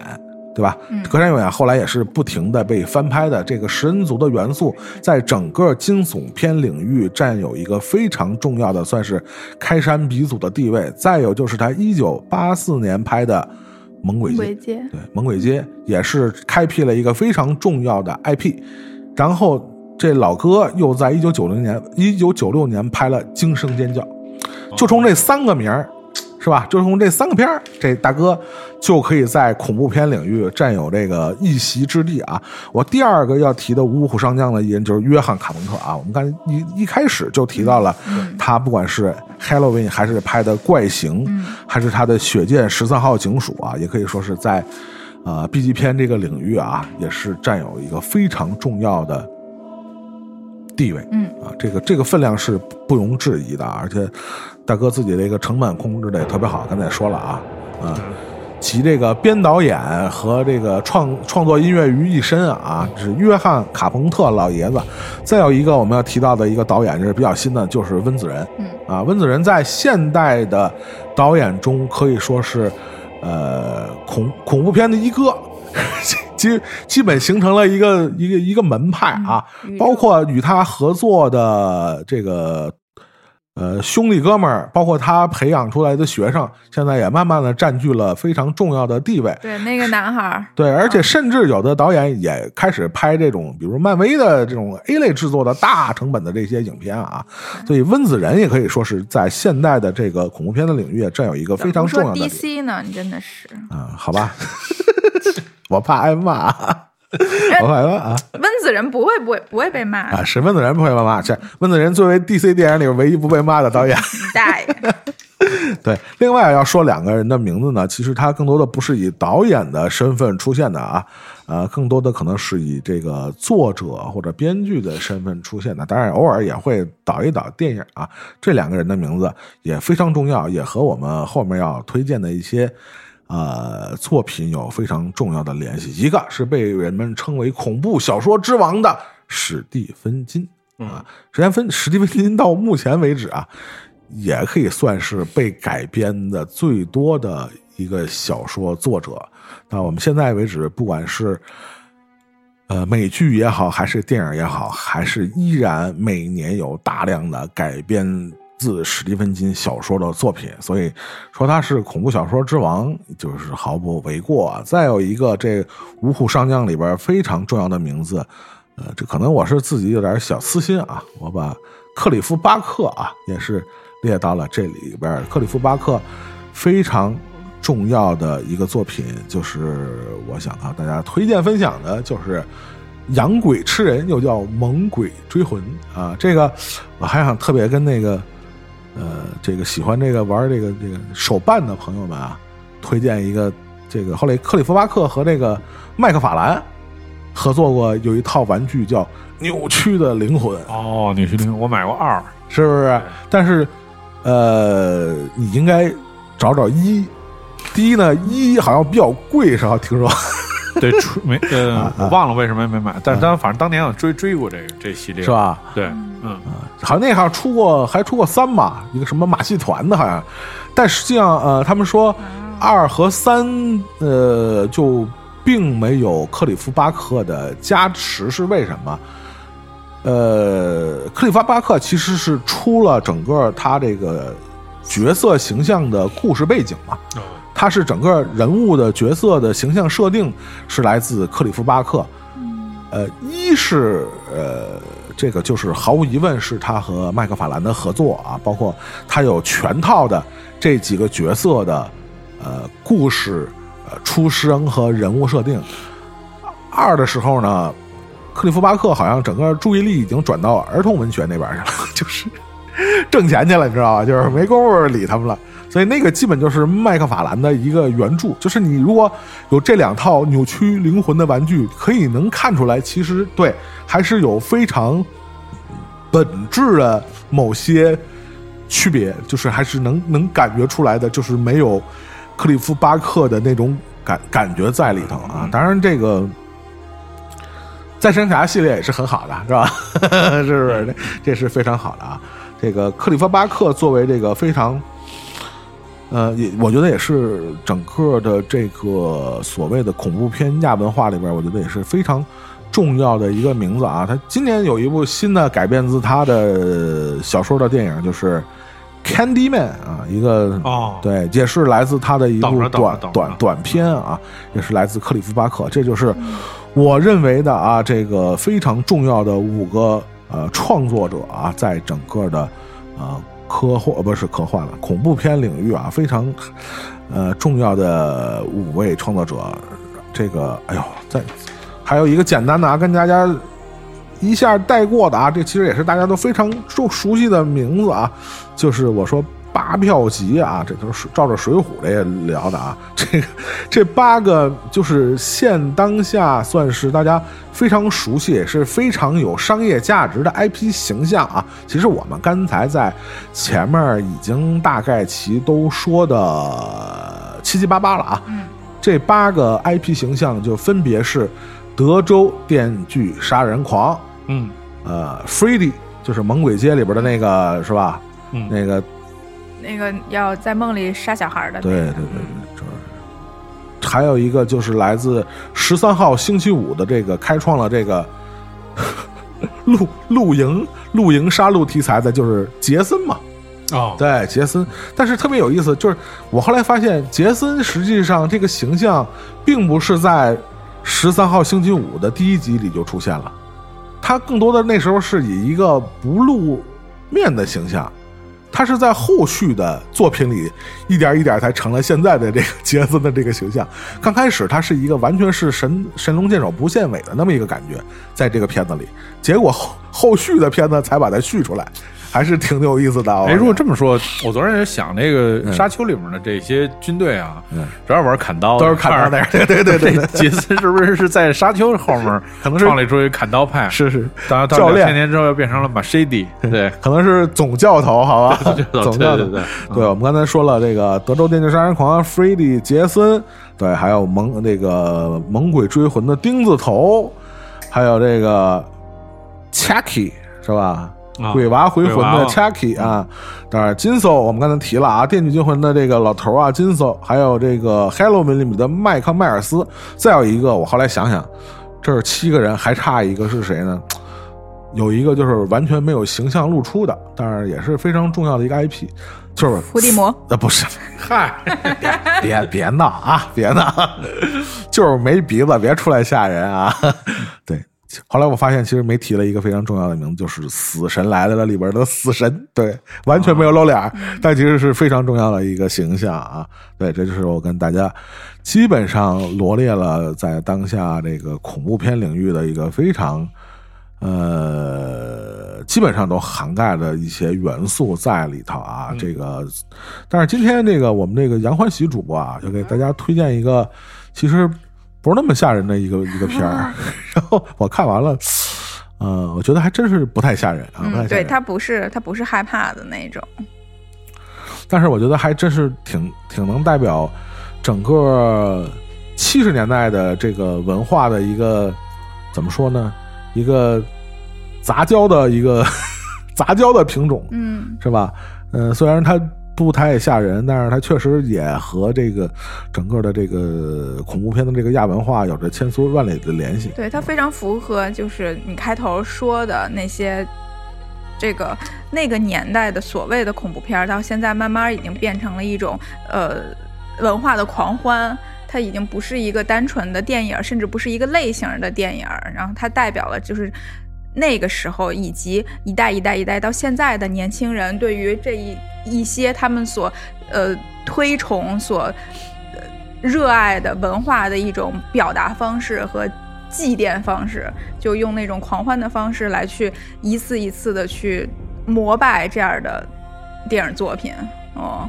[0.54, 0.74] 对吧？
[1.10, 3.44] 《隔山有眼》后来也是不停的被翻拍的。
[3.44, 9.22] 这个食人族的元素在整个惊悚片领域占有一个非常重要的，算是
[9.58, 10.90] 开山鼻祖的地位。
[10.96, 13.46] 再有就是他一九八四年拍的。
[14.02, 18.54] 猛鬼街，对，猛鬼街也是开辟了一个非常重要的 IP，
[19.16, 24.02] 然后这老哥又在一九九零年、一九九六年拍了《惊声尖叫》，
[24.76, 25.88] 就冲这三个名儿。
[26.42, 26.66] 是吧？
[26.68, 28.36] 就从这三个片儿，这大哥
[28.80, 32.42] 就可以在恐怖片领域占有这个一席之地啊！
[32.72, 35.96] 我第二个要提的五虎上将的艺人就是约翰卡蒙特啊。
[35.96, 37.94] 我们刚一一开始就提到了
[38.36, 41.24] 他，不管是 Halloween 还是拍的怪形，
[41.64, 44.64] 还是他的血溅十三号警署啊，也可以说是在
[45.24, 49.28] 呃 B 级片这个领域啊，也是占有一个非常重要的。
[50.74, 52.58] 地位，嗯啊，这个这个分量是
[52.88, 54.08] 不容置疑的，而且
[54.64, 57.40] 大哥自己的一个成本控制的也特别好，刚才也说了啊，
[57.82, 57.98] 啊，
[58.60, 59.78] 集这个编导演
[60.08, 64.80] 和这个创创作音乐于一身啊，是约翰卡彭特老爷子。
[65.24, 70.72] 再有一个我们要提到的一个导演，就是比较新的，就是温子仁，嗯啊，温子仁在现代的
[71.16, 72.70] 导演中可以说是
[73.20, 75.36] 呃恐恐怖片的一哥。
[76.36, 79.44] 基基本形成了一个一个一个门派啊，
[79.78, 82.72] 包括与他合作的这个
[83.54, 89.36] 呃，兄弟哥们儿，包括他培养出来的学生，现在也慢慢的占据了非常重要的地位。
[89.42, 97.22] 对，那个男孩儿，对，而且甚至有的导演也开始拍这种，比如漫威的这种 A 类制作的大成本的这些影片啊。
[97.66, 102.16] 所以温子仁也可以说是在现代的这个恐怖片的领域占有一个非常重要的。
[102.16, 102.82] 说 DC 呢？
[102.82, 103.92] 你真的是啊？
[103.98, 104.34] 好吧，
[105.68, 106.50] 我怕挨骂。
[107.62, 108.16] 我来了啊！
[108.32, 110.24] 温子仁不会不会不会被骂啊！
[110.24, 113.96] 是温子仁不会被骂，这温子仁作为 DC 电影里唯一不被骂的导演。
[114.34, 114.66] 大爷。
[115.82, 121.04] 对，另外要说两个人的名字呢，其实他更多的不是以导演的身份出现的啊，
[121.46, 125.84] 呃，更多的可能是以这个作者或者编剧的身份出现的。
[125.84, 128.08] 当然，偶尔也会导一导电影啊。
[128.40, 129.32] 这两个人的名字
[129.62, 132.72] 也非常重要，也和我们后面要推荐的一些。
[133.32, 138.94] 呃，作品有非常重要的联系，一个是被人们称为恐怖小说之王的
[139.26, 140.46] 史蒂芬金
[140.76, 141.02] 啊，
[141.32, 143.48] 史蒂芬 史蒂芬金到目前为止啊，
[144.10, 149.26] 也可以算是被改编的最多的一个小说作者。
[149.70, 151.40] 那我们现在为止，不管是
[152.66, 158.30] 呃美剧也好，还是电影也好，还是依然每年有大量的改编。
[158.62, 160.92] 自史蒂芬金小说的作品，所以
[161.32, 164.62] 说他是恐怖小说之王，就是毫不为过。
[164.64, 165.60] 再有一个，这
[166.00, 168.24] 《五虎上将》里边非常重要的名字，
[168.76, 171.52] 呃，这可能我是自己有点小私心啊，我把
[171.96, 173.64] 克里夫·巴克啊也是
[174.04, 175.20] 列到了这里边。
[175.28, 176.00] 克里夫·巴克
[176.52, 177.16] 非常
[177.60, 182.38] 重要的一个作品，就是我想啊大家推荐分享的，就是
[183.08, 185.60] 《养鬼吃人》，又叫《猛鬼追魂》
[186.00, 186.14] 啊。
[186.16, 186.52] 这个
[187.00, 188.22] 我还想特别跟那个。
[188.94, 192.38] 呃，这个喜欢这个玩这个这个手办的朋友们啊，
[192.80, 193.52] 推荐一个
[193.88, 195.60] 这个后来克里夫巴克和这个
[195.96, 196.62] 麦克法兰
[197.34, 199.02] 合作过，有一套玩具叫
[199.38, 203.00] 《扭曲的灵魂》哦，扭曲灵魂我买过二，是不是？
[203.30, 203.66] 但是
[204.22, 205.92] 呃，你应该
[206.36, 207.04] 找找一，
[207.72, 209.78] 第一呢，一好像比较贵，是吧？
[209.78, 210.10] 听说。
[210.80, 215.58] 对，出没呃，我忘了为什么没买，但是当反正当年我追追过这个这系列，是吧？
[215.74, 215.86] 对，
[216.22, 216.38] 嗯，
[216.80, 220.22] 好像那好像出过，还出过三吧，一个什么马戏团的，好像，
[220.74, 222.14] 但实际上呃，他们说
[222.58, 223.46] 二和三
[223.98, 225.06] 呃就
[225.44, 228.98] 并没有克里夫巴克的加持，是为什么？
[230.04, 234.34] 呃，克里夫巴克其实是出了整个他这个
[234.82, 236.98] 角色形象的故事背景嘛。
[237.54, 240.32] 他是整个人物的角色的形象设定
[240.66, 242.04] 是来自克里夫巴克，
[242.90, 244.80] 呃，一是呃，
[245.16, 248.74] 这个就是毫无疑问是他和麦克法兰的合作啊，包括
[249.06, 250.22] 他有全套的
[250.58, 251.90] 这几个角色的
[252.42, 253.48] 呃故事
[253.88, 255.62] 呃出生和人物设定。
[256.70, 257.72] 二的时候呢，
[258.32, 262.26] 克里夫巴克好像整个注意力已经转到儿童文学那边去了， 就是
[263.10, 264.04] 挣钱去了，你知道吧？
[264.04, 265.38] 就是没工夫理他们了。
[265.72, 269.10] 所以那个基本就是麦克法兰的一个原著，就是你如果
[269.48, 273.54] 有这两套扭曲灵魂的玩具，可以能看出来，其实对
[273.86, 275.02] 还是有非常
[276.10, 277.98] 本质的某些
[278.68, 281.82] 区别，就是还是能能感觉出来的，就是没有
[282.36, 283.74] 克里夫巴克的那种
[284.04, 285.48] 感感觉在里头啊。
[285.50, 286.28] 当然，这个
[287.98, 289.66] 再生侠系列也是很好的，是吧？
[290.44, 290.96] 是不是？
[291.22, 292.20] 这是非常好的啊。
[292.60, 294.78] 这个克里夫巴克作为这个非常。
[296.12, 302.22] 呃，也我觉得也是整个的这个所谓的恐怖片亚文化里边，我觉得也是非常
[302.70, 304.04] 重要的一个名字啊。
[304.06, 308.44] 他今年有一部新的改编自他的小说的电影，就是
[309.10, 314.20] 《Candyman》啊，一个哦，对，也是来自他的一部短短短片啊，
[314.52, 315.66] 也是来自克里夫巴克。
[315.70, 316.14] 这就是
[316.74, 322.40] 我认为的啊，这个非常重要的五个呃创作者啊，在整个的
[322.98, 323.16] 啊。
[323.52, 326.26] 科幻不是科幻了，恐怖片领域啊，非常
[327.12, 329.36] 呃重要的五位创作者。
[330.10, 331.20] 这个，哎呦，在
[331.84, 333.28] 还有一个简单的啊，跟大家
[334.20, 338.10] 一下带过的啊，这其实也是大家都非常熟熟悉的名字啊，
[338.56, 339.22] 就是我说。
[339.52, 342.76] 八票集啊，这都是照着《水浒》这聊的啊。
[342.96, 343.26] 这个
[343.68, 347.22] 这八个就是现当下算是大家
[347.52, 351.44] 非常熟悉，也是非常有商业价值的 IP 形象啊。
[351.66, 352.90] 其实我们刚才在
[353.32, 358.22] 前面已经大概其都说的七七八八了啊。
[358.28, 358.44] 嗯，
[358.80, 361.28] 这八个 IP 形象就分别是
[361.76, 364.48] 德州电锯杀人狂，嗯，
[364.84, 365.72] 呃，Freddy
[366.02, 368.00] 就是《猛鬼街》里边的那个是吧？
[368.32, 368.82] 嗯，那个。
[369.62, 372.72] 那个要在梦里杀小孩的，对对对对，就是。
[373.84, 378.08] 还有一个就是来自十三号星期五的这个开创了这个
[379.66, 383.18] 露露营露营杀戮题材的，就是杰森嘛，
[383.72, 384.64] 哦，对，杰森。
[384.96, 385.96] 但是特别有意思，就是
[386.30, 389.06] 我后来发现，杰森实际上这个形象
[389.44, 390.36] 并不是在
[390.84, 393.30] 十三号星期五的第一集里就出现了，
[394.00, 396.62] 他更多的那时候是以一个不露
[397.10, 397.92] 面的形象。
[398.52, 400.52] 他是在后续的作品里
[400.86, 403.66] 一点一点才成了现在的这个杰森的这个形象。
[404.00, 407.82] 刚开始他是一个完全是神神龙见首不见尾的那么一个感觉，
[408.14, 408.86] 在这个片子里，
[409.22, 411.66] 结果后后续的片子才把他续出来。
[412.12, 413.12] 还是挺有意思的。
[413.24, 417.42] 哎，如果这么说，我昨天也想那个《沙丘》里面的这些军队啊，
[417.86, 419.24] 主要玩砍刀，都是砍刀的。
[419.32, 423.66] 对对对对，杰森是不是是在《沙丘》后面 可能是创立出一砍刀派？
[423.70, 428.38] 是是，当然教练千年之后又变成了马西迪，对，可能是总教头，好吧？
[428.72, 429.24] 总教头。
[429.24, 429.42] 对对
[429.74, 433.22] 对，我们刚才说了这个德州电锯杀人狂 Freddy 杰森，
[433.56, 437.10] 对，还有猛那个猛鬼追魂的钉子头，
[437.70, 438.62] 还有这个
[439.50, 440.12] Chucky
[440.44, 440.90] 是吧？
[441.32, 443.06] 鬼娃回魂的 Chucky 啊，
[443.50, 449.66] 当然金搜我们刚才提了啊，电锯惊魂的这个老头啊，金搜，还有这个 Halloween 里面的麦克迈尔斯，
[449.96, 451.24] 再有一个，我后来想想，
[451.82, 453.80] 这是七个人，还差一个是谁呢？
[454.74, 458.88] 有一个就是完全没有形象露出的，但是也是非常重要的一个 IP，
[459.34, 460.14] 就是伏地魔。
[460.30, 460.64] 呃， 不是，
[460.96, 461.34] 嗨，
[462.22, 463.70] 别别闹啊，别闹，
[464.72, 466.74] 就是没鼻子，别出来吓人啊，
[467.44, 467.62] 对。
[468.08, 476.46] 后来我发现，其实没提了一个非常重要的名字，就是《死神来了》里边的死神，对，完全没有露脸，但其实是非常重要的一个形象啊。
[476.78, 477.92] 对，这就是我跟大家
[478.42, 483.28] 基本上罗列了在当下这个恐怖片领域的一个非常
[484.00, 488.94] 呃，基本上都涵盖的一些元素在里头啊。
[488.98, 489.46] 这个，
[490.08, 493.68] 但是今天这个我们这个杨欢喜主播啊，就给大家推荐一个，
[494.12, 494.50] 其实。
[495.02, 496.72] 不是那么吓人的一个一个片儿，
[497.14, 498.16] 然后我看完了，
[498.98, 501.08] 呃，我觉得还真是不太吓人啊，不太吓人。
[501.08, 503.20] 对他不是他不是害怕的那种，
[504.68, 507.10] 但是我觉得还真是挺挺能代表
[507.62, 508.70] 整个
[509.16, 511.74] 七十年代的这个文化的一个
[512.32, 512.94] 怎么说呢？
[513.34, 513.82] 一个
[514.62, 515.66] 杂交的一个
[516.36, 518.12] 杂交的品种，嗯，是吧？
[518.52, 519.20] 嗯，虽然它。
[519.54, 522.28] 不太吓人，但是它确实也和这个
[522.72, 526.70] 整个的这个恐怖片的这个亚文化有着千丝万缕的联系。
[526.74, 530.26] 对，它非常符合，就是你开头说的那些，
[531.18, 531.56] 这个
[531.90, 536.42] 那个年代的所谓的恐怖片，到现在慢慢已经变成了一种呃
[537.00, 538.16] 文化的狂欢。
[538.48, 543.52] 它已经不是一个单纯的电影，甚至不是一个类型的电影，然后它代表了就是。
[544.14, 549.90] 那个时候，以及一代一代一代到现在的年轻人，对于这一一些他们所
[550.30, 551.92] 呃推崇、所
[553.00, 556.06] 热爱的文化的一种表达方式和
[556.50, 559.72] 祭奠方式，就用那种狂欢的方式来去
[560.02, 561.28] 一次一次的去
[561.66, 562.86] 膜拜这样的
[563.48, 564.12] 电影作品
[564.54, 564.88] 哦。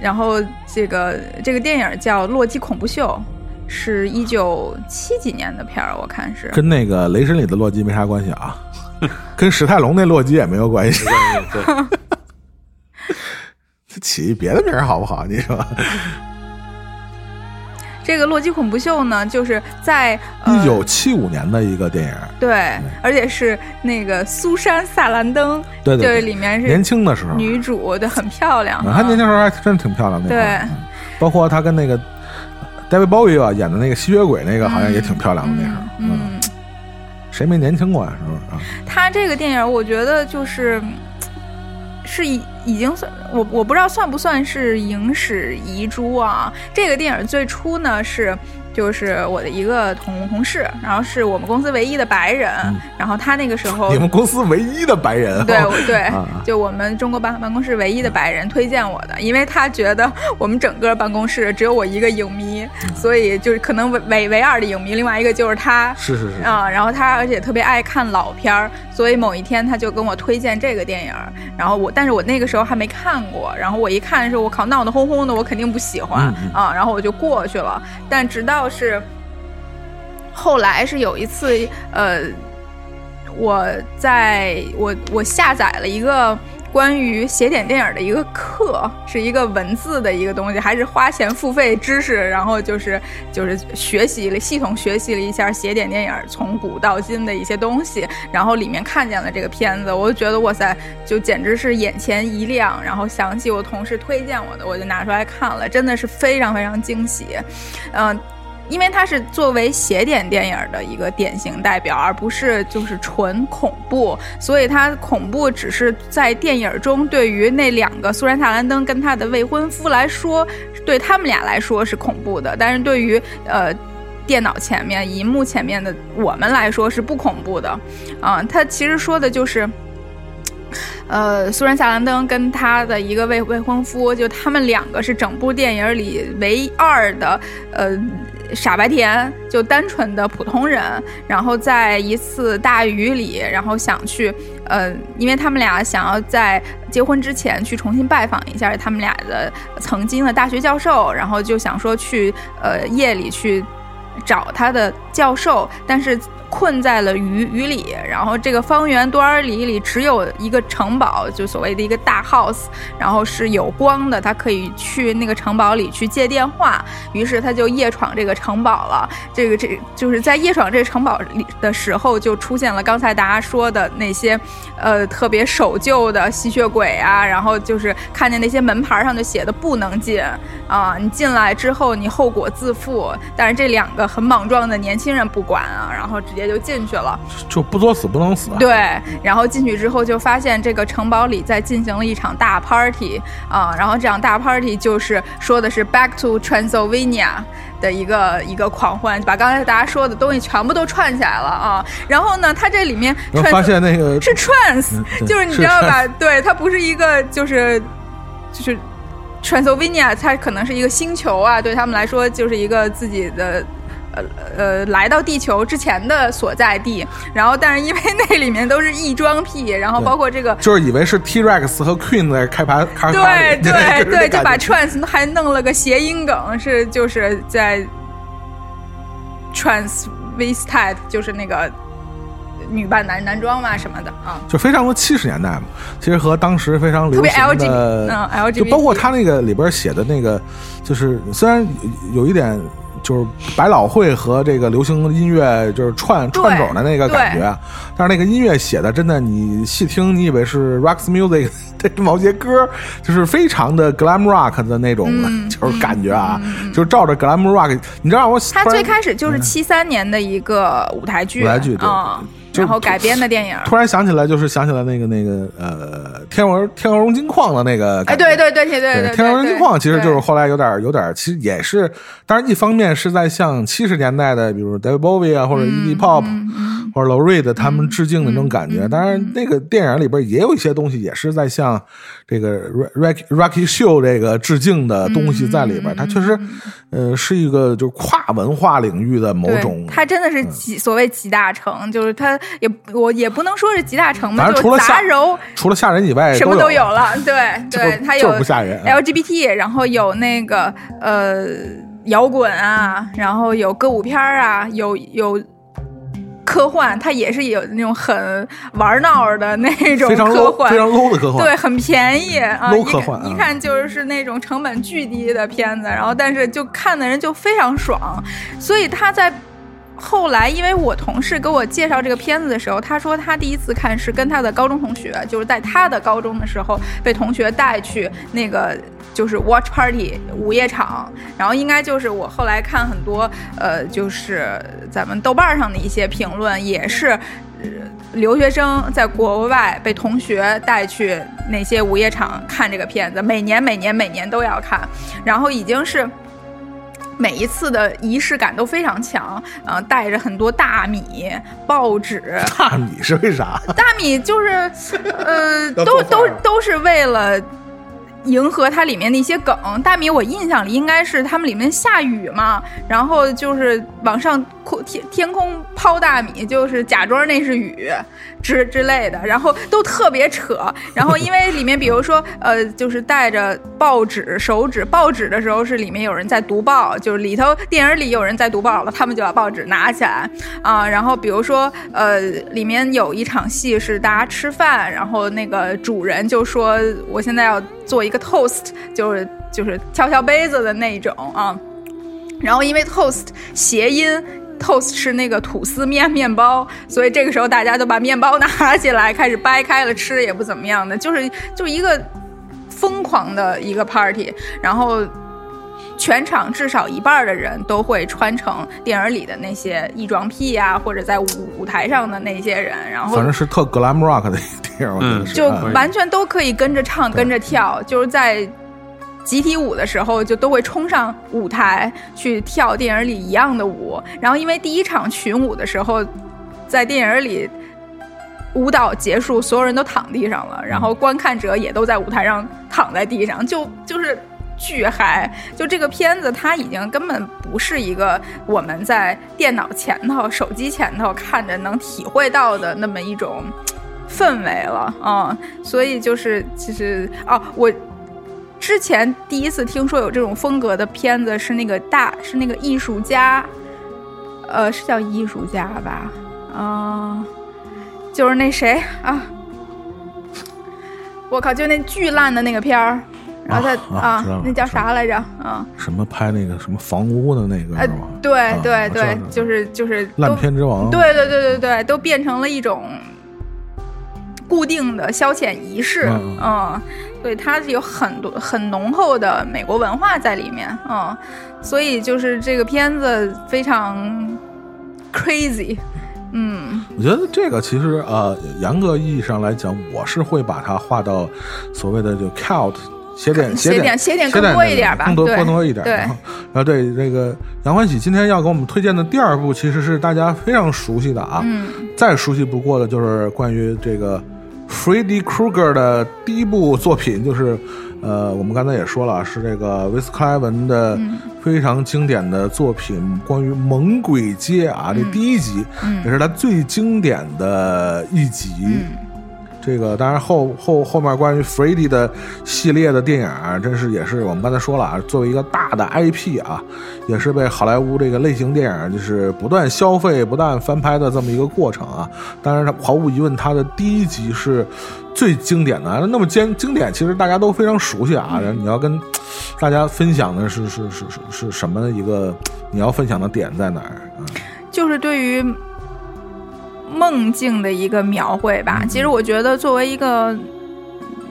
[0.00, 3.20] 然后这个这个电影叫《洛基恐怖秀》。
[3.68, 6.48] 是一九七几年的片儿，我看是。
[6.48, 8.56] 跟那个《雷神》里的洛基没啥关系啊，
[9.36, 11.04] 跟史泰龙那洛基也没有关系。
[14.02, 15.24] 起别的名儿好不好？
[15.26, 15.58] 你说。
[18.04, 20.14] 这个《洛基恐怖秀》呢，就是在
[20.46, 30.60] 一九七五年的一个电影，对，而且是那个苏珊·萨兰登，对对，里面是年轻的时候，女主的很漂亮，她年轻时候还真的挺漂亮的，对，
[31.18, 31.98] 包括她跟那个。
[32.90, 36.40] David Bowie 啊，演的那个吸血鬼那个好像也挺漂亮的，那时候，嗯，
[37.30, 38.12] 谁没年轻过呀？
[38.18, 38.60] 是不是啊？
[38.86, 40.80] 他这个电影，我觉得就是
[42.04, 46.52] 是已已经算我我不知道算不算是影史遗珠啊？
[46.72, 48.36] 这个电影最初呢是。
[48.76, 52.52] 就是我的一个同同事，然后是我们公司唯一的白人，
[52.98, 56.12] 然后他那个时候你们公司唯一的白人，对对，
[56.44, 66.42] 就我们中国办办公室唯一的白人推荐我的，因为他觉得我们整个办公室只有我一个影迷，所以就是可能唯唯唯二的影迷，另外一个就是他，是是是。
[66.42, 71.14] 啊，然后他而且特别爱看老片儿，所以某一天他就跟我推荐这个电影，
[71.56, 77.80] 然后我但是我那个时候还没看过，然后我一看的时候，我靠，闹得轰轰的，我肯定不喜欢啊，然后我就过去了，
[78.10, 78.65] 但直到。
[78.68, 79.00] 是，
[80.32, 82.20] 后来是有一次，呃，
[83.36, 83.66] 我
[83.98, 86.38] 在我我下载了一个
[86.72, 93.00] 关于写点电影的一个课，是一个文字的一个东西，还是花钱付费知识，然后就是
[93.32, 100.76] 就是学习了系统学习了一下写点电影从古到今的一些东西，然后里面看见了这个片子，我就觉得哇塞，
[101.06, 107.38] 就简直是眼前一亮，然后想起我同事推荐我的，我就拿出来看了，真的是非常非常惊喜，
[107.92, 108.18] 嗯。
[108.68, 120.46] 因为它是作为邪典电影的一个典型代表，而不是就是纯恐怖，所以它恐怖只是在电影中对于那两个苏珊·萨兰登跟他的未婚夫来说，
[120.84, 123.72] 对他们俩来说是恐怖的，但是对于呃
[124.26, 127.78] 电脑前面、荧幕前面的我们来说是不恐怖的。
[128.20, 129.68] 啊，他其实说的就是。
[131.08, 137.40] 呃，苏珊·萨兰登跟他的一个未未婚夫，就他们两个是整部电影里唯二的，
[137.70, 137.96] 呃，
[138.54, 140.82] 傻白甜，就单纯的普通人。
[141.26, 152.32] 然后在一次大雨里，然后想去，呃，因为他们俩想要在结婚之前去重新拜访一下他们俩的曾经的大学教授，然后就想说去，
[152.62, 153.64] 呃，夜里去
[154.24, 156.18] 找他的教授，但是。
[156.48, 162.64] 困在了雨雨里，然后这个方圆多少里里只有一个城堡，就所谓的一个大 house，
[162.98, 166.84] 然后是有光的，他可以去那个城堡里去接电话。
[167.12, 169.08] 于是他就夜闯这个城堡了。
[169.32, 174.38] 这个这就是在夜闯这城堡里的时候，就出现了刚才大家说的那些，
[174.76, 177.24] 呃，特别守旧的吸血鬼啊。
[177.24, 180.22] 然后就是看见那些门牌上就写的不能进
[180.68, 183.12] 啊，你进来之后你后果自负。
[183.36, 186.20] 但是这两个很莽撞的年轻人不管啊，然后。
[186.26, 187.18] 直接就进去了，
[187.48, 188.50] 就不作死不能死。
[188.58, 197.28] 对，然后进去之后就发现这个城堡里在进行了一场大 party 啊，然后这场大 party 就是说的是 Back to Transylvania
[197.80, 201.84] 的一个一个狂欢，把刚才大家说的东西全部都串起来了啊。
[202.08, 203.14] 然后呢，它这里面
[203.50, 206.06] 发现那个是 trans，就是你知道吧？
[206.18, 207.80] 对，它不是一个就是
[208.52, 208.78] 就是
[209.42, 213.64] Transylvania，它可能是一个星球啊，对他们来说就是一个自己的。
[214.16, 214.24] 呃
[214.56, 227.86] 呃，来到地球之前的所在地，然后但是因为那里面都是异装癖，然后包括这个，就是以为是 T Rex 和 Queen 在开盘开对对对， 就把 Trans 还弄了个谐音梗，是就是在
[229.54, 231.70] Transvestite，就是那个
[232.70, 235.62] 女扮男男装嘛什么的啊，就非常多七十年代嘛，
[236.00, 240.40] 其实和当时非常流行的，嗯，L G，就包括他那个里边写的那个，
[240.82, 241.66] 就是虽然
[242.14, 242.58] 有一点。
[243.06, 243.24] 就是
[243.56, 247.56] 百老汇和这个流行音乐就是串串种的那个感觉，
[247.96, 252.68] 但是那个音乐写的真的，你细听，你以为是 rock music 的某些歌，
[253.04, 255.08] 就是非常的 glam rock 的那种，
[255.48, 256.40] 就是感觉啊，
[256.74, 257.78] 就是照着 glam rock。
[258.02, 261.88] 你知道我他最开始就是七三年的一个舞台剧，舞台剧对。
[262.62, 271.90] 然后改编的电影，突然想起来，就是想起来那个那个呃，天鹅天鹅绒金矿的那个，哎，对对对对对，天鹅绒金矿其实就是后来有点有点，其实也是，
[272.24, 275.94] 当然一方面是在向七十年代的，比如 David Bowie 啊，或者 E.D.
[275.96, 276.24] Pop，
[276.94, 278.86] 或者 Lou Reed 他们致敬的那种感觉。
[278.88, 281.80] 当然，那个电影里边也有一些东西，也是在向
[282.26, 285.94] 这个 Rocky Rocky Show 这个致敬的东西在里边。
[285.94, 286.38] 它确实，
[286.90, 289.86] 呃，是一个就是跨文化领域的某种。
[289.86, 292.38] 它真的是集所谓集大成，就是它。
[292.60, 297.12] 也我也不能说是集大成吧，就是杂糅，除了吓人以外，什么都有了。
[297.24, 297.34] 对
[297.70, 301.46] 对，它有不吓人，LGBT，然后有那个呃
[302.06, 305.40] 摇滚啊，然后有歌舞片啊，有有
[306.46, 309.68] 科幻，它也是有那种很玩闹的那
[309.98, 318.00] 种科幻，非常 low 的科幻，对，很便宜啊，low 科幻，一看就是那种成本巨低的片子，然后但是就看的人就非常爽，
[318.58, 319.30] 所以它在。
[319.96, 328.76] 后来，因为我同事给我介绍这个片子的时候，他说他第一次看是跟他的高中同学，就是在他的高中的时候被同学带去那个
[329.14, 333.28] 就是 watch party 午夜场，然后应该就是我后来看很多
[333.58, 337.18] 呃，就是咱们豆瓣上的一些评论，也是
[338.12, 341.18] 留学生在国外被同学带去
[341.50, 344.86] 那些午夜场看这个片子，每年每年每年都要看，
[345.24, 346.08] 然后已经是。
[347.18, 351.32] 每一次的仪式感都非常强，嗯，带着很多大米、
[351.66, 352.40] 报纸。
[352.58, 353.60] 大米是为啥？
[353.76, 354.70] 大米就是，
[355.24, 357.40] 呃， 都都都是为了。
[358.26, 367.90] 迎合它里面的一些梗，大米我印象里应该是他们里面下雨嘛，然后就是往上空天天空抛大米，就是假装那是雨
[368.42, 370.72] 之之类的，然后都特别扯。
[370.92, 380.28] 然后因为里面比如说呃，就是带着报纸、手纸，报纸的时候是里面有人在读报，就是里头电影里有人在读报了，他们就把报纸拿起来
[380.62, 380.86] 啊。
[380.86, 382.20] 然后比如说呃，
[382.50, 386.78] 里面有一场戏是大家吃饭，然后那个主人就说
[387.08, 387.62] 我现在要。
[387.86, 391.58] 做一个 toast，就是就是敲敲杯子的那种啊，
[392.40, 394.08] 然后因为 toast 谐音
[394.58, 402.02] ，toast 是那个吐司面面包，所以这个时候大家都把面包拿起来开始掰开了吃，也不怎么样的，就是就一个
[402.68, 405.02] 疯狂的一个 party，然后
[405.96, 411.26] 全场至少一半的人都会穿成电影里的那些异装癖啊，或者在舞
[411.58, 414.38] 舞台上的那些人，然后反正是特 glam rock 的
[414.78, 418.46] 电影，我觉得是就啊完全都可以跟着唱、跟着跳，就是在
[419.24, 424.00] 集体舞的时候，就都会冲上舞台去跳电影里一样的舞。
[424.20, 426.04] 然后因为第一场群舞的时候，
[426.68, 427.48] 在电影里。
[428.54, 434.18] 舞蹈结束，所有人都躺地上了，然后观看者也都在舞台上躺在地上，就就是
[434.56, 435.32] 巨嗨。
[435.56, 443.44] 就这个片子，它已经根本不是一个我们在电脑前头、手机前头看着能体会到的那么一种
[444.08, 447.72] 氛围了啊、所以就是其实哦，我
[448.58, 453.44] 之前第一次听说有这种风格的片子是那个大是那个艺术家，
[454.48, 456.10] 呃，是叫艺术家吧？
[456.56, 457.24] 啊、
[458.14, 459.22] 就是那谁啊，
[461.28, 463.02] 我靠，就那巨烂的那个片儿，
[463.48, 465.14] 然后他啊那叫啥来着？
[465.42, 472.84] 啊，什么拍那个什么房屋的那个呃是吗？，对啊对对就是就是烂片之王，对对对对对，都变成了一种
[474.48, 476.08] 固定的消遣仪式，
[476.42, 476.80] 嗯
[477.22, 481.16] 对，它是有很多很浓厚的美国文化在里面，嗯，
[481.60, 484.38] 所以就是这个片子非常
[485.12, 485.76] crazy，
[486.32, 486.84] 嗯。
[486.96, 491.28] 我觉得这个其实呃，严格意义上来讲，我是会把它划到
[491.74, 492.74] 所谓的就 cult
[493.16, 495.82] 斜点写点写点更点多一点吧更多更多一点。
[495.82, 496.16] 对然后，
[496.52, 497.34] 然后对这个
[497.64, 501.66] 杨欢喜今天要给我们推荐的第二部，其实是大家非常熟悉的啊，嗯
[501.96, 504.22] 再熟悉不过的就是关于这个
[504.68, 507.58] Freddy Krueger 的第一部作品，就是
[508.02, 518.50] 呃，我们刚才也说了，是这个维斯克莱文的嗯非常经典的作品，关于猛鬼街啊，这第一集、嗯也是他最经典的一集。
[518.62, 519.05] 嗯
[519.66, 522.08] 这个当然后后后面关于 Freddy 的
[522.44, 526.62] 系列的电影啊，真是也是我们刚才说了啊，作为一个大的 IP 啊，
[527.08, 532.08] 也是被好莱坞这个类型电影就是不断消费、不断翻拍的这么一个过程啊。
[532.40, 534.64] 当然，它毫无疑问，它的第一集是
[535.12, 536.06] 最经典的。
[536.06, 538.38] 那么经经典，其实大家都非常熟悉啊。
[538.40, 539.00] 然后你要跟
[539.58, 542.32] 大家分享的是是是是是什么一个
[542.70, 544.22] 你要分享的点在哪儿啊？
[544.70, 545.42] 就是对于
[546.90, 548.80] 梦境的一个描绘吧。
[548.82, 550.36] 嗯其实我觉得，作为一个，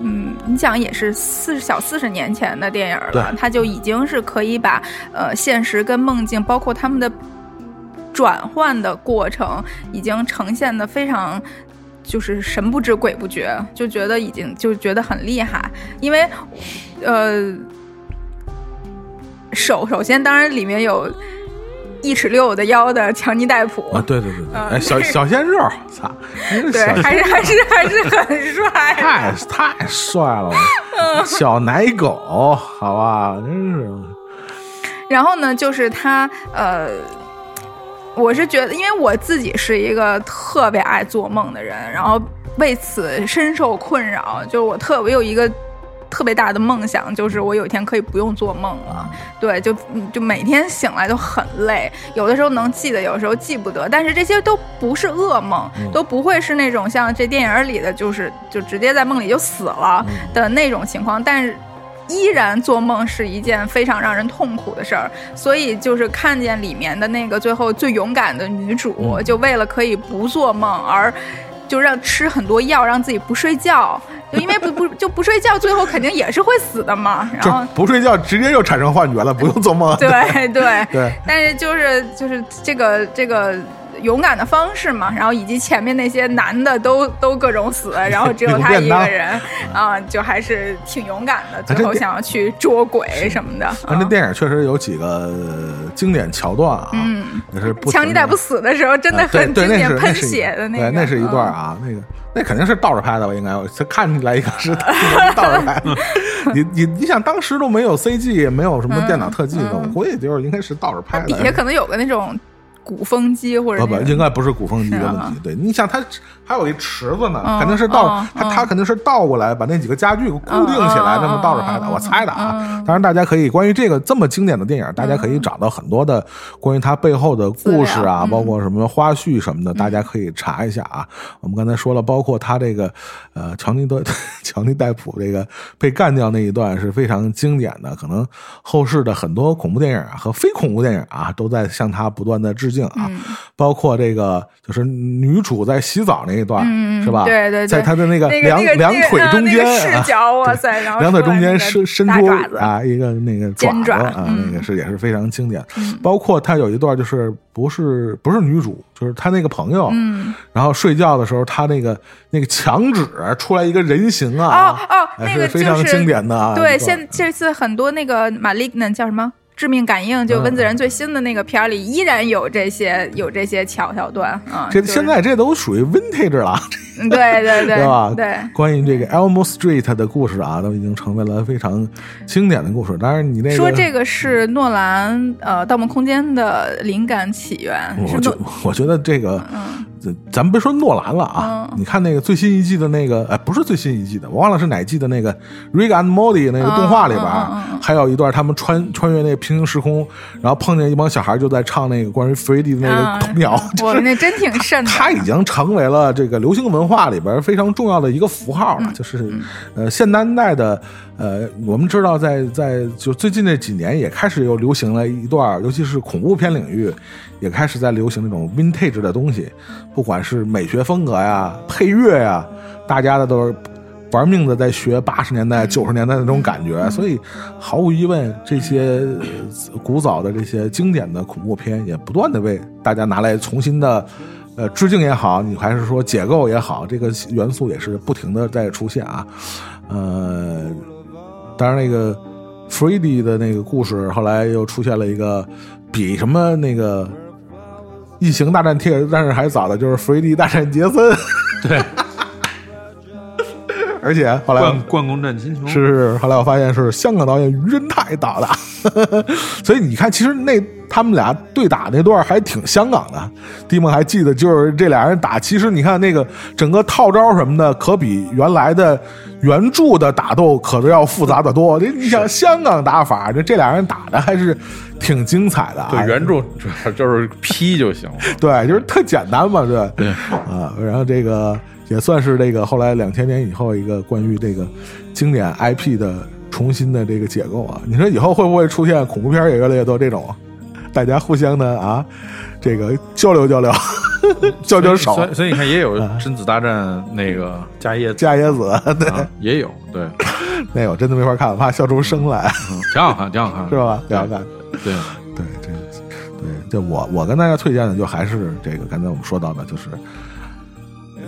[0.02, 4.82] 嗯，你想也是四小四十年前的电影了，它就已经是可以把
[5.14, 7.12] 呃现实跟梦境，包括他们的
[8.14, 11.42] 转换的过程，已经呈现的非常。
[12.08, 15.68] 就是神不知鬼不觉，就觉得已经就觉得很厉害，
[16.00, 16.30] 因为，
[17.02, 17.52] 呃，
[19.52, 21.12] 首首先当然里面有
[22.06, 25.58] 一尺六的腰的强尼戴普，啊，对对对对，嗯哎，小 小鲜肉，
[25.92, 26.12] 操，
[26.72, 28.70] 对，还是还是还是很帅。
[28.96, 30.52] 太太帅了，
[31.26, 33.90] 小奶狗，好吧，真是。
[35.10, 36.90] 然后呢，就是他呃，
[38.16, 42.22] 我是觉得，因为我自己是一个特别爱做梦的人，然后
[42.58, 44.42] 为此深受困扰。
[44.46, 45.52] 就是我特我有一个
[46.16, 49.06] 特别大的梦想，就是我有一天可以不用做梦了。
[49.38, 53.90] 对，就嗯就每天醒来都很累，有的时候能记得，有时候记不得。
[53.90, 61.22] 但是这些都不是噩梦，都不会是那种像这电影里的，就是就直接在梦里就死了的那种情况。
[61.22, 61.54] 但是。
[62.08, 71.12] 依然做梦是一件非常让人痛苦的事儿，所以就是看见里面的那个最后最勇敢的女主，就为了可以不做梦而
[71.68, 74.00] 就让吃很多药，让自己不睡觉，
[74.32, 77.30] 就因为不不就不睡觉，最后肯定也是会死的嘛。
[77.34, 79.96] 然就后不睡觉，直接就产生幻觉了，不用做梦。
[79.98, 80.10] 对
[80.50, 83.56] 对 对，但是就是就是这个这个
[84.06, 89.28] 勇敢的方式嘛，然后以及前面那些男的都都各种死， 然后只有他一个人
[89.74, 93.70] 啊，就还是挺勇敢的，最后想要去捉鬼什么的。
[93.88, 95.34] 但这电影确实有几个
[95.96, 101.54] 经典桥段啊，嗯，也是不强尼戴普死的时候真的很经典，喷血的那个，对，那是一段嗯。
[101.54, 102.00] 啊，那个
[102.38, 103.34] 那肯定是倒着拍的吧？
[103.34, 104.76] 应该，这看起来应该是
[105.36, 105.96] 倒着拍的。
[106.54, 111.26] 你你你想，当时都没有 CG，也没有什么电脑特技的，嗯我估计就是应该是倒着拍的。
[111.26, 112.38] 底下可能有个那种
[112.86, 115.40] 鼓风机或者不不，应该不是鼓风机的问题。
[115.44, 116.02] 对，你想它
[116.46, 121.88] 还有一池子呢，嗯肯定是倒嗯，它嗯它肯定是倒过来把那几个家具固定起来，那么倒着拍的。
[121.88, 122.86] 嗯我猜的啊嗯。
[122.86, 126.24] 当然，大家可以关于这个这么经典的电影，大家可以找到很多的
[126.60, 131.08] 关于它背后的故事啊，嗯包括什么花絮什么的，大家可以查一下啊。
[131.40, 132.94] 我们刚才说了，包括他这个
[133.34, 134.04] 呃乔尼德
[134.44, 135.48] 乔尼戴普这个
[135.80, 138.24] 被干掉那一段是非常经典的，可能
[138.62, 142.75] 后世的很多恐怖电影啊和非恐怖电影啊都在向他不断的致敬。
[142.76, 143.10] 敬啊，
[143.56, 147.24] 包括这个就是女主在洗澡那一段，嗯是吧？
[147.24, 152.28] 对对对在她的那个两两腿中间视角，哇塞，然后两腿中间伸伸出
[152.58, 155.64] 啊一个那个爪子啊，那个是也是非常经典。
[156.04, 161.98] 包括她有一段就是不是不是女主，就是她那个朋友，嗯，然后睡觉的时候，她那个
[162.32, 163.08] 那个墙纸
[163.40, 166.54] 出来一个人形啊，哦哦，那个非常经典的啊。
[166.54, 169.32] 对，现这次很多那个玛丽那叫什么？
[169.56, 174.68] 致命感应，就温子仁最新的那个片儿里，依然有这些有这些桥桥段啊。
[174.72, 176.60] 这现在这都属于 vintage 了，
[177.10, 177.10] 对
[177.42, 178.14] 对对，对吧？
[178.16, 181.88] 对，关于这个 Elmo Street 的故事啊，都已经成为了非常
[182.26, 182.98] 经典的故事。
[182.98, 187.80] 当然，你那个说这个是诺兰呃《盗梦空间》的灵感起源，
[188.14, 189.42] 我觉我觉得这个。
[189.54, 189.86] 嗯
[190.32, 195.34] 咱们别说诺兰了啊，你看那个最新一季的那个，哎，不是最新一季的，我忘了是哪季的那个
[195.74, 197.26] 《Rick and Morty》那个动画里边，
[197.82, 200.06] 还有一段他们穿穿越那个平行时空，
[200.42, 204.92] 然后碰见一帮小孩就在唱那个关于 Freddy 的那个童谣，我那真挺瘆的。
[204.92, 209.34] 他已经成为了这个流行文化里边非常重要的一个符号了，就是
[209.76, 210.82] 呃现当代的
[211.18, 216.94] 呃，我们知道在在就最近这几年也开始又流行了一段，尤其是恐怖片领域。
[217.42, 219.52] 也开始在流行那种 vintage 的东西，
[219.94, 222.48] 不管是美学风格呀、配乐呀，
[222.88, 223.54] 大家的都是
[224.14, 226.90] 玩命的在学八十年代、九十年代那种感觉。
[226.90, 227.20] 所以，
[227.60, 229.06] 毫无疑问，这些
[229.84, 234.04] 古早的这些经典的恐怖片也不断的为大家拿来重新的
[234.56, 239.28] 呃致敬也好，你还是说解构也好，这个元素也是不停的在出现啊。
[239.90, 240.72] 呃，
[241.58, 242.18] 当然那个
[242.70, 245.48] Freddy 的那个故事后来又出现了一个
[245.92, 247.08] 比什么那个。
[248.20, 250.94] 异形大战铁，但是还早的就是《fridi 大战杰森》，
[251.68, 251.84] 对，
[254.06, 259.26] 而且后来《关公战秦琼》是是后来我发现是香港导演于仁泰导的，
[259.66, 263.32] 所以你看，其实那他们俩对打那段还挺香港的。
[263.68, 266.26] 蒂梦还记得，就是这俩人打，其实你看那个
[266.56, 269.00] 整个套招什么的，可比原来的
[269.42, 271.80] 原著的打斗可都要复杂的多。
[271.80, 274.56] 你你想香港打法，这这俩人打的还是。
[274.98, 284.68] 挺精彩的，对原著主要就是劈就行了，对，就是特简单嘛，对对啊，然后这个也算是这个后来两千年以后一个关于这个
[285.14, 290.34] 经典 IP 的重新的这个解构啊，你说以后会不会出现恐怖片也越来越多这种，
[290.94, 292.06] 大家互相的啊，
[292.62, 293.72] 这个交流交流，
[294.64, 299.10] 交流少，所以所以你看也有贞子大战那个加椰加椰子， 对，
[299.40, 300.08] 也有，对，
[300.74, 302.50] 那我真的没法看，我怕笑出声来，
[302.94, 304.02] 挺好看，挺好看，是吧？
[304.08, 304.42] 挺好看。
[304.84, 304.94] 对。
[305.36, 305.68] 对，这
[306.40, 309.90] 对，就我我跟大家推荐的，就还是这个刚才我们说到的，就是“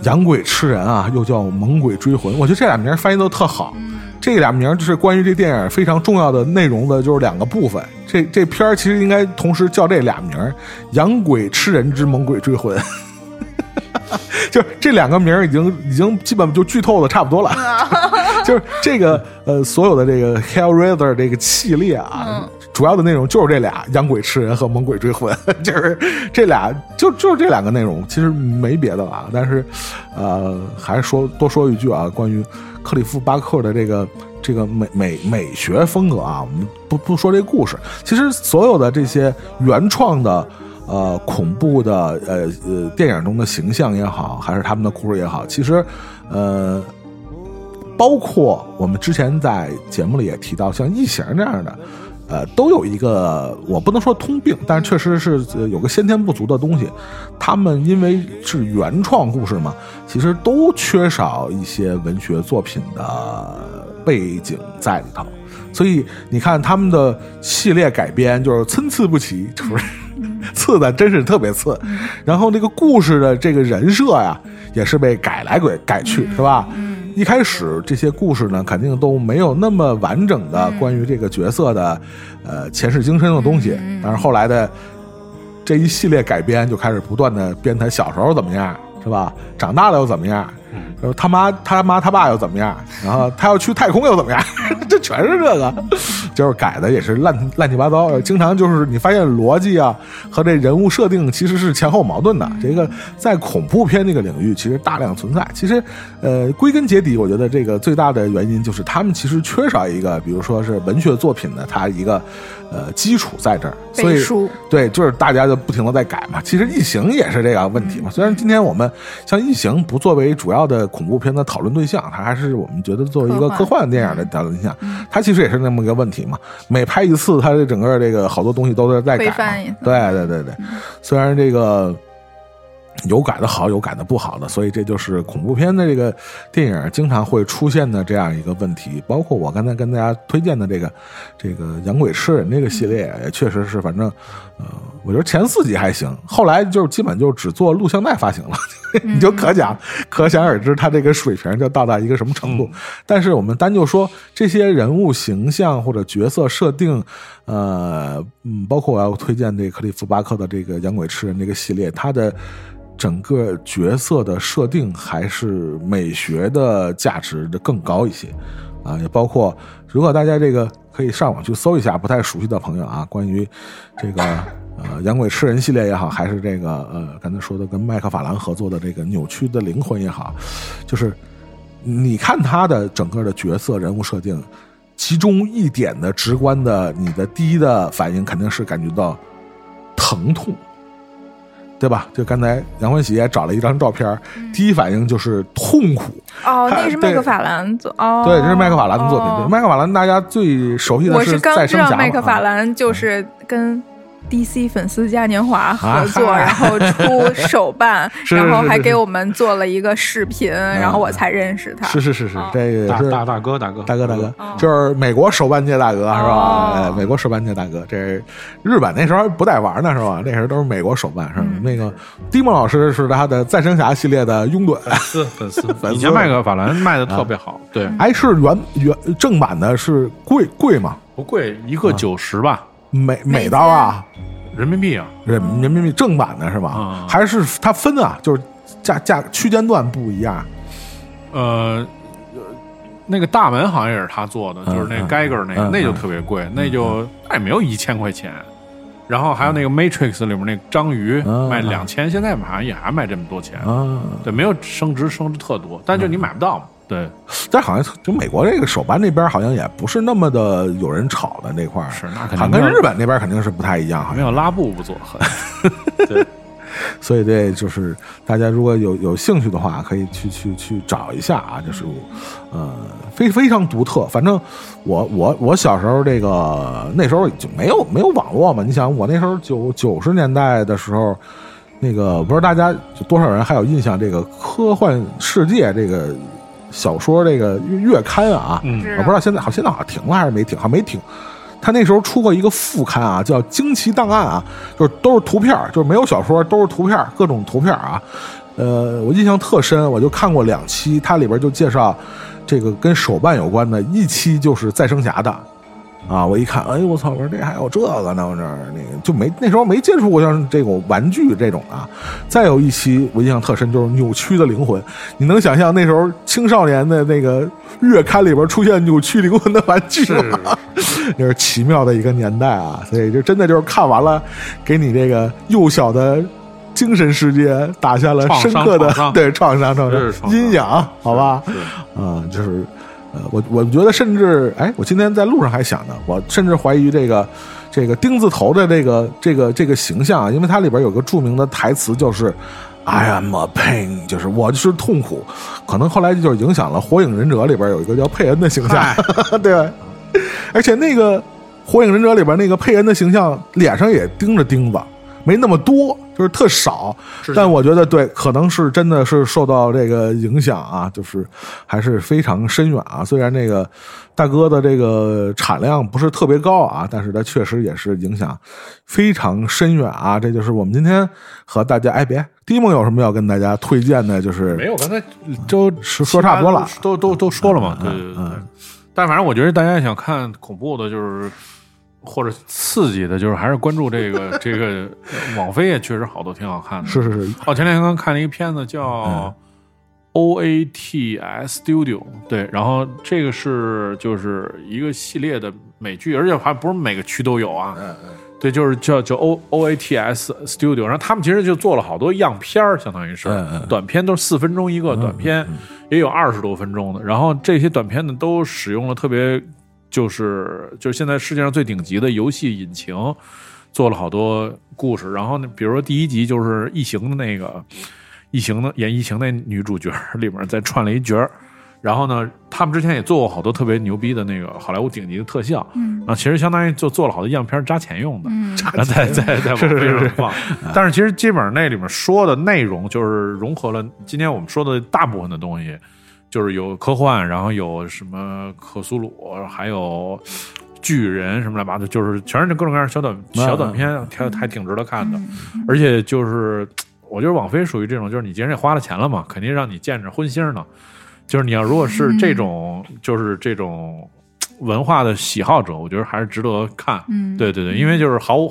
[0.02, 2.32] 养鬼吃人”啊，又叫“猛鬼追魂”。
[2.38, 3.74] 我觉得这俩名翻译都特好。
[4.20, 7.82] 这俩名就是关于这电影非常重要的内容的，就是两个部分。
[8.06, 10.36] 这这片儿其实应该同时叫这俩名
[10.92, 12.76] ：“养鬼吃人之猛鬼追魂”。
[14.50, 17.54] 就是这两个名已经已经基本就剧透的差不多了。
[18.44, 22.48] 就是这个呃，所有的这个 Hellraiser 这个系列啊。
[22.78, 25.98] 主要的内容就是这俩养鬼吃人和猛鬼追魂， 就是
[26.32, 29.28] 这俩就就是这两个内容，其实没别的了。
[29.32, 29.64] 但是，
[30.16, 32.40] 呃，还是说多说一句啊，关于
[32.80, 34.06] 克里夫巴克的这个
[34.40, 40.48] 这个美美美学风格啊，我们不不说这故事，其实所有的这些原创的
[40.86, 41.92] 呃恐怖的
[42.28, 45.84] 呃呃电影中的形象也好，还是他们的故事也好，其实
[46.30, 46.80] 呃，
[47.96, 51.76] 包括我们之前在节目里也提到，像异形这样的。
[52.28, 56.86] 呃，都有一个我不能说通病，但是确实是有个先天不足的东西。
[57.38, 59.74] 他们因为是原创故事嘛，
[60.06, 65.26] 其实都缺少一些文学作品的背景在里头。
[65.72, 69.84] 所以你看他们的系列改编就是参差不齐，就是
[70.52, 71.78] 次的真是特别次。
[72.24, 74.38] 然后那个故事的这个人设呀，
[74.74, 76.68] 也是被改来改改去，是吧？
[77.14, 82.00] 一开始这些故事呢，肯定都没有那么完整的关于这个角色的，
[82.44, 83.78] 呃前世今生的东西。
[84.02, 84.70] 但是后来的
[85.64, 89.32] 这一系列改编就开始不断的编他小时候怎么样，是吧？
[89.56, 90.48] 长大了又怎么样？
[91.00, 92.76] 然后他妈他妈他爸又怎么样？
[93.04, 94.40] 然后他要去太空又怎么样？
[94.88, 95.74] 这全是这个，
[96.38, 98.20] 就是改的也是乱乱七八糟。
[98.20, 99.98] 经常就是你发现逻辑啊
[100.30, 102.48] 和这人物设定其实是前后矛盾的。
[102.62, 105.44] 这个在恐怖片这个领域其实大量存在。
[105.52, 105.82] 其实，
[106.20, 112.22] 呃，归根结底，我觉得这个最大的原因就是他们其实缺少一个，比如说是文学作品的它一个
[112.70, 113.76] 呃基础在这儿。
[113.92, 114.22] 所以
[114.70, 116.40] 对，就是大家就不停的在改嘛。
[116.40, 118.10] 其实异形也是这个问题嘛。
[118.10, 118.88] 虽然今天我们
[119.26, 124.76] 像异形不作为主要的恐怖片的讨论对象，它还是我们觉得作为一个科幻电影的讨论对象，
[125.10, 126.38] 它其实也是那么一个问题嘛，
[126.68, 129.74] 每拍一次，它这整个这个好多东西都在在改。
[129.82, 130.54] 对对对对，
[131.02, 131.94] 虽然这个
[133.04, 136.14] 有改的好，有改的不好的，所以这就是恐怖片的这个
[136.50, 139.02] 电影经常会出现的这样一个问题。
[139.06, 140.92] 包括我刚才跟大家推荐的这个
[141.38, 144.12] 这个《养鬼吃人》这个系列，也确实是，反正
[144.58, 144.64] 呃，
[145.04, 148.56] 我觉得前四集还行，后来就基本就只做录像带发行了，
[149.04, 149.76] 你就可想
[150.08, 152.68] 可想而知，它这个水平就到达一个什么程度。
[153.06, 157.02] 但是我们单就说这些人物形象或者角色设定，
[157.44, 162.34] 呃，嗯，包括我要推荐这克利夫巴克的这个《养鬼吃人》这个系列，它的
[162.96, 168.26] 整个角色的设定还是美学的价值的更高一些
[168.82, 169.56] 啊，也包括
[169.86, 170.68] 如果大家这个
[170.98, 173.48] 可以上网去搜一下，不太熟悉的朋友啊，关于
[173.98, 174.20] 这个
[174.76, 180.34] 呃养鬼吃人系列也好，还是这个呃刚才说的跟麦克法兰合作的这个扭曲的灵魂也好，
[180.88, 181.16] 就是
[181.84, 184.42] 你看他的整个的角色人物设定，
[184.96, 189.16] 其中一点的直观的，你的第一的反应肯定是感觉到
[189.94, 190.52] 疼痛。
[191.78, 192.06] 对吧？
[192.12, 194.18] 就刚才杨欢喜也找了一张照片，
[194.52, 196.12] 第一反应就是痛苦。
[196.44, 199.50] 哦，那是麦克法兰作哦，对，这是麦克法兰的作品。
[199.50, 201.90] 麦克法兰大家最熟悉的我是刚知再生侠嘛。
[201.92, 203.82] 道麦克法啊兰就是跟
[204.30, 211.86] DC 粉丝嘉年华合作，啊然后出手办， 是然后还给我们做了一个视频，然后我才认识他。
[211.88, 213.82] 是是是是哦，这个也是大大大哥大哥。
[213.82, 214.32] 大哥大哥。
[214.38, 216.94] 哦，就是美国手办界大哥是吧？
[216.96, 217.96] 美国手办界大哥，这
[218.62, 220.22] 日本那时候不带玩呢是吧？
[220.24, 221.46] 那时候都是美国手办是吧？
[221.50, 221.62] 嗯。
[221.62, 221.92] 那个
[222.30, 225.62] 蒂莫老师是他的再生侠系列的拥趸，丝 粉丝。
[225.74, 225.94] 粉丝。
[225.94, 230.96] 以前麦克法兰卖的特别好，对，哎，是原原正版的是贵贵吗？
[231.16, 234.04] 不贵，一个九十吧，美美刀啊，
[234.58, 236.74] 人民币啊，人人民币正版的是吧？
[236.76, 238.18] 嗯还是它分啊？
[238.22, 238.42] 就是
[238.82, 240.44] 价价区间段不一样
[241.32, 241.86] 呃。
[243.10, 248.30] 那个大门好像也是他做的，嗯就是那嗯 Geiger 那个，嗯那就特别贵，那就那也没有一千块钱。
[249.06, 253.58] 然后还有那个 Matrix 里面那章鱼嗯卖两千，现在好像也还卖这么多钱。
[253.60, 253.98] 啊。
[254.22, 256.64] 对，没有升值升值特多，但就你买不到嘛。
[256.88, 257.08] 对，
[257.50, 264.16] 但好像就美国这个手办那边好像也不是那么的有人炒的那块儿，是那肯定跟日本那边肯定是不太一样，好像。
[264.16, 265.70] 没有拉布不做狠。
[266.08, 266.26] 对，
[267.00, 267.94] 所以这就是
[268.24, 271.84] 大家如果有有兴趣的话，可以去去去找一下啊，就是
[272.50, 272.72] 呃
[273.14, 274.06] 非非常独特。
[274.06, 274.40] 反正
[274.84, 281.14] 我我我小时候这个那时候就没有没有网络嘛，你想我那时候九九十年代的时候。
[281.80, 286.12] 那个不知道大家多少人还有印象，这个科幻世界这个
[286.70, 291.00] 小说这个月月刊啊，嗯我不知道现在好现在好像停了还是没停，好像没停。
[291.60, 294.44] 他那时候出过一个副刊啊，叫《惊奇档案》啊，
[294.78, 298.00] 就是都是图片，就是没有小说，都是图片，各种图片啊。
[298.54, 301.96] 呃，我印象特深，我就看过两期，它里边就介绍
[302.46, 305.34] 这个跟手办有关的，一期就是再生侠的。
[306.06, 306.24] 啊！
[306.24, 307.10] 我一看，哎呦我操！
[307.10, 311.88] 我说这还有这个呢，我这儿那个就没那时候没接触过像这种玩具这种啊。
[312.28, 314.82] 再有一期我印象特深，就是扭曲的灵魂。
[315.16, 317.48] 你能想象那时候青少年的那个
[317.80, 320.38] 月刊里边出现扭曲灵魂的玩具吗？
[321.16, 322.80] 那是奇妙的一个年代啊！
[322.88, 324.22] 所以就真的就是看完了，
[324.64, 326.22] 给你这个幼小的
[326.74, 330.62] 精神世界打下了深刻的对创伤创伤阴影，
[331.02, 331.42] 好吧？
[331.46, 332.64] 是啊、就是
[333.12, 337.28] 呃，我我觉得甚至，哎，我今天在路上还想呢，我甚至怀疑这个
[337.70, 342.34] 这个钉子头的这个这个这个形象啊，因为它里边有个著名的台词就是
[342.84, 345.24] “I am a pain”，就是我就是痛苦，
[345.66, 348.84] 可能后来就是影响了《火影忍者》里边有一个叫佩恩的形象，
[349.42, 349.70] 对，
[350.52, 351.18] 而且那个
[351.64, 354.78] 《火影忍者》里边那个佩恩的形象脸上也钉着钉子。
[355.24, 356.94] 没那么多，就是特少，
[357.32, 361.24] 但我觉得对，可能是真的是受到这个影响啊，就是
[361.64, 363.04] 还是非常深远啊。
[363.04, 363.64] 虽然那个
[364.16, 368.36] 大哥的这个产量不是特别高啊，但是它确实也是影响
[368.84, 370.18] 非常深远啊。
[370.18, 371.08] 这就是我们今天
[371.44, 374.20] 和大家哎，别，迪梦有什么要跟大家推荐的？
[374.20, 375.00] 就是没有，刚才
[375.46, 377.78] 都说说差不多了，都都都说了嘛。
[377.80, 378.16] 对对对。
[378.18, 378.42] 嗯
[378.94, 381.30] 但反正我觉得大家想看恐怖的，就是
[382.00, 384.88] 或者刺激的，就是还是关注这个 这个
[385.36, 386.88] 网飞也确实好多挺好看的。
[386.88, 389.34] 是是是，哦，前两天刚看了一个片子叫
[390.12, 397.74] O A T S Studio，对，然后这个是就是一个系列的美剧，而且还不是每个区都有啊。
[397.78, 398.10] 嗯嗯
[398.40, 405.44] 对，就是叫叫 O O A T S Studio，然后他们其实就做了好多样片儿，相当于是、嗯嗯短片，都是四分钟一个短片，
[405.90, 407.02] 也有二十多分钟的。
[407.02, 409.42] 然后这些短片呢，都使用了特别
[409.90, 412.94] 就是就是现在世界上最顶级的游戏引擎，
[413.72, 415.12] 做了好多故事。
[415.12, 417.64] 然后呢，比如说第一集就是异形的那个
[418.30, 421.30] 异形的演异形那女主角里面再串了一角儿，
[421.80, 430.32] 然后呢，他们之前也做过好多特别牛逼的那个好莱坞顶级的特效，嗯，然后其实相当于就做了好多样片扎钱用的，嗯，然后在在在网飞上放。
[430.74, 435.78] 但是其实基本上那里面说的内容就是融合了今天我们说的大部分的东西，
[436.30, 440.20] 就是有科幻，然后有什么克苏鲁，还有
[440.82, 445.18] 巨人什么来八的，就是全是各种各样的小短小短片，还还挺值得看的。
[445.66, 446.68] 而且就是
[447.08, 450.64] 我觉得网飞属于这种，就是你既然也花了钱了嘛，肯定让你见着荤腥呢。
[451.26, 454.08] 就是你要如果是这种，就是这种
[454.60, 457.04] 文化的喜好者，我觉得还是值得看。
[457.08, 458.50] 嗯，对对对，因为就是毫无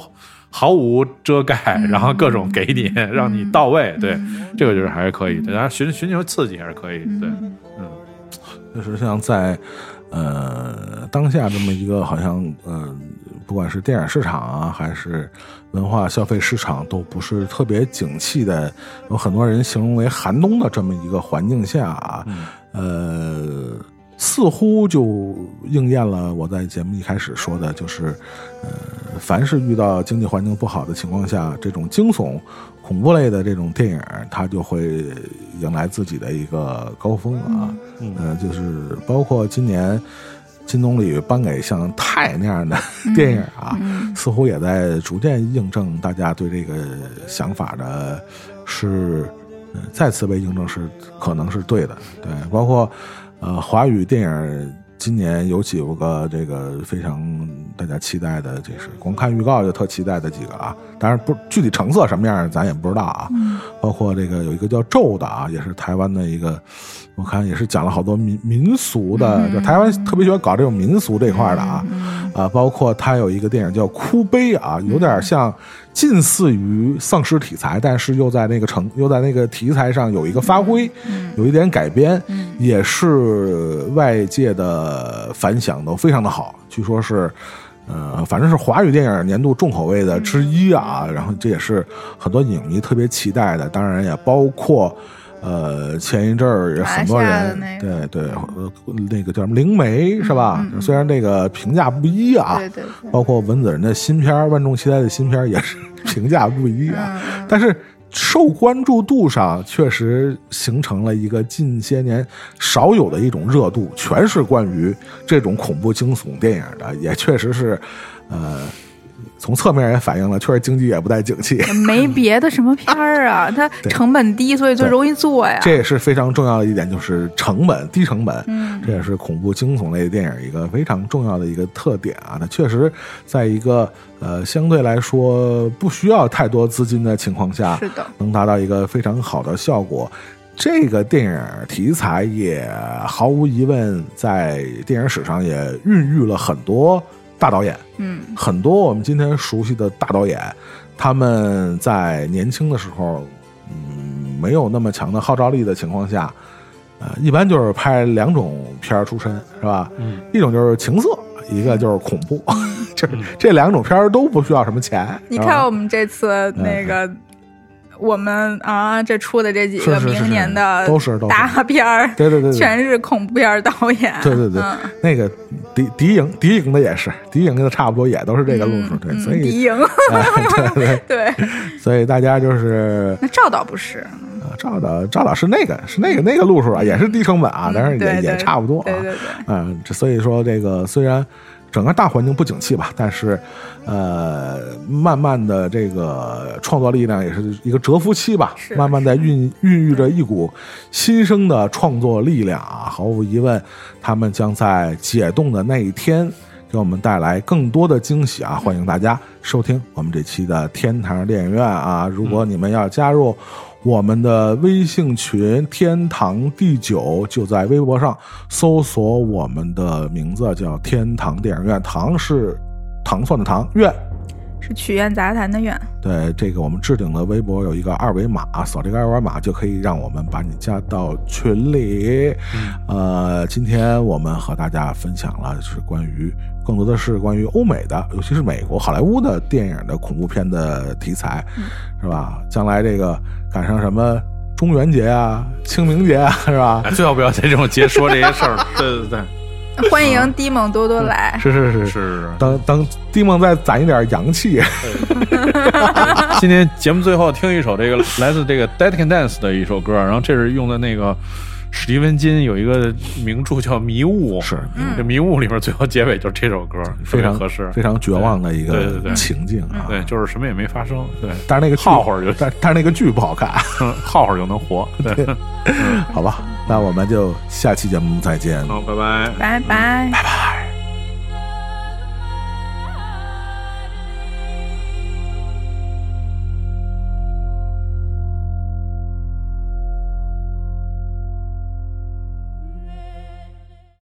[0.49, 3.95] 毫无遮盖，然后各种给你，让你到位。
[3.99, 4.19] 对，
[4.57, 6.99] 这个就是还是可以，大家寻寻求刺激还是可以。
[7.19, 7.29] 对，
[7.77, 7.87] 嗯，
[8.75, 9.57] 就是像在
[10.09, 12.95] 呃当下这么一个好像呃，
[13.45, 15.29] 不管是电影市场啊，还是
[15.71, 18.73] 文化消费市场都不是特别景气的，
[19.09, 22.25] 有很多人形容为寒冬的这么一个环境下啊。
[22.73, 23.75] 呃，
[24.17, 25.35] 似乎就
[25.65, 28.07] 应验了我在节目一开始说的，就是，
[28.63, 28.69] 呃，
[29.19, 32.39] 凡是遇到经济环境不好的情况下，这种惊悚、
[32.81, 35.05] 恐怖类的这种电影，它就会
[35.59, 37.73] 迎来自己的一个高峰啊。
[37.99, 40.01] 嗯，就是包括今年
[40.65, 42.75] 金棕榈颁给像《泰》那样的
[43.15, 43.79] 电影啊，
[44.15, 46.75] 似乎也在逐渐印证大家对这个
[47.27, 48.23] 想法的
[48.65, 49.29] 是。
[49.93, 50.89] 再次被印证是
[51.19, 52.89] 可能是对的，对，包括，
[53.39, 63.29] 呃，华语电影今年有几个这个非常大家期待的，这是光看预告就特期待的几个啊，当然不具体成色什么样咱也不知道啊，
[63.79, 66.59] 包括这个有一个叫咒的啊，也是台湾的一个。
[67.15, 71.83] 我看也是讲了好多民民俗的，就台湾特别喜欢搞这种民俗这块的啊，
[72.31, 75.51] 啊，包括他有一个电影叫《哭悲》啊，有点像
[75.91, 80.87] 近似于丧尸题材，但是又在那个成又在那个题材上有一个发挥，
[81.37, 82.21] 有一点改编，
[82.57, 87.29] 也是外界的反响都非常的好，据说是，
[87.87, 91.85] 呃，反正是华语电影年度重口味的之一啊，然后这也是
[92.17, 94.95] 很多影迷特别期待的，当然也包括。
[95.39, 98.23] 呃，前一阵儿很多人对对，
[98.55, 98.71] 呃，
[99.07, 100.65] 那个叫什么灵媒是吧？
[100.81, 107.21] 虽然那个评价不一啊，对对，包括文子人的新片万众期待的新片也是评价不一啊。
[107.47, 107.73] 但是
[108.17, 112.25] 受关注度上确实形成了一个近些年
[112.59, 114.93] 少有的一种热度，全是关于
[115.27, 117.79] 这种恐怖惊悚电影的，也确实是
[118.29, 118.67] 呃。
[119.39, 121.57] 从侧面也反映了，确实经济也不太景气。
[121.85, 125.59] 没别的什么片儿啊， 它成本低，所以就容易做呀。
[125.61, 128.43] 这也是非常重要的一点，就是成本低成本。
[128.47, 132.37] 嗯，这也是恐怖惊悚类电影一个非常重要的一个特点啊。
[132.39, 132.91] 它确实
[133.25, 140.11] 在一个呃相对来说不需要太多资金的情况下，是的，能达到一个非常好的效果。
[140.55, 142.67] 这个电影题材也
[143.05, 145.53] 毫无疑问在电影史上也
[145.85, 147.01] 孕育了很多。
[147.39, 150.39] 大导演，嗯，很多我们今天熟悉的大导演，
[150.97, 153.25] 他们在年轻的时候，
[153.69, 156.33] 嗯，没有那么强的号召力的情况下，
[156.99, 159.91] 呃，一般就是拍两种片儿出身，是吧？
[159.97, 161.09] 嗯，一种就是情色，
[161.51, 162.43] 一个就是恐怖，
[162.95, 165.07] 就是这两种片儿都不需要什么钱。
[165.29, 167.09] 你看我们这次那个。
[167.99, 174.13] 我们啊，这出的这几个明年的都是大片儿，对对对，全是恐怖片导演。
[174.21, 174.61] 对对对，
[175.01, 175.29] 那个
[175.75, 178.95] 敌敌营敌营的也是敌营的，差不多也都是这个路数。
[178.97, 179.77] 对，所以敌营，
[180.75, 181.01] 对对
[181.35, 181.47] 对，
[181.79, 188.85] 所以大家就是那赵导不是啊，赵导赵导是那个是那个那个路数啊，也是低成本啊，但是也也差不多啊。
[188.85, 189.17] 对对对，
[189.47, 191.25] 嗯，这所以说这个虽然。
[191.69, 193.37] 整个大环境不景气吧，但是，
[193.87, 200.51] 呃，慢慢的这个创作力量也是一个蛰伏期吧，慢慢在孕孕育着一股
[200.91, 202.89] 新生的创作力量啊！
[202.91, 203.61] 毫无疑问，
[204.01, 206.29] 他们将在解冻的那一天
[206.69, 208.55] 给我们带来更多的惊喜啊！
[208.55, 212.07] 欢迎大家收听我们这期的天堂电影院啊！
[212.07, 213.35] 如果你们要加入。
[213.83, 218.17] 我们的微信群“天堂第九”就在微博上
[218.49, 221.79] 搜索我们的名字，叫“天堂电影院”。
[221.83, 222.59] 糖是
[223.07, 223.89] 糖蒜的糖，愿
[224.59, 225.79] 是曲苑杂谈的愿。
[226.01, 232.35] 对，这个我们置顶的微博有一个二维码，扫这个二维码就可以让我们把你加到群里。
[232.89, 236.33] 呃，今天我们和大家分享了是关于，
[236.65, 241.41] 更多的是关于欧美的，尤其是美国好莱坞的电影的恐怖片的题材，
[242.01, 242.41] 是吧？
[242.49, 243.17] 将来这个。
[243.49, 244.21] 赶上什么
[244.57, 246.83] 中元节啊、清明节啊，是吧？
[246.93, 248.57] 最好不要在这种节说这些事儿。
[248.77, 249.19] 对对对，
[249.91, 251.37] 欢迎低梦多多来。
[251.41, 254.59] 是是是是，等等，低梦再攒一点阳气。
[256.39, 261.15] 今天节目最后听一首这个来自这个 Dead Can Dance 的一首歌，然后这是用的那个
[261.79, 262.91] 史蒂文金有一个
[263.23, 264.57] 名著叫《迷雾》，是
[264.97, 269.85] 这《迷雾》里面最后结尾就是这首歌，非常合适，非常绝望的一个对对对情境啊。
[269.87, 273.49] 对，就是什么也没发生，对，但是那个剧耗会儿就但但是那个剧不好看，
[274.03, 275.25] 耗会儿就能活， 对，
[276.11, 278.67] 好吧，那我们就下期节目再见。
[278.67, 279.29] 好，拜拜。
[279.37, 280.09] 拜拜。
[280.11, 280.76] 拜拜。